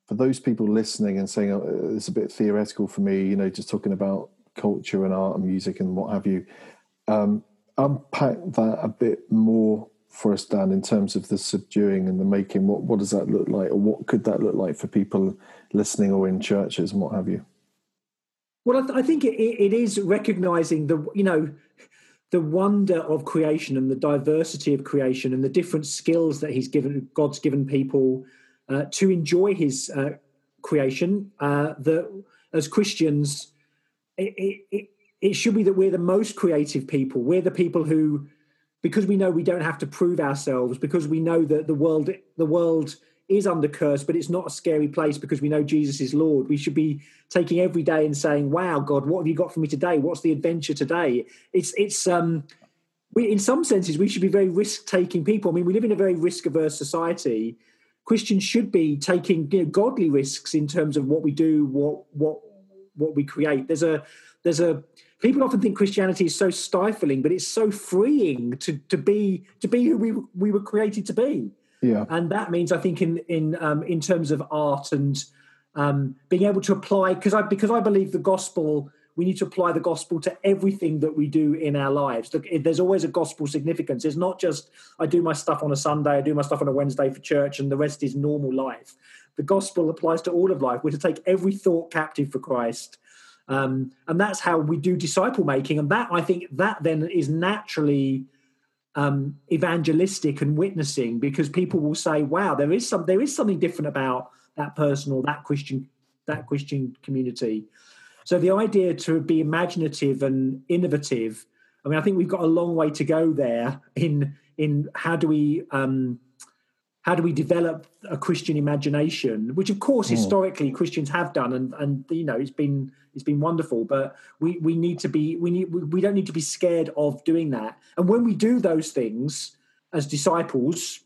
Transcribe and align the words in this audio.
for 0.06 0.14
those 0.14 0.38
people 0.38 0.68
listening 0.68 1.18
and 1.18 1.28
saying 1.28 1.50
oh, 1.50 1.94
it's 1.96 2.06
a 2.06 2.12
bit 2.12 2.30
theoretical 2.30 2.86
for 2.86 3.00
me. 3.00 3.24
You 3.24 3.34
know, 3.34 3.50
just 3.50 3.68
talking 3.68 3.92
about 3.92 4.30
culture 4.54 5.04
and 5.04 5.14
art 5.14 5.36
and 5.36 5.44
music 5.44 5.80
and 5.80 5.96
what 5.96 6.12
have 6.12 6.26
you. 6.26 6.46
Um, 7.08 7.44
unpack 7.76 8.36
that 8.52 8.78
a 8.82 8.88
bit 8.88 9.30
more 9.30 9.88
for 10.08 10.32
us, 10.32 10.44
Dan, 10.44 10.70
in 10.70 10.80
terms 10.80 11.16
of 11.16 11.28
the 11.28 11.36
subduing 11.36 12.08
and 12.08 12.20
the 12.20 12.24
making. 12.24 12.66
What 12.68 12.82
what 12.82 13.00
does 13.00 13.10
that 13.10 13.28
look 13.28 13.48
like, 13.48 13.70
or 13.70 13.76
what 13.76 14.06
could 14.06 14.24
that 14.24 14.40
look 14.40 14.54
like 14.54 14.76
for 14.76 14.86
people 14.86 15.36
listening 15.72 16.12
or 16.12 16.28
in 16.28 16.40
churches 16.40 16.92
and 16.92 17.00
what 17.00 17.14
have 17.14 17.28
you? 17.28 17.44
Well, 18.64 18.78
I, 18.78 18.86
th- 18.86 18.98
I 18.98 19.02
think 19.02 19.24
it, 19.24 19.34
it 19.34 19.72
is 19.72 20.00
recognizing 20.00 20.86
the 20.86 21.04
you 21.14 21.24
know 21.24 21.52
the 22.30 22.40
wonder 22.40 23.00
of 23.00 23.24
creation 23.24 23.76
and 23.76 23.90
the 23.90 23.96
diversity 23.96 24.72
of 24.72 24.84
creation 24.84 25.34
and 25.34 25.42
the 25.42 25.48
different 25.48 25.86
skills 25.86 26.40
that 26.40 26.52
He's 26.52 26.68
given 26.68 27.08
God's 27.14 27.40
given 27.40 27.66
people 27.66 28.24
uh, 28.68 28.84
to 28.92 29.10
enjoy 29.10 29.54
His 29.54 29.90
uh, 29.94 30.10
creation. 30.62 31.32
Uh, 31.40 31.74
that 31.80 32.08
as 32.52 32.68
Christians, 32.68 33.52
it, 34.16 34.66
it, 34.70 34.90
it 35.20 35.32
should 35.34 35.54
be 35.54 35.62
that 35.62 35.72
we're 35.72 35.90
the 35.90 35.98
most 35.98 36.36
creative 36.36 36.86
people. 36.86 37.22
We're 37.22 37.40
the 37.40 37.50
people 37.50 37.84
who 37.84 38.28
because 38.82 39.06
we 39.06 39.16
know 39.16 39.30
we 39.30 39.42
don't 39.42 39.62
have 39.62 39.78
to 39.78 39.86
prove 39.86 40.20
ourselves 40.20 40.76
because 40.76 41.08
we 41.08 41.18
know 41.18 41.42
that 41.46 41.66
the 41.66 41.74
world 41.74 42.10
the 42.36 42.44
world 42.44 42.96
is 43.30 43.46
under 43.46 43.66
curse 43.66 44.04
but 44.04 44.14
it's 44.14 44.28
not 44.28 44.46
a 44.46 44.50
scary 44.50 44.86
place 44.86 45.16
because 45.16 45.40
we 45.40 45.48
know 45.48 45.62
jesus 45.62 46.02
is 46.02 46.12
lord. 46.12 46.48
We 46.50 46.58
should 46.58 46.74
be 46.74 47.00
taking 47.30 47.60
every 47.60 47.82
day 47.82 48.04
and 48.04 48.14
saying 48.14 48.50
wow 48.50 48.80
god 48.80 49.06
what 49.06 49.20
have 49.20 49.26
you 49.26 49.34
got 49.34 49.52
for 49.52 49.60
me 49.60 49.68
today? 49.68 49.98
What's 49.98 50.20
the 50.20 50.32
adventure 50.32 50.74
today? 50.74 51.24
It's 51.54 51.72
it's 51.78 52.06
um 52.06 52.44
we 53.14 53.32
in 53.32 53.38
some 53.38 53.64
senses 53.64 53.96
we 53.96 54.08
should 54.08 54.22
be 54.22 54.28
very 54.28 54.50
risk 54.50 54.84
taking 54.86 55.24
people. 55.24 55.50
I 55.50 55.54
mean 55.54 55.64
we 55.64 55.72
live 55.72 55.84
in 55.84 55.92
a 55.92 55.96
very 55.96 56.14
risk 56.14 56.44
averse 56.44 56.76
society. 56.76 57.56
Christians 58.04 58.44
should 58.44 58.70
be 58.70 58.98
taking 58.98 59.50
you 59.50 59.60
know, 59.60 59.70
godly 59.70 60.10
risks 60.10 60.52
in 60.52 60.66
terms 60.66 60.98
of 60.98 61.06
what 61.06 61.22
we 61.22 61.30
do 61.30 61.64
what 61.64 62.04
what 62.12 62.40
what 62.96 63.14
we 63.14 63.24
create 63.24 63.66
there's 63.68 63.82
a 63.82 64.02
there's 64.42 64.60
a 64.60 64.82
people 65.24 65.42
often 65.42 65.58
think 65.58 65.74
Christianity 65.74 66.26
is 66.26 66.36
so 66.36 66.50
stifling, 66.50 67.22
but 67.22 67.32
it's 67.32 67.46
so 67.46 67.70
freeing 67.70 68.58
to 68.58 68.78
to 68.90 68.98
be 68.98 69.44
to 69.60 69.66
be 69.66 69.84
who 69.86 69.96
we 69.96 70.12
we 70.36 70.52
were 70.52 70.60
created 70.60 71.06
to 71.06 71.12
be. 71.12 71.50
Yeah, 71.80 72.04
and 72.10 72.30
that 72.30 72.50
means 72.50 72.70
I 72.70 72.78
think 72.78 73.02
in 73.02 73.18
in 73.28 73.56
um, 73.60 73.82
in 73.82 74.00
terms 74.00 74.30
of 74.30 74.42
art 74.50 74.92
and 74.92 75.22
um, 75.74 76.16
being 76.28 76.44
able 76.44 76.60
to 76.60 76.72
apply 76.72 77.14
because 77.14 77.34
I 77.34 77.42
because 77.42 77.70
I 77.70 77.80
believe 77.80 78.12
the 78.12 78.18
gospel. 78.18 78.90
We 79.16 79.24
need 79.24 79.36
to 79.36 79.44
apply 79.44 79.70
the 79.70 79.78
gospel 79.78 80.20
to 80.22 80.36
everything 80.42 80.98
that 80.98 81.16
we 81.16 81.28
do 81.28 81.54
in 81.54 81.76
our 81.76 81.92
lives. 81.92 82.34
Look, 82.34 82.46
there's 82.64 82.80
always 82.80 83.04
a 83.04 83.08
gospel 83.08 83.46
significance. 83.46 84.04
It's 84.04 84.16
not 84.16 84.40
just 84.40 84.70
I 84.98 85.06
do 85.06 85.22
my 85.22 85.32
stuff 85.32 85.62
on 85.62 85.70
a 85.70 85.76
Sunday, 85.76 86.16
I 86.16 86.20
do 86.20 86.34
my 86.34 86.42
stuff 86.42 86.60
on 86.60 86.66
a 86.66 86.72
Wednesday 86.72 87.10
for 87.10 87.20
church, 87.20 87.60
and 87.60 87.70
the 87.70 87.76
rest 87.76 88.02
is 88.02 88.16
normal 88.16 88.52
life. 88.52 88.96
The 89.36 89.42
gospel 89.42 89.90
applies 89.90 90.22
to 90.22 90.30
all 90.30 90.52
of 90.52 90.62
life. 90.62 90.82
We're 90.84 90.90
to 90.90 90.98
take 90.98 91.20
every 91.26 91.52
thought 91.52 91.90
captive 91.92 92.30
for 92.30 92.38
Christ 92.38 92.98
um, 93.48 93.92
and 94.08 94.20
that's 94.20 94.40
how 94.40 94.58
we 94.58 94.76
do 94.76 94.96
disciple 94.96 95.44
making. 95.44 95.78
And 95.78 95.90
that 95.90 96.08
I 96.10 96.20
think 96.20 96.44
that 96.52 96.82
then 96.82 97.08
is 97.08 97.28
naturally 97.28 98.24
um, 98.94 99.36
evangelistic 99.52 100.40
and 100.40 100.56
witnessing 100.56 101.18
because 101.18 101.48
people 101.48 101.80
will 101.80 101.94
say, 101.94 102.22
"Wow, 102.22 102.54
there 102.54 102.72
is 102.72 102.88
some 102.88 103.04
there 103.06 103.20
is 103.20 103.34
something 103.34 103.58
different 103.58 103.88
about 103.88 104.30
that 104.56 104.76
person 104.76 105.12
or 105.12 105.22
that 105.24 105.44
Christian 105.44 105.88
that 106.26 106.46
Christian 106.46 106.96
community." 107.02 107.64
So 108.24 108.38
the 108.38 108.52
idea 108.52 108.94
to 108.94 109.20
be 109.20 109.40
imaginative 109.40 110.22
and 110.22 110.62
innovative. 110.68 111.44
I 111.84 111.90
mean, 111.90 111.98
I 111.98 112.02
think 112.02 112.16
we've 112.16 112.26
got 112.26 112.40
a 112.40 112.46
long 112.46 112.74
way 112.74 112.88
to 112.92 113.04
go 113.04 113.32
there 113.32 113.78
in 113.94 114.34
in 114.56 114.88
how 114.94 115.16
do 115.16 115.28
we 115.28 115.64
um, 115.70 116.18
how 117.04 117.14
do 117.14 117.22
we 117.22 117.32
develop 117.32 117.86
a 118.08 118.16
Christian 118.16 118.56
imagination, 118.56 119.54
which 119.54 119.68
of 119.68 119.78
course 119.78 120.08
mm. 120.08 120.12
historically 120.12 120.70
Christians 120.70 121.10
have 121.10 121.34
done, 121.34 121.52
and 121.52 121.74
and 121.74 122.04
you 122.08 122.24
know 122.24 122.34
it's 122.34 122.50
been 122.50 122.90
it's 123.12 123.22
been 123.22 123.40
wonderful. 123.40 123.84
But 123.84 124.16
we 124.40 124.58
we 124.58 124.74
need 124.74 124.98
to 125.00 125.08
be 125.08 125.36
we 125.36 125.50
need 125.50 125.66
we 125.72 126.00
don't 126.00 126.14
need 126.14 126.26
to 126.26 126.32
be 126.32 126.40
scared 126.40 126.90
of 126.96 127.22
doing 127.24 127.50
that. 127.50 127.78
And 127.98 128.08
when 128.08 128.24
we 128.24 128.34
do 128.34 128.58
those 128.58 128.90
things 128.90 129.56
as 129.92 130.06
disciples, 130.06 131.00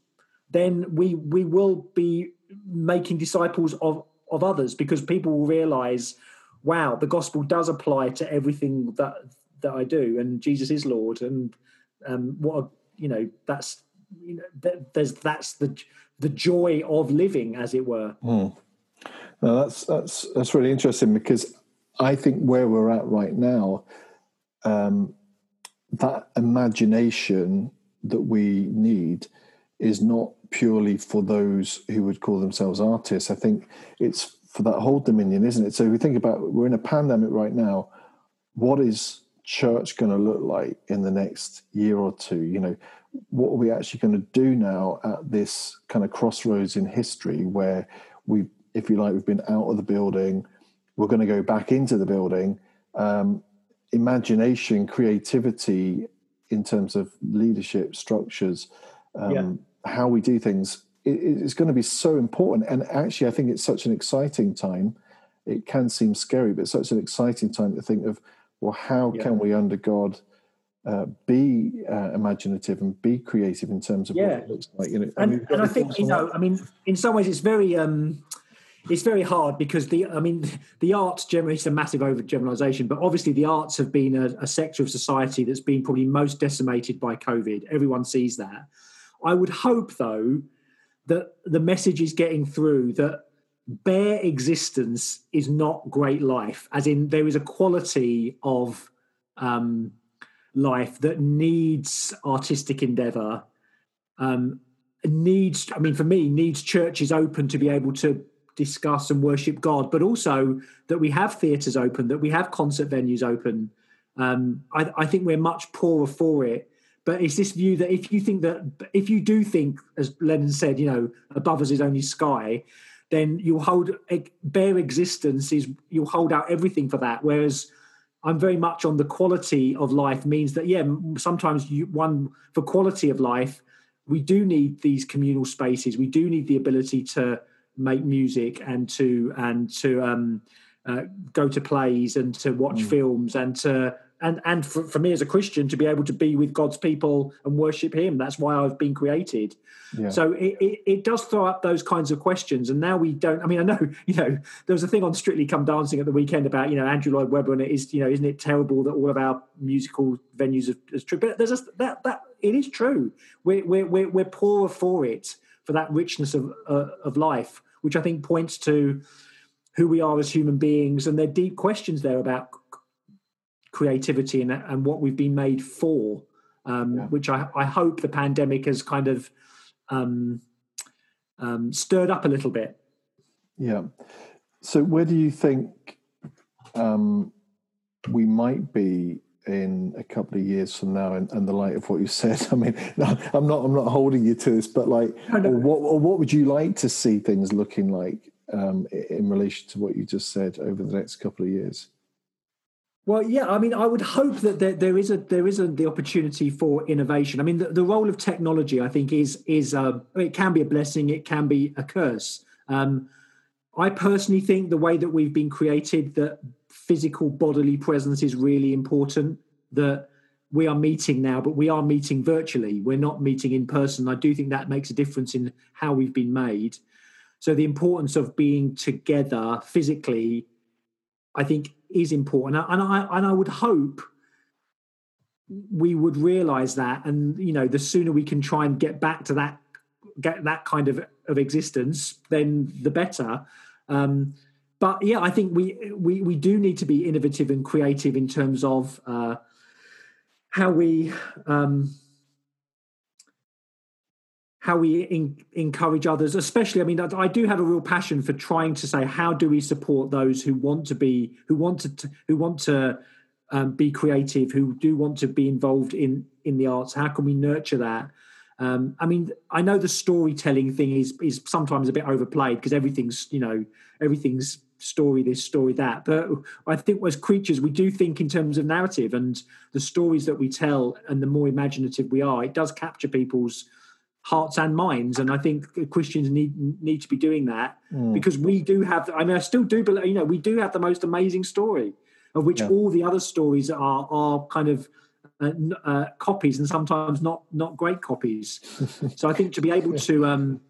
then 0.51 0.95
we 0.95 1.17
we 1.17 1.45
will 1.45 1.89
be 1.95 2.31
making 2.65 3.19
disciples 3.19 3.75
of 3.83 4.05
of 4.31 4.45
others 4.45 4.77
because 4.77 5.03
people 5.03 5.37
will 5.37 5.47
realize, 5.47 6.15
wow, 6.63 6.95
the 6.95 7.09
gospel 7.09 7.43
does 7.43 7.69
apply 7.69 8.11
to 8.11 8.33
everything 8.33 8.93
that 8.99 9.15
that 9.63 9.73
I 9.73 9.83
do, 9.83 10.21
and 10.21 10.41
Jesus 10.41 10.71
is 10.71 10.87
Lord, 10.87 11.23
and 11.23 11.57
um, 12.07 12.37
what 12.39 12.65
a, 12.65 12.69
you 12.97 13.09
know 13.09 13.29
that's 13.47 13.83
you 14.25 14.37
know, 14.37 14.71
there's 14.95 15.15
that's 15.15 15.55
the 15.55 15.77
the 16.19 16.29
joy 16.29 16.83
of 16.87 17.11
living, 17.11 17.57
as 17.57 17.75
it 17.75 17.87
were. 17.87 18.17
Mm. 18.23 18.57
No, 19.41 19.63
that's 19.63 19.85
that's 19.85 20.27
that's 20.35 20.55
really 20.55 20.73
interesting 20.73 21.15
because 21.15 21.55
I 22.01 22.15
think 22.15 22.39
where 22.41 22.69
we're 22.69 22.91
at 22.91 23.07
right 23.07 23.35
now, 23.35 23.85
um, 24.65 25.15
that 25.93 26.29
imagination 26.37 27.71
that 28.05 28.21
we 28.21 28.67
need 28.71 29.27
is 29.79 30.01
not 30.01 30.33
purely 30.51 30.97
for 30.97 31.23
those 31.23 31.83
who 31.89 32.03
would 32.05 32.21
call 32.21 32.41
themselves 32.41 32.81
artists. 32.81 33.31
I 33.31 33.35
think 33.35 33.69
it's 34.01 34.37
for 34.49 34.63
that 34.63 34.81
whole 34.81 35.01
dominion, 35.01 35.47
isn't 35.47 35.67
it? 35.67 35.75
So 35.75 35.85
if 35.85 35.91
we 35.91 35.99
think 35.99 36.17
about 36.17 36.53
we're 36.53 36.67
in 36.67 36.75
a 36.75 36.79
pandemic 36.79 37.31
right 37.31 37.53
now, 37.53 37.91
what 38.55 38.81
is 38.81 39.21
church 39.45 39.97
going 39.97 40.11
to 40.11 40.19
look 40.19 40.41
like 40.41 40.77
in 40.89 41.03
the 41.03 41.11
next 41.11 41.63
year 41.73 41.97
or 41.97 42.13
two? 42.17 42.43
You 42.43 42.61
know, 42.61 42.77
what 43.31 43.51
are 43.51 43.57
we 43.57 43.71
actually 43.71 44.01
going 44.01 44.15
to 44.15 44.27
do 44.33 44.55
now 44.55 45.01
at 45.05 45.31
this 45.31 45.79
kind 45.89 46.05
of 46.05 46.11
crossroads 46.11 46.77
in 46.77 46.87
history 46.87 47.45
where 47.45 47.89
we, 48.27 48.47
if 48.75 48.89
you 48.89 48.97
like, 48.97 49.13
we've 49.13 49.27
been 49.27 49.43
out 49.49 49.69
of 49.69 49.77
the 49.77 49.83
building, 49.83 50.47
we're 50.97 51.07
going 51.07 51.21
to 51.21 51.27
go 51.27 51.43
back 51.43 51.73
into 51.73 51.97
the 51.97 52.07
building. 52.07 52.59
Um, 52.95 53.43
imagination, 53.93 54.87
creativity 54.87 56.07
in 56.51 56.65
terms 56.65 56.97
of 56.97 57.13
leadership 57.23 57.95
structures, 57.95 58.69
um, 59.15 59.31
yeah. 59.33 59.91
how 59.91 60.09
we 60.09 60.21
do 60.21 60.39
things, 60.39 60.83
it, 61.05 61.11
it's 61.11 61.55
going 61.55 61.69
to 61.69 61.75
be 61.75 61.83
so 61.83 62.17
important. 62.17 62.69
And 62.69 62.83
actually, 62.91 63.29
I 63.29 63.31
think 63.31 63.51
it's 63.51 63.63
such 63.63 63.87
an 63.87 63.93
exciting 63.93 64.55
time. 64.55 64.97
It 65.47 65.67
can 65.67 65.89
seem 65.89 66.15
scary, 66.15 66.53
but 66.53 66.63
it's 66.63 66.73
such 66.73 66.91
an 66.91 66.99
exciting 66.99 67.53
time 67.53 67.75
to 67.77 67.83
think 67.83 68.07
of, 68.07 68.21
well, 68.61 68.73
how 68.73 69.13
yeah. 69.15 69.23
can 69.23 69.39
we, 69.39 69.53
under 69.55 69.77
God, 69.77 70.21
uh, 70.89 71.05
be 71.27 71.85
uh, 71.91 72.13
imaginative 72.15 72.81
and 72.81 73.01
be 73.03 73.19
creative 73.19 73.69
in 73.69 73.81
terms 73.81 74.09
of 74.09 74.17
yeah. 74.17 74.29
what 74.29 74.39
it 74.39 74.49
looks 74.49 74.69
like. 74.79 74.91
You 74.91 74.99
know, 75.01 75.11
and, 75.19 75.35
and, 75.35 75.51
and 75.51 75.63
I 75.63 75.67
think 75.67 75.99
you 75.99 76.07
know, 76.07 76.31
I 76.33 76.39
mean, 76.39 76.59
in 76.87 76.97
some 76.97 77.15
ways, 77.15 77.29
it's 77.29 77.41
very. 77.41 77.77
Um, 77.77 78.25
it's 78.89 79.03
very 79.03 79.21
hard 79.21 79.59
because 79.59 79.89
the 79.89 80.07
I 80.07 80.21
mean 80.21 80.51
the 80.81 80.95
arts 80.95 81.27
generally 81.27 81.57
it's 81.57 81.67
a 81.67 81.71
massive 81.71 82.01
overgeneralization, 82.01 82.89
but 82.89 82.99
obviously 83.03 83.35
the 83.35 83.45
arts 83.45 83.77
have 83.77 83.93
been 83.93 84.17
a, 84.17 84.27
a, 84.41 84.47
sector 84.47 84.83
of 84.83 84.89
society 84.89 85.45
that's 85.45 85.61
been 85.61 85.83
probably 85.83 86.07
most 86.07 86.41
decimated 86.41 86.99
by 86.99 87.15
COVID. 87.15 87.65
Everyone 87.71 88.03
sees 88.03 88.39
that. 88.39 88.67
I 89.23 89.35
would 89.35 89.51
hope 89.51 89.95
though 89.97 90.41
that 91.05 91.35
the 91.45 91.61
message 91.61 92.01
is 92.01 92.15
getting 92.15 92.47
through 92.47 92.95
that 92.95 93.25
bare 93.67 94.21
existence 94.21 95.21
is 95.33 95.51
not 95.51 95.91
great 95.91 96.23
life, 96.23 96.67
as 96.73 96.87
in 96.87 97.09
there 97.09 97.27
is 97.27 97.37
a 97.37 97.41
quality 97.41 98.39
of 98.43 98.91
um, 99.37 99.93
life 100.59 101.01
that 101.01 101.21
needs 101.21 102.13
artistic 102.25 102.83
endeavor 102.83 103.45
um, 104.19 104.61
needs 105.05 105.71
i 105.75 105.79
mean 105.79 105.95
for 105.95 106.05
me 106.05 106.29
needs 106.29 106.63
churches 106.63 107.13
open 107.13 107.47
to 107.47 107.59
be 107.59 107.69
able 107.69 107.93
to 107.93 108.25
discuss 108.57 109.11
and 109.11 109.23
worship 109.23 109.61
god 109.61 109.91
but 109.91 110.03
also 110.03 110.61
that 110.89 110.99
we 110.99 111.11
have 111.11 111.35
theatres 111.35 111.77
open 111.77 112.09
that 112.09 112.19
we 112.19 112.29
have 112.31 112.51
concert 112.51 112.89
venues 112.89 113.23
open. 113.23 113.71
Um, 114.17 114.65
I, 114.75 114.91
I, 114.97 115.07
think 115.07 115.25
we're 115.25 115.39
much 115.39 115.71
poorer 115.71 116.09
for 116.09 116.45
it 116.45 116.69
but 117.05 117.23
it's 117.23 117.37
this 117.37 117.53
view 117.53 117.77
that 117.77 117.93
if 117.93 118.11
you 118.11 118.21
think 118.21 118.43
that 118.43 118.69
if 118.93 119.09
you 119.09 119.21
do 119.21 119.45
think 119.45 119.79
as 119.97 120.17
lennon 120.21 120.51
said 120.51 120.81
you 120.81 120.91
know 120.91 121.09
above 121.37 121.63
us 121.63 121.71
is 121.71 121.81
only 121.81 122.03
sky 122.03 122.65
then 123.11 123.39
you'll 123.39 123.63
hold 123.63 123.93
bare 124.43 124.77
existence 124.77 125.53
is 125.53 125.69
you'll 125.89 126.05
hold 126.05 126.33
out 126.33 126.51
everything 126.51 126.89
for 126.89 126.99
that 126.99 127.23
whereas 127.23 127.71
I'm 128.25 128.39
very 128.39 128.57
much 128.57 128.85
on 128.85 128.97
the 128.97 129.05
quality 129.05 129.77
of 129.77 129.93
life 129.93 130.27
means 130.27 130.53
that 130.55 130.67
yeah 130.67 130.85
sometimes 131.17 131.71
you 131.71 131.87
one 131.87 132.31
for 132.53 132.63
quality 132.63 133.11
of 133.11 133.21
life 133.21 133.63
we 134.07 134.21
do 134.21 134.45
need 134.45 134.81
these 134.83 135.05
communal 135.05 135.45
spaces 135.45 135.97
we 135.97 136.07
do 136.07 136.29
need 136.29 136.47
the 136.49 136.57
ability 136.57 137.03
to 137.05 137.41
make 137.77 138.05
music 138.05 138.61
and 138.67 138.89
to 138.89 139.33
and 139.37 139.73
to 139.73 140.03
um, 140.03 140.43
uh, 140.87 141.03
go 141.33 141.49
to 141.49 141.61
plays 141.61 142.17
and 142.17 142.35
to 142.35 142.53
watch 142.53 142.79
mm. 142.79 142.87
films 142.87 143.37
and 143.37 143.55
to 143.55 143.95
and 144.21 144.41
and 144.45 144.65
for, 144.65 144.85
for 144.85 144.99
me 144.99 145.13
as 145.13 145.23
a 145.23 145.27
Christian 145.27 145.69
to 145.69 145.77
be 145.77 145.87
able 145.87 146.05
to 146.05 146.13
be 146.13 146.37
with 146.37 146.53
God's 146.53 146.77
people 146.77 147.33
and 147.45 147.57
worship 147.57 147.95
Him. 147.95 148.19
That's 148.19 148.39
why 148.39 148.57
I've 148.57 148.79
been 148.79 148.95
created. 148.95 149.57
Yeah. 149.97 150.11
So 150.11 150.33
it, 150.33 150.57
it, 150.61 150.83
it, 150.87 151.05
does 151.05 151.25
throw 151.25 151.47
up 151.47 151.63
those 151.63 151.83
kinds 151.83 152.11
of 152.11 152.21
questions. 152.21 152.69
And 152.69 152.79
now 152.79 152.99
we 152.99 153.13
don't. 153.13 153.43
I 153.43 153.47
mean, 153.47 153.61
I 153.61 153.63
know 153.63 153.79
you 154.07 154.15
know 154.15 154.39
there 154.67 154.75
was 154.75 154.83
a 154.83 154.89
thing 154.89 155.05
on 155.05 155.15
Strictly 155.15 155.47
Come 155.47 155.65
Dancing 155.65 156.01
at 156.01 156.07
the 156.07 156.13
weekend 156.13 156.47
about 156.47 156.71
you 156.71 156.77
know 156.77 156.87
Andrew 156.87 157.13
Lloyd 157.13 157.31
Webber 157.31 157.53
and 157.53 157.63
it 157.63 157.71
is 157.71 157.93
you 157.95 158.03
know 158.03 158.11
isn't 158.11 158.25
it 158.25 158.39
terrible 158.39 158.83
that 158.85 158.93
all 158.93 159.11
of 159.11 159.17
our 159.17 159.43
musical 159.59 160.19
venues 160.37 160.69
are, 160.69 160.95
is 160.95 161.05
true? 161.05 161.19
But 161.19 161.39
there's 161.39 161.53
a, 161.53 161.59
that 161.77 162.03
that 162.05 162.23
it 162.43 162.55
is 162.55 162.69
true. 162.69 163.13
We're 163.45 163.65
we're 163.65 163.87
we're, 163.87 164.09
we're 164.09 164.25
poorer 164.25 164.69
for 164.69 165.05
it 165.05 165.37
for 165.65 165.73
that 165.73 165.91
richness 165.91 166.35
of 166.35 166.53
uh, 166.69 166.87
of 167.05 167.17
life, 167.17 167.63
which 167.83 167.97
I 167.97 168.01
think 168.01 168.25
points 168.25 168.59
to 168.59 169.03
who 169.77 169.87
we 169.87 170.01
are 170.01 170.19
as 170.19 170.35
human 170.35 170.59
beings 170.59 171.07
and 171.07 171.17
there 171.17 171.29
are 171.29 171.33
deep 171.33 171.55
questions 171.55 172.03
there 172.03 172.19
about 172.19 172.49
creativity 173.71 174.43
and, 174.43 174.53
and 174.53 174.85
what 174.85 175.01
we've 175.01 175.17
been 175.17 175.35
made 175.35 175.63
for, 175.63 176.23
um, 176.65 176.97
yeah. 176.97 177.03
which 177.07 177.29
I, 177.29 177.49
I, 177.55 177.65
hope 177.65 178.01
the 178.01 178.09
pandemic 178.09 178.67
has 178.67 178.83
kind 178.83 179.09
of 179.09 179.31
um, 179.89 180.41
um, 181.39 181.73
stirred 181.73 182.11
up 182.11 182.25
a 182.25 182.29
little 182.29 182.51
bit. 182.51 182.79
Yeah. 183.57 183.85
So, 184.63 184.83
where 184.83 185.05
do 185.05 185.15
you 185.15 185.31
think 185.31 185.99
um, 186.75 187.33
we 188.09 188.25
might 188.25 188.73
be 188.73 189.21
in 189.47 189.95
a 189.97 190.05
couple 190.05 190.39
of 190.39 190.45
years 190.45 190.77
from 190.77 190.93
now 190.93 191.15
in, 191.15 191.47
the 191.47 191.53
light 191.53 191.75
of 191.75 191.89
what 191.89 192.01
you 192.01 192.07
said 192.07 192.47
i 192.53 192.55
mean 192.55 192.77
i'm 193.33 193.47
not 193.47 193.65
i'm 193.65 193.75
not 193.75 193.89
holding 193.89 194.23
you 194.23 194.35
to 194.35 194.51
this 194.51 194.67
but 194.67 194.89
like 194.89 195.09
or 195.33 195.51
what, 195.51 195.77
or 195.77 195.99
what 195.99 196.19
would 196.19 196.31
you 196.31 196.45
like 196.45 196.77
to 196.77 196.89
see 196.89 197.19
things 197.19 197.53
looking 197.53 197.89
like 197.89 198.31
um, 198.53 198.87
in 199.11 199.29
relation 199.29 199.67
to 199.69 199.79
what 199.79 199.97
you 199.97 200.05
just 200.05 200.33
said 200.33 200.59
over 200.59 200.83
the 200.83 200.95
next 200.95 201.17
couple 201.17 201.45
of 201.45 201.51
years 201.51 201.89
well, 203.09 203.23
yeah, 203.23 203.47
I 203.47 203.57
mean, 203.57 203.73
I 203.73 203.87
would 203.87 204.03
hope 204.03 204.41
that 204.41 204.59
there, 204.59 204.75
there 204.75 204.99
is 204.99 205.11
a 205.11 205.17
there 205.17 205.49
is 205.49 205.59
a, 205.59 205.67
the 205.67 205.87
opportunity 205.87 206.51
for 206.51 206.87
innovation. 206.87 207.41
I 207.41 207.43
mean, 207.43 207.57
the, 207.57 207.69
the 207.69 207.83
role 207.83 208.07
of 208.07 208.19
technology, 208.19 208.83
I 208.83 208.89
think, 208.89 209.15
is 209.15 209.43
is 209.47 209.73
uh, 209.73 210.01
it 210.15 210.35
can 210.35 210.53
be 210.53 210.61
a 210.61 210.67
blessing, 210.67 211.09
it 211.09 211.25
can 211.25 211.49
be 211.49 211.73
a 211.79 211.83
curse. 211.83 212.45
Um, 212.69 213.09
I 213.79 213.89
personally 213.89 214.43
think 214.43 214.69
the 214.69 214.77
way 214.77 214.99
that 214.99 215.09
we've 215.09 215.33
been 215.33 215.49
created, 215.49 216.17
that 216.17 216.41
physical 216.69 217.31
bodily 217.31 217.79
presence 217.79 218.23
is 218.23 218.37
really 218.37 218.75
important. 218.75 219.39
That 219.73 220.11
we 220.53 220.67
are 220.67 220.75
meeting 220.75 221.23
now, 221.23 221.41
but 221.41 221.57
we 221.57 221.71
are 221.71 221.83
meeting 221.83 222.23
virtually. 222.23 222.83
We're 222.83 222.99
not 222.99 223.23
meeting 223.23 223.53
in 223.53 223.67
person. 223.67 224.07
I 224.07 224.17
do 224.17 224.35
think 224.35 224.51
that 224.51 224.69
makes 224.69 224.91
a 224.91 224.95
difference 224.95 225.35
in 225.35 225.55
how 225.73 225.95
we've 225.95 226.13
been 226.13 226.35
made. 226.35 226.77
So 227.39 227.55
the 227.55 227.65
importance 227.65 228.17
of 228.17 228.37
being 228.37 228.75
together 228.75 229.61
physically, 229.65 230.47
I 231.35 231.45
think, 231.45 231.73
is 231.91 232.13
important, 232.13 232.65
and 232.69 232.83
I 232.83 233.07
and 233.11 233.27
I 233.27 233.33
would 233.33 233.49
hope 233.49 234.03
we 235.75 235.95
would 235.95 236.17
realize 236.17 236.75
that, 236.75 237.05
and 237.07 237.39
you 237.39 237.53
know, 237.53 237.67
the 237.67 237.79
sooner 237.79 238.13
we 238.13 238.25
can 238.25 238.41
try 238.41 238.67
and 238.67 238.79
get 238.79 239.01
back 239.01 239.25
to 239.25 239.35
that 239.35 239.61
get 240.21 240.45
that 240.45 240.65
kind 240.65 240.89
of 240.89 241.05
of 241.27 241.39
existence, 241.39 242.19
then 242.29 242.73
the 242.83 242.91
better. 242.91 243.47
Um, 243.89 244.35
but 244.81 245.03
yeah, 245.03 245.21
I 245.21 245.31
think 245.31 245.55
we 245.55 245.93
we 245.95 246.23
we 246.23 246.37
do 246.37 246.59
need 246.59 246.79
to 246.79 246.87
be 246.87 247.07
innovative 247.09 247.51
and 247.51 247.65
creative 247.65 248.17
in 248.17 248.29
terms 248.29 248.65
of 248.65 249.01
uh, 249.07 249.37
how 250.51 250.71
we 250.71 251.13
um, 251.47 251.95
how 254.69 254.77
we 254.77 255.05
in, 255.05 255.35
encourage 255.53 256.07
others 256.07 256.35
especially 256.35 256.83
i 256.83 256.85
mean 256.85 257.01
I, 257.01 257.09
I, 257.17 257.27
do 257.27 257.47
have 257.47 257.59
a 257.59 257.63
real 257.63 257.81
passion 257.81 258.21
for 258.21 258.35
trying 258.35 258.75
to 258.75 258.87
say 258.87 259.07
how 259.07 259.33
do 259.33 259.49
we 259.49 259.63
support 259.63 260.11
those 260.11 260.43
who 260.43 260.53
want 260.53 260.87
to 260.89 260.95
be 260.95 261.33
who 261.49 261.55
want 261.55 261.81
to 261.81 262.11
who 262.29 262.37
want 262.37 262.59
to 262.61 262.99
um, 263.51 263.73
be 263.73 263.91
creative 263.91 264.53
who 264.53 264.75
do 264.75 264.95
want 264.95 265.17
to 265.19 265.27
be 265.27 265.49
involved 265.49 265.95
in 265.95 266.27
in 266.45 266.59
the 266.59 266.67
arts? 266.67 266.93
How 266.93 267.09
can 267.09 267.25
we 267.25 267.33
nurture 267.33 267.79
that? 267.79 268.11
Um, 268.59 268.95
i 268.99 269.07
mean 269.07 269.31
i 269.51 269.63
know 269.63 269.79
the 269.79 269.89
storytelling 269.89 270.75
thing 270.75 270.91
is 270.93 271.15
is 271.23 271.41
sometimes 271.47 271.89
a 271.89 271.93
bit 271.93 272.05
overplayed 272.07 272.59
because 272.59 272.75
everything's 272.75 273.27
you 273.31 273.41
know 273.41 273.65
everything's 274.03 274.59
story 274.77 275.23
this 275.23 275.45
story 275.45 275.73
that 275.75 276.05
but 276.05 276.29
i 276.67 276.77
think 276.77 277.05
as 277.07 277.17
creatures 277.17 277.61
we 277.61 277.71
do 277.71 277.91
think 277.91 278.21
in 278.21 278.29
terms 278.29 278.59
of 278.59 278.67
narrative 278.67 279.15
and 279.15 279.45
the 279.73 279.81
stories 279.81 280.27
that 280.27 280.39
we 280.39 280.49
tell 280.49 280.97
and 281.09 281.23
the 281.23 281.27
more 281.27 281.49
imaginative 281.49 282.11
we 282.11 282.21
are 282.21 282.45
it 282.45 282.53
does 282.53 282.71
capture 282.73 283.09
people's 283.09 283.65
hearts 284.29 284.59
and 284.59 284.77
minds 284.77 285.19
and 285.19 285.31
i 285.31 285.39
think 285.39 285.67
christians 285.89 286.29
need 286.29 286.53
need 286.83 287.01
to 287.01 287.09
be 287.09 287.17
doing 287.17 287.47
that 287.47 287.79
mm. 287.91 288.13
because 288.13 288.37
we 288.37 288.61
do 288.61 288.83
have 288.83 289.09
i 289.17 289.25
mean 289.25 289.35
i 289.35 289.39
still 289.39 289.65
do 289.65 289.83
believe 289.83 290.05
you 290.05 290.13
know 290.13 290.25
we 290.25 290.37
do 290.37 290.59
have 290.59 290.71
the 290.71 290.79
most 290.79 291.03
amazing 291.03 291.43
story 291.43 291.95
of 292.35 292.45
which 292.45 292.61
yeah. 292.61 292.69
all 292.69 292.91
the 292.91 293.03
other 293.03 293.21
stories 293.21 293.71
are 293.71 294.07
are 294.11 294.47
kind 294.49 294.69
of 294.69 294.87
uh, 295.41 295.53
uh, 295.83 296.05
copies 296.19 296.59
and 296.59 296.69
sometimes 296.69 297.23
not 297.23 297.41
not 297.53 297.75
great 297.79 298.03
copies 298.03 298.61
so 299.17 299.31
i 299.31 299.33
think 299.33 299.55
to 299.55 299.63
be 299.63 299.71
able 299.71 299.95
to 299.95 300.27
um 300.27 300.61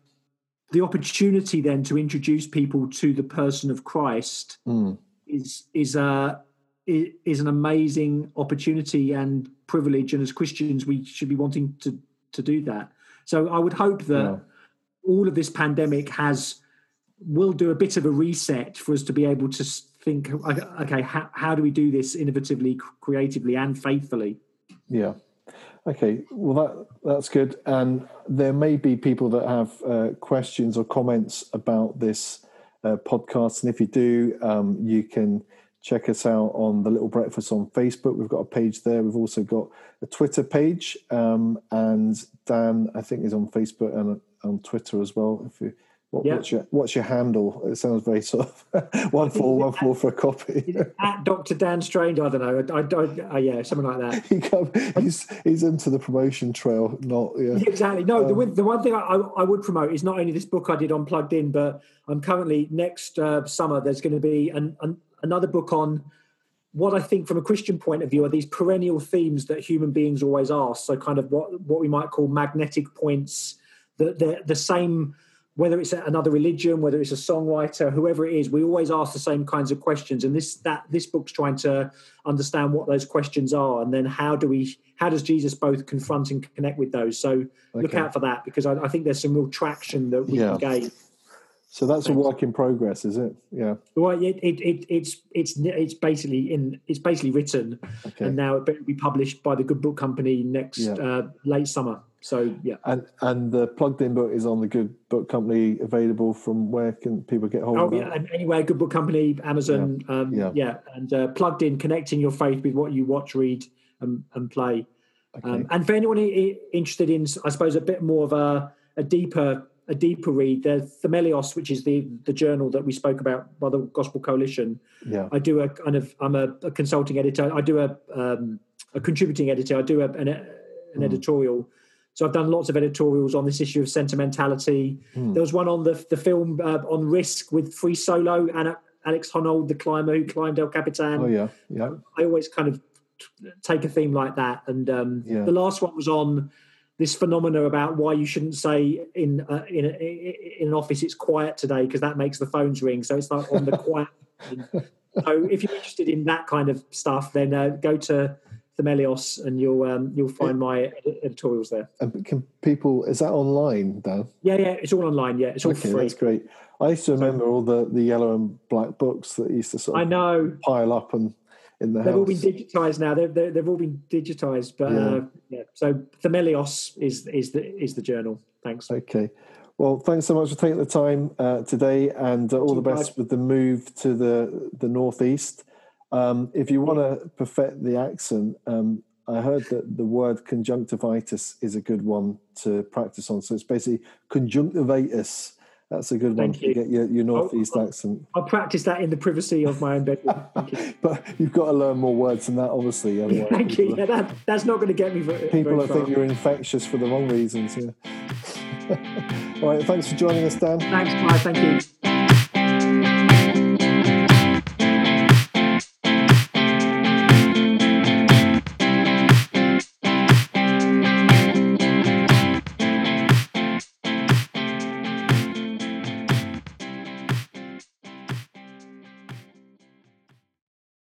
the 0.70 0.80
opportunity 0.80 1.60
then 1.60 1.82
to 1.82 1.98
introduce 1.98 2.46
people 2.46 2.88
to 2.88 3.12
the 3.12 3.24
person 3.24 3.72
of 3.72 3.82
christ 3.82 4.58
mm. 4.68 4.96
is 5.26 5.64
is 5.74 5.96
uh 5.96 6.36
is 6.86 7.40
an 7.40 7.48
amazing 7.48 8.30
opportunity 8.36 9.14
and 9.14 9.50
privilege 9.66 10.14
and 10.14 10.22
as 10.22 10.30
christians 10.30 10.86
we 10.86 11.04
should 11.04 11.28
be 11.28 11.34
wanting 11.34 11.74
to 11.80 11.98
to 12.30 12.40
do 12.40 12.62
that 12.62 12.92
so 13.28 13.46
I 13.50 13.58
would 13.58 13.74
hope 13.74 14.04
that 14.04 14.24
yeah. 14.24 14.36
all 15.04 15.28
of 15.28 15.34
this 15.34 15.50
pandemic 15.50 16.08
has 16.08 16.62
will 17.20 17.52
do 17.52 17.70
a 17.70 17.74
bit 17.74 17.98
of 17.98 18.06
a 18.06 18.10
reset 18.10 18.78
for 18.78 18.94
us 18.94 19.02
to 19.02 19.12
be 19.12 19.26
able 19.26 19.50
to 19.50 19.64
think, 19.64 20.32
okay, 20.80 21.02
how, 21.02 21.28
how 21.34 21.54
do 21.54 21.62
we 21.62 21.70
do 21.70 21.90
this 21.90 22.16
innovatively, 22.16 22.80
creatively, 23.02 23.54
and 23.54 23.78
faithfully? 23.78 24.38
Yeah. 24.88 25.12
Okay, 25.86 26.22
well 26.30 26.54
that 26.54 26.86
that's 27.04 27.28
good, 27.28 27.56
and 27.66 28.08
there 28.30 28.54
may 28.54 28.78
be 28.78 28.96
people 28.96 29.28
that 29.28 29.46
have 29.46 29.72
uh, 29.86 30.08
questions 30.20 30.78
or 30.78 30.84
comments 30.84 31.44
about 31.52 31.98
this 31.98 32.46
uh, 32.82 32.96
podcast, 32.96 33.62
and 33.62 33.68
if 33.74 33.78
you 33.78 33.88
do, 33.88 34.38
um, 34.40 34.78
you 34.80 35.02
can 35.02 35.44
check 35.88 36.08
us 36.08 36.26
out 36.26 36.50
on 36.54 36.82
the 36.82 36.90
Little 36.90 37.08
Breakfast 37.08 37.50
on 37.50 37.66
Facebook. 37.68 38.16
We've 38.16 38.28
got 38.28 38.40
a 38.40 38.44
page 38.44 38.82
there. 38.82 39.02
We've 39.02 39.16
also 39.16 39.42
got 39.42 39.68
a 40.02 40.06
Twitter 40.06 40.42
page, 40.42 40.98
um, 41.10 41.58
and 41.70 42.14
Dan, 42.44 42.90
I 42.94 43.00
think, 43.00 43.24
is 43.24 43.32
on 43.32 43.48
Facebook 43.48 43.98
and 43.98 44.20
on 44.44 44.58
Twitter 44.60 45.00
as 45.00 45.16
well. 45.16 45.42
If 45.46 45.60
you, 45.62 45.72
what, 46.10 46.26
yeah. 46.26 46.34
what's 46.34 46.52
your 46.52 46.66
what's 46.70 46.94
your 46.94 47.04
handle? 47.04 47.62
It 47.64 47.76
sounds 47.76 48.04
very 48.04 48.20
sort 48.20 48.48
of 48.72 49.12
one 49.12 49.30
for 49.30 49.56
one 49.58 49.72
for 49.72 49.94
for 49.94 50.08
a 50.08 50.12
copy. 50.12 50.76
At 51.00 51.24
Doctor 51.24 51.54
Dan 51.54 51.80
Strange, 51.80 52.20
I 52.20 52.28
don't 52.28 52.42
know. 52.42 52.76
I, 52.76 52.82
don't. 52.82 53.18
Uh, 53.20 53.38
yeah, 53.38 53.62
something 53.62 53.86
like 53.86 53.98
that. 53.98 54.26
he 54.28 54.40
come, 54.40 54.70
he's 55.02 55.26
he's 55.42 55.62
into 55.62 55.88
the 55.88 55.98
promotion 55.98 56.52
trail, 56.52 56.98
not 57.00 57.32
yeah. 57.38 57.58
Exactly. 57.66 58.04
No, 58.04 58.26
um, 58.26 58.28
the, 58.28 58.54
the 58.56 58.64
one 58.64 58.82
thing 58.82 58.94
I, 58.94 58.98
I, 58.98 59.42
would 59.42 59.62
promote 59.62 59.92
is 59.94 60.04
not 60.04 60.18
only 60.18 60.32
this 60.32 60.44
book 60.44 60.68
I 60.68 60.76
did 60.76 60.92
on 60.92 61.06
Plugged 61.06 61.32
In, 61.32 61.50
but 61.50 61.82
I'm 62.08 62.20
currently 62.20 62.68
next 62.70 63.18
uh, 63.18 63.46
summer. 63.46 63.80
There's 63.80 64.02
going 64.02 64.14
to 64.14 64.20
be 64.20 64.50
an, 64.50 64.76
an 64.82 64.98
another 65.22 65.46
book 65.46 65.72
on 65.72 66.04
what 66.72 66.94
I 66.94 67.00
think 67.00 67.26
from 67.26 67.38
a 67.38 67.42
Christian 67.42 67.78
point 67.78 68.02
of 68.02 68.10
view 68.10 68.24
are 68.24 68.28
these 68.28 68.46
perennial 68.46 69.00
themes 69.00 69.46
that 69.46 69.60
human 69.60 69.90
beings 69.90 70.22
always 70.22 70.50
ask. 70.50 70.84
So 70.84 70.96
kind 70.96 71.18
of 71.18 71.30
what 71.30 71.60
what 71.62 71.80
we 71.80 71.88
might 71.88 72.10
call 72.10 72.28
magnetic 72.28 72.94
points. 72.94 73.56
The 73.96 74.12
the, 74.12 74.42
the 74.44 74.54
same 74.54 75.14
whether 75.58 75.80
it's 75.80 75.92
another 75.92 76.30
religion, 76.30 76.80
whether 76.80 77.00
it's 77.00 77.10
a 77.10 77.16
songwriter, 77.16 77.92
whoever 77.92 78.24
it 78.24 78.32
is, 78.32 78.48
we 78.48 78.62
always 78.62 78.92
ask 78.92 79.12
the 79.12 79.18
same 79.18 79.44
kinds 79.44 79.72
of 79.72 79.80
questions. 79.80 80.22
And 80.22 80.36
this 80.36 80.54
that 80.58 80.84
this 80.88 81.04
book's 81.04 81.32
trying 81.32 81.56
to 81.56 81.90
understand 82.24 82.72
what 82.72 82.86
those 82.86 83.04
questions 83.04 83.52
are, 83.52 83.82
and 83.82 83.92
then 83.92 84.04
how 84.04 84.36
do 84.36 84.46
we 84.46 84.78
how 84.94 85.08
does 85.08 85.22
Jesus 85.22 85.54
both 85.54 85.86
confront 85.86 86.30
and 86.30 86.54
connect 86.54 86.78
with 86.78 86.92
those? 86.92 87.18
So 87.18 87.30
okay. 87.30 87.48
look 87.74 87.94
out 87.94 88.12
for 88.12 88.20
that 88.20 88.44
because 88.44 88.66
I, 88.66 88.74
I, 88.74 88.86
think 88.86 89.02
there's 89.02 89.20
some 89.20 89.34
real 89.34 89.48
traction 89.48 90.10
that 90.10 90.22
we 90.22 90.38
yeah. 90.38 90.50
can 90.50 90.58
gain. 90.58 90.92
So 91.70 91.86
that's 91.86 92.08
a 92.08 92.14
work 92.14 92.42
in 92.42 92.52
progress, 92.52 93.04
is 93.04 93.18
it? 93.18 93.34
Yeah. 93.52 93.74
Well, 93.94 94.22
it, 94.22 94.38
it, 94.42 94.58
it, 94.60 94.86
it's 94.88 95.18
it's 95.32 95.58
it's 95.58 95.92
basically 95.92 96.52
in 96.52 96.80
it's 96.86 96.98
basically 96.98 97.30
written, 97.30 97.78
okay. 98.06 98.24
and 98.24 98.36
now 98.36 98.56
it 98.56 98.66
will 98.66 98.84
be 98.86 98.94
published 98.94 99.42
by 99.42 99.54
the 99.54 99.62
Good 99.62 99.82
Book 99.82 99.96
Company 99.98 100.42
next 100.42 100.78
yeah. 100.78 100.94
uh, 100.94 101.28
late 101.44 101.68
summer. 101.68 102.00
So 102.22 102.54
yeah. 102.62 102.76
And 102.84 103.06
and 103.20 103.52
the 103.52 103.66
plugged 103.66 104.00
in 104.00 104.14
book 104.14 104.32
is 104.32 104.46
on 104.46 104.62
the 104.62 104.66
Good 104.66 104.94
Book 105.10 105.28
Company 105.28 105.78
available 105.80 106.32
from 106.32 106.70
where 106.70 106.92
can 106.92 107.22
people 107.22 107.48
get 107.48 107.62
hold 107.62 107.78
oh, 107.78 107.86
of 107.86 107.92
it? 107.92 108.02
Oh 108.02 108.14
yeah, 108.14 108.22
anywhere 108.32 108.62
Good 108.62 108.78
Book 108.78 108.90
Company, 108.90 109.38
Amazon, 109.44 110.00
yeah, 110.08 110.14
um, 110.14 110.34
yeah. 110.34 110.50
yeah. 110.54 110.76
and 110.94 111.12
uh, 111.12 111.28
plugged 111.28 111.62
in, 111.62 111.78
connecting 111.78 112.18
your 112.18 112.32
faith 112.32 112.64
with 112.64 112.74
what 112.74 112.92
you 112.92 113.04
watch, 113.04 113.34
read, 113.34 113.66
and, 114.00 114.24
and 114.34 114.50
play. 114.50 114.86
Okay. 115.36 115.48
Um, 115.48 115.66
and 115.70 115.86
for 115.86 115.92
anyone 115.92 116.16
interested 116.18 117.10
in, 117.10 117.26
I 117.44 117.50
suppose, 117.50 117.76
a 117.76 117.80
bit 117.80 118.02
more 118.02 118.24
of 118.24 118.32
a, 118.32 118.72
a 118.96 119.02
deeper 119.02 119.68
a 119.88 119.94
deeper 119.94 120.30
read. 120.30 120.62
There's 120.62 121.00
Themelios, 121.02 121.56
which 121.56 121.70
is 121.70 121.84
the 121.84 122.06
the 122.24 122.32
journal 122.32 122.70
that 122.70 122.84
we 122.84 122.92
spoke 122.92 123.20
about 123.20 123.58
by 123.58 123.70
the 123.70 123.78
Gospel 123.78 124.20
Coalition. 124.20 124.78
Yeah, 125.06 125.28
I 125.32 125.38
do 125.38 125.60
a 125.60 125.68
kind 125.68 125.96
of 125.96 126.14
I'm 126.20 126.34
a, 126.34 126.54
a 126.62 126.70
consulting 126.70 127.18
editor. 127.18 127.52
I 127.52 127.60
do 127.60 127.78
a 127.78 127.96
um, 128.14 128.60
a 128.94 129.00
contributing 129.00 129.50
editor. 129.50 129.78
I 129.78 129.82
do 129.82 130.02
a, 130.02 130.08
an, 130.12 130.28
an 130.28 130.46
mm. 130.96 131.04
editorial. 131.04 131.68
So 132.14 132.26
I've 132.26 132.32
done 132.32 132.50
lots 132.50 132.68
of 132.68 132.76
editorials 132.76 133.34
on 133.34 133.44
this 133.46 133.60
issue 133.60 133.80
of 133.80 133.88
sentimentality. 133.88 134.98
Mm. 135.14 135.34
There 135.34 135.40
was 135.40 135.52
one 135.52 135.68
on 135.68 135.84
the 135.84 136.04
the 136.10 136.16
film 136.16 136.60
uh, 136.62 136.78
on 136.88 137.04
Risk 137.04 137.52
with 137.52 137.72
Free 137.72 137.94
Solo 137.94 138.48
and 138.54 138.76
Alex 139.06 139.30
Honnold, 139.30 139.68
the 139.68 139.74
climber 139.74 140.14
who 140.14 140.26
climbed 140.26 140.58
El 140.58 140.68
Capitan. 140.68 141.20
Oh 141.20 141.26
yeah, 141.26 141.48
yeah. 141.70 141.90
I 142.18 142.24
always 142.24 142.48
kind 142.48 142.68
of 142.68 142.80
take 143.62 143.84
a 143.84 143.88
theme 143.88 144.12
like 144.12 144.36
that. 144.36 144.62
And 144.66 144.88
um, 144.90 145.22
Yeah. 145.26 145.44
the 145.44 145.52
last 145.52 145.82
one 145.82 145.94
was 145.96 146.08
on 146.08 146.50
this 146.98 147.14
phenomena 147.14 147.62
about 147.64 147.96
why 147.96 148.12
you 148.12 148.26
shouldn't 148.26 148.56
say 148.56 149.00
in 149.14 149.40
uh, 149.48 149.64
in, 149.68 149.84
a, 149.84 150.58
in 150.60 150.68
an 150.68 150.74
office 150.74 151.02
it's 151.02 151.14
quiet 151.14 151.56
today 151.56 151.86
because 151.86 152.00
that 152.00 152.16
makes 152.16 152.38
the 152.38 152.46
phones 152.46 152.82
ring. 152.82 153.02
So 153.02 153.16
it's 153.16 153.30
like 153.30 153.50
on 153.52 153.64
the 153.64 153.76
quiet. 153.76 154.08
so 155.24 155.48
if 155.50 155.62
you're 155.62 155.74
interested 155.74 156.08
in 156.08 156.24
that 156.24 156.46
kind 156.46 156.68
of 156.68 156.84
stuff, 156.90 157.32
then 157.32 157.54
uh, 157.54 157.68
go 157.68 157.96
to 157.96 158.36
Themelios 158.78 159.44
and 159.44 159.60
you'll 159.60 159.82
um, 159.84 160.12
you'll 160.14 160.28
find 160.28 160.58
my 160.58 160.92
editorials 161.22 161.70
there. 161.70 161.88
And 162.00 162.24
can 162.24 162.42
people 162.62 163.04
is 163.04 163.20
that 163.20 163.30
online, 163.30 164.00
Dan? 164.00 164.28
Yeah, 164.42 164.56
yeah, 164.56 164.76
it's 164.82 164.92
all 164.92 165.04
online. 165.04 165.38
Yeah, 165.38 165.48
it's 165.48 165.64
all 165.64 165.72
Okay, 165.72 165.92
free. 165.92 166.02
that's 166.02 166.14
great. 166.14 166.46
I 166.80 166.90
used 166.90 167.06
to 167.06 167.12
remember 167.12 167.44
all 167.44 167.62
the, 167.62 167.86
the 167.86 168.02
yellow 168.02 168.36
and 168.36 168.56
black 168.68 168.98
books 168.98 169.34
that 169.34 169.50
used 169.50 169.72
to 169.72 169.80
sort 169.80 169.98
I 169.98 170.02
of 170.02 170.08
know 170.08 170.56
pile 170.62 170.92
up 170.92 171.12
and 171.12 171.34
in 171.80 171.92
the 171.92 172.02
they've 172.02 172.16
all 172.16 172.24
been 172.24 172.36
digitized 172.36 172.98
now. 172.98 173.14
They've 173.14 173.32
they've, 173.32 173.54
they've 173.54 173.68
all 173.68 173.76
been 173.76 174.02
digitized, 174.10 174.74
but 174.78 174.92
Yeah. 174.92 175.08
uh, 175.08 175.20
yeah. 175.48 175.62
So 175.74 175.94
Themelios 176.22 176.96
is 176.98 177.26
is 177.28 177.52
the 177.52 177.64
is 177.76 177.94
the 177.94 178.02
journal. 178.02 178.40
Thanks. 178.62 178.90
Okay. 178.90 179.30
Well, 179.78 180.00
thanks 180.00 180.26
so 180.26 180.34
much 180.34 180.48
for 180.50 180.56
taking 180.56 180.78
the 180.78 180.86
time 180.86 181.30
uh, 181.38 181.62
today, 181.62 182.10
and 182.10 182.52
uh, 182.52 182.58
all 182.58 182.74
the 182.74 182.80
best 182.80 183.16
with 183.16 183.28
the 183.28 183.36
move 183.36 183.94
to 183.96 184.14
the 184.14 184.70
the 184.76 184.88
northeast. 184.88 185.64
Um, 186.10 186.50
if 186.54 186.70
you 186.70 186.80
want 186.80 186.98
to 186.98 187.28
perfect 187.36 187.84
the 187.84 187.96
accent, 187.96 188.56
um, 188.66 189.04
I 189.28 189.40
heard 189.42 189.64
that 189.66 189.96
the 189.96 190.04
word 190.04 190.44
conjunctivitis 190.46 191.56
is 191.60 191.76
a 191.76 191.80
good 191.80 192.02
one 192.02 192.38
to 192.62 192.82
practice 192.84 193.30
on. 193.30 193.42
So 193.42 193.54
it's 193.54 193.62
basically 193.62 194.00
conjunctivitis. 194.30 195.52
That's 195.90 196.12
a 196.12 196.18
good 196.18 196.36
one 196.36 196.52
Thank 196.52 196.58
to 196.60 196.68
you. 196.68 196.74
get 196.74 196.88
your, 196.90 197.06
your 197.06 197.24
northeast 197.24 197.72
I'll- 197.74 197.88
accent. 197.88 198.26
I'll 198.34 198.42
practice 198.42 198.82
that 198.82 199.00
in 199.00 199.08
the 199.08 199.16
privacy 199.16 199.64
of 199.64 199.80
my 199.80 199.94
own 199.96 200.04
bedroom. 200.04 200.42
You. 200.70 200.94
But 201.00 201.24
you've 201.38 201.52
got 201.52 201.66
to 201.66 201.72
learn 201.72 201.96
more 201.96 202.14
words 202.14 202.46
than 202.46 202.56
that, 202.56 202.68
obviously. 202.70 203.18
Thank 203.50 203.78
you. 203.78 203.94
are- 203.94 203.98
Yeah, 203.98 204.06
that, 204.06 204.34
that's 204.44 204.64
not 204.66 204.76
going 204.76 204.88
to 204.88 204.94
get 204.94 205.14
me 205.14 205.20
very, 205.22 205.48
people 205.48 205.76
very 205.76 205.88
think 205.88 206.08
you're 206.10 206.24
infectious 206.24 206.84
for 206.84 206.98
the 206.98 207.06
wrong 207.06 207.26
reasons. 207.28 207.76
Yeah. 207.76 207.90
All 209.62 209.68
right. 209.70 209.82
Thanks 209.84 210.08
for 210.08 210.14
joining 210.14 210.44
us, 210.44 210.56
Dan. 210.56 210.78
Thanks, 210.80 211.14
Mike. 211.22 211.40
Thank 211.40 211.82
you. 212.04 212.07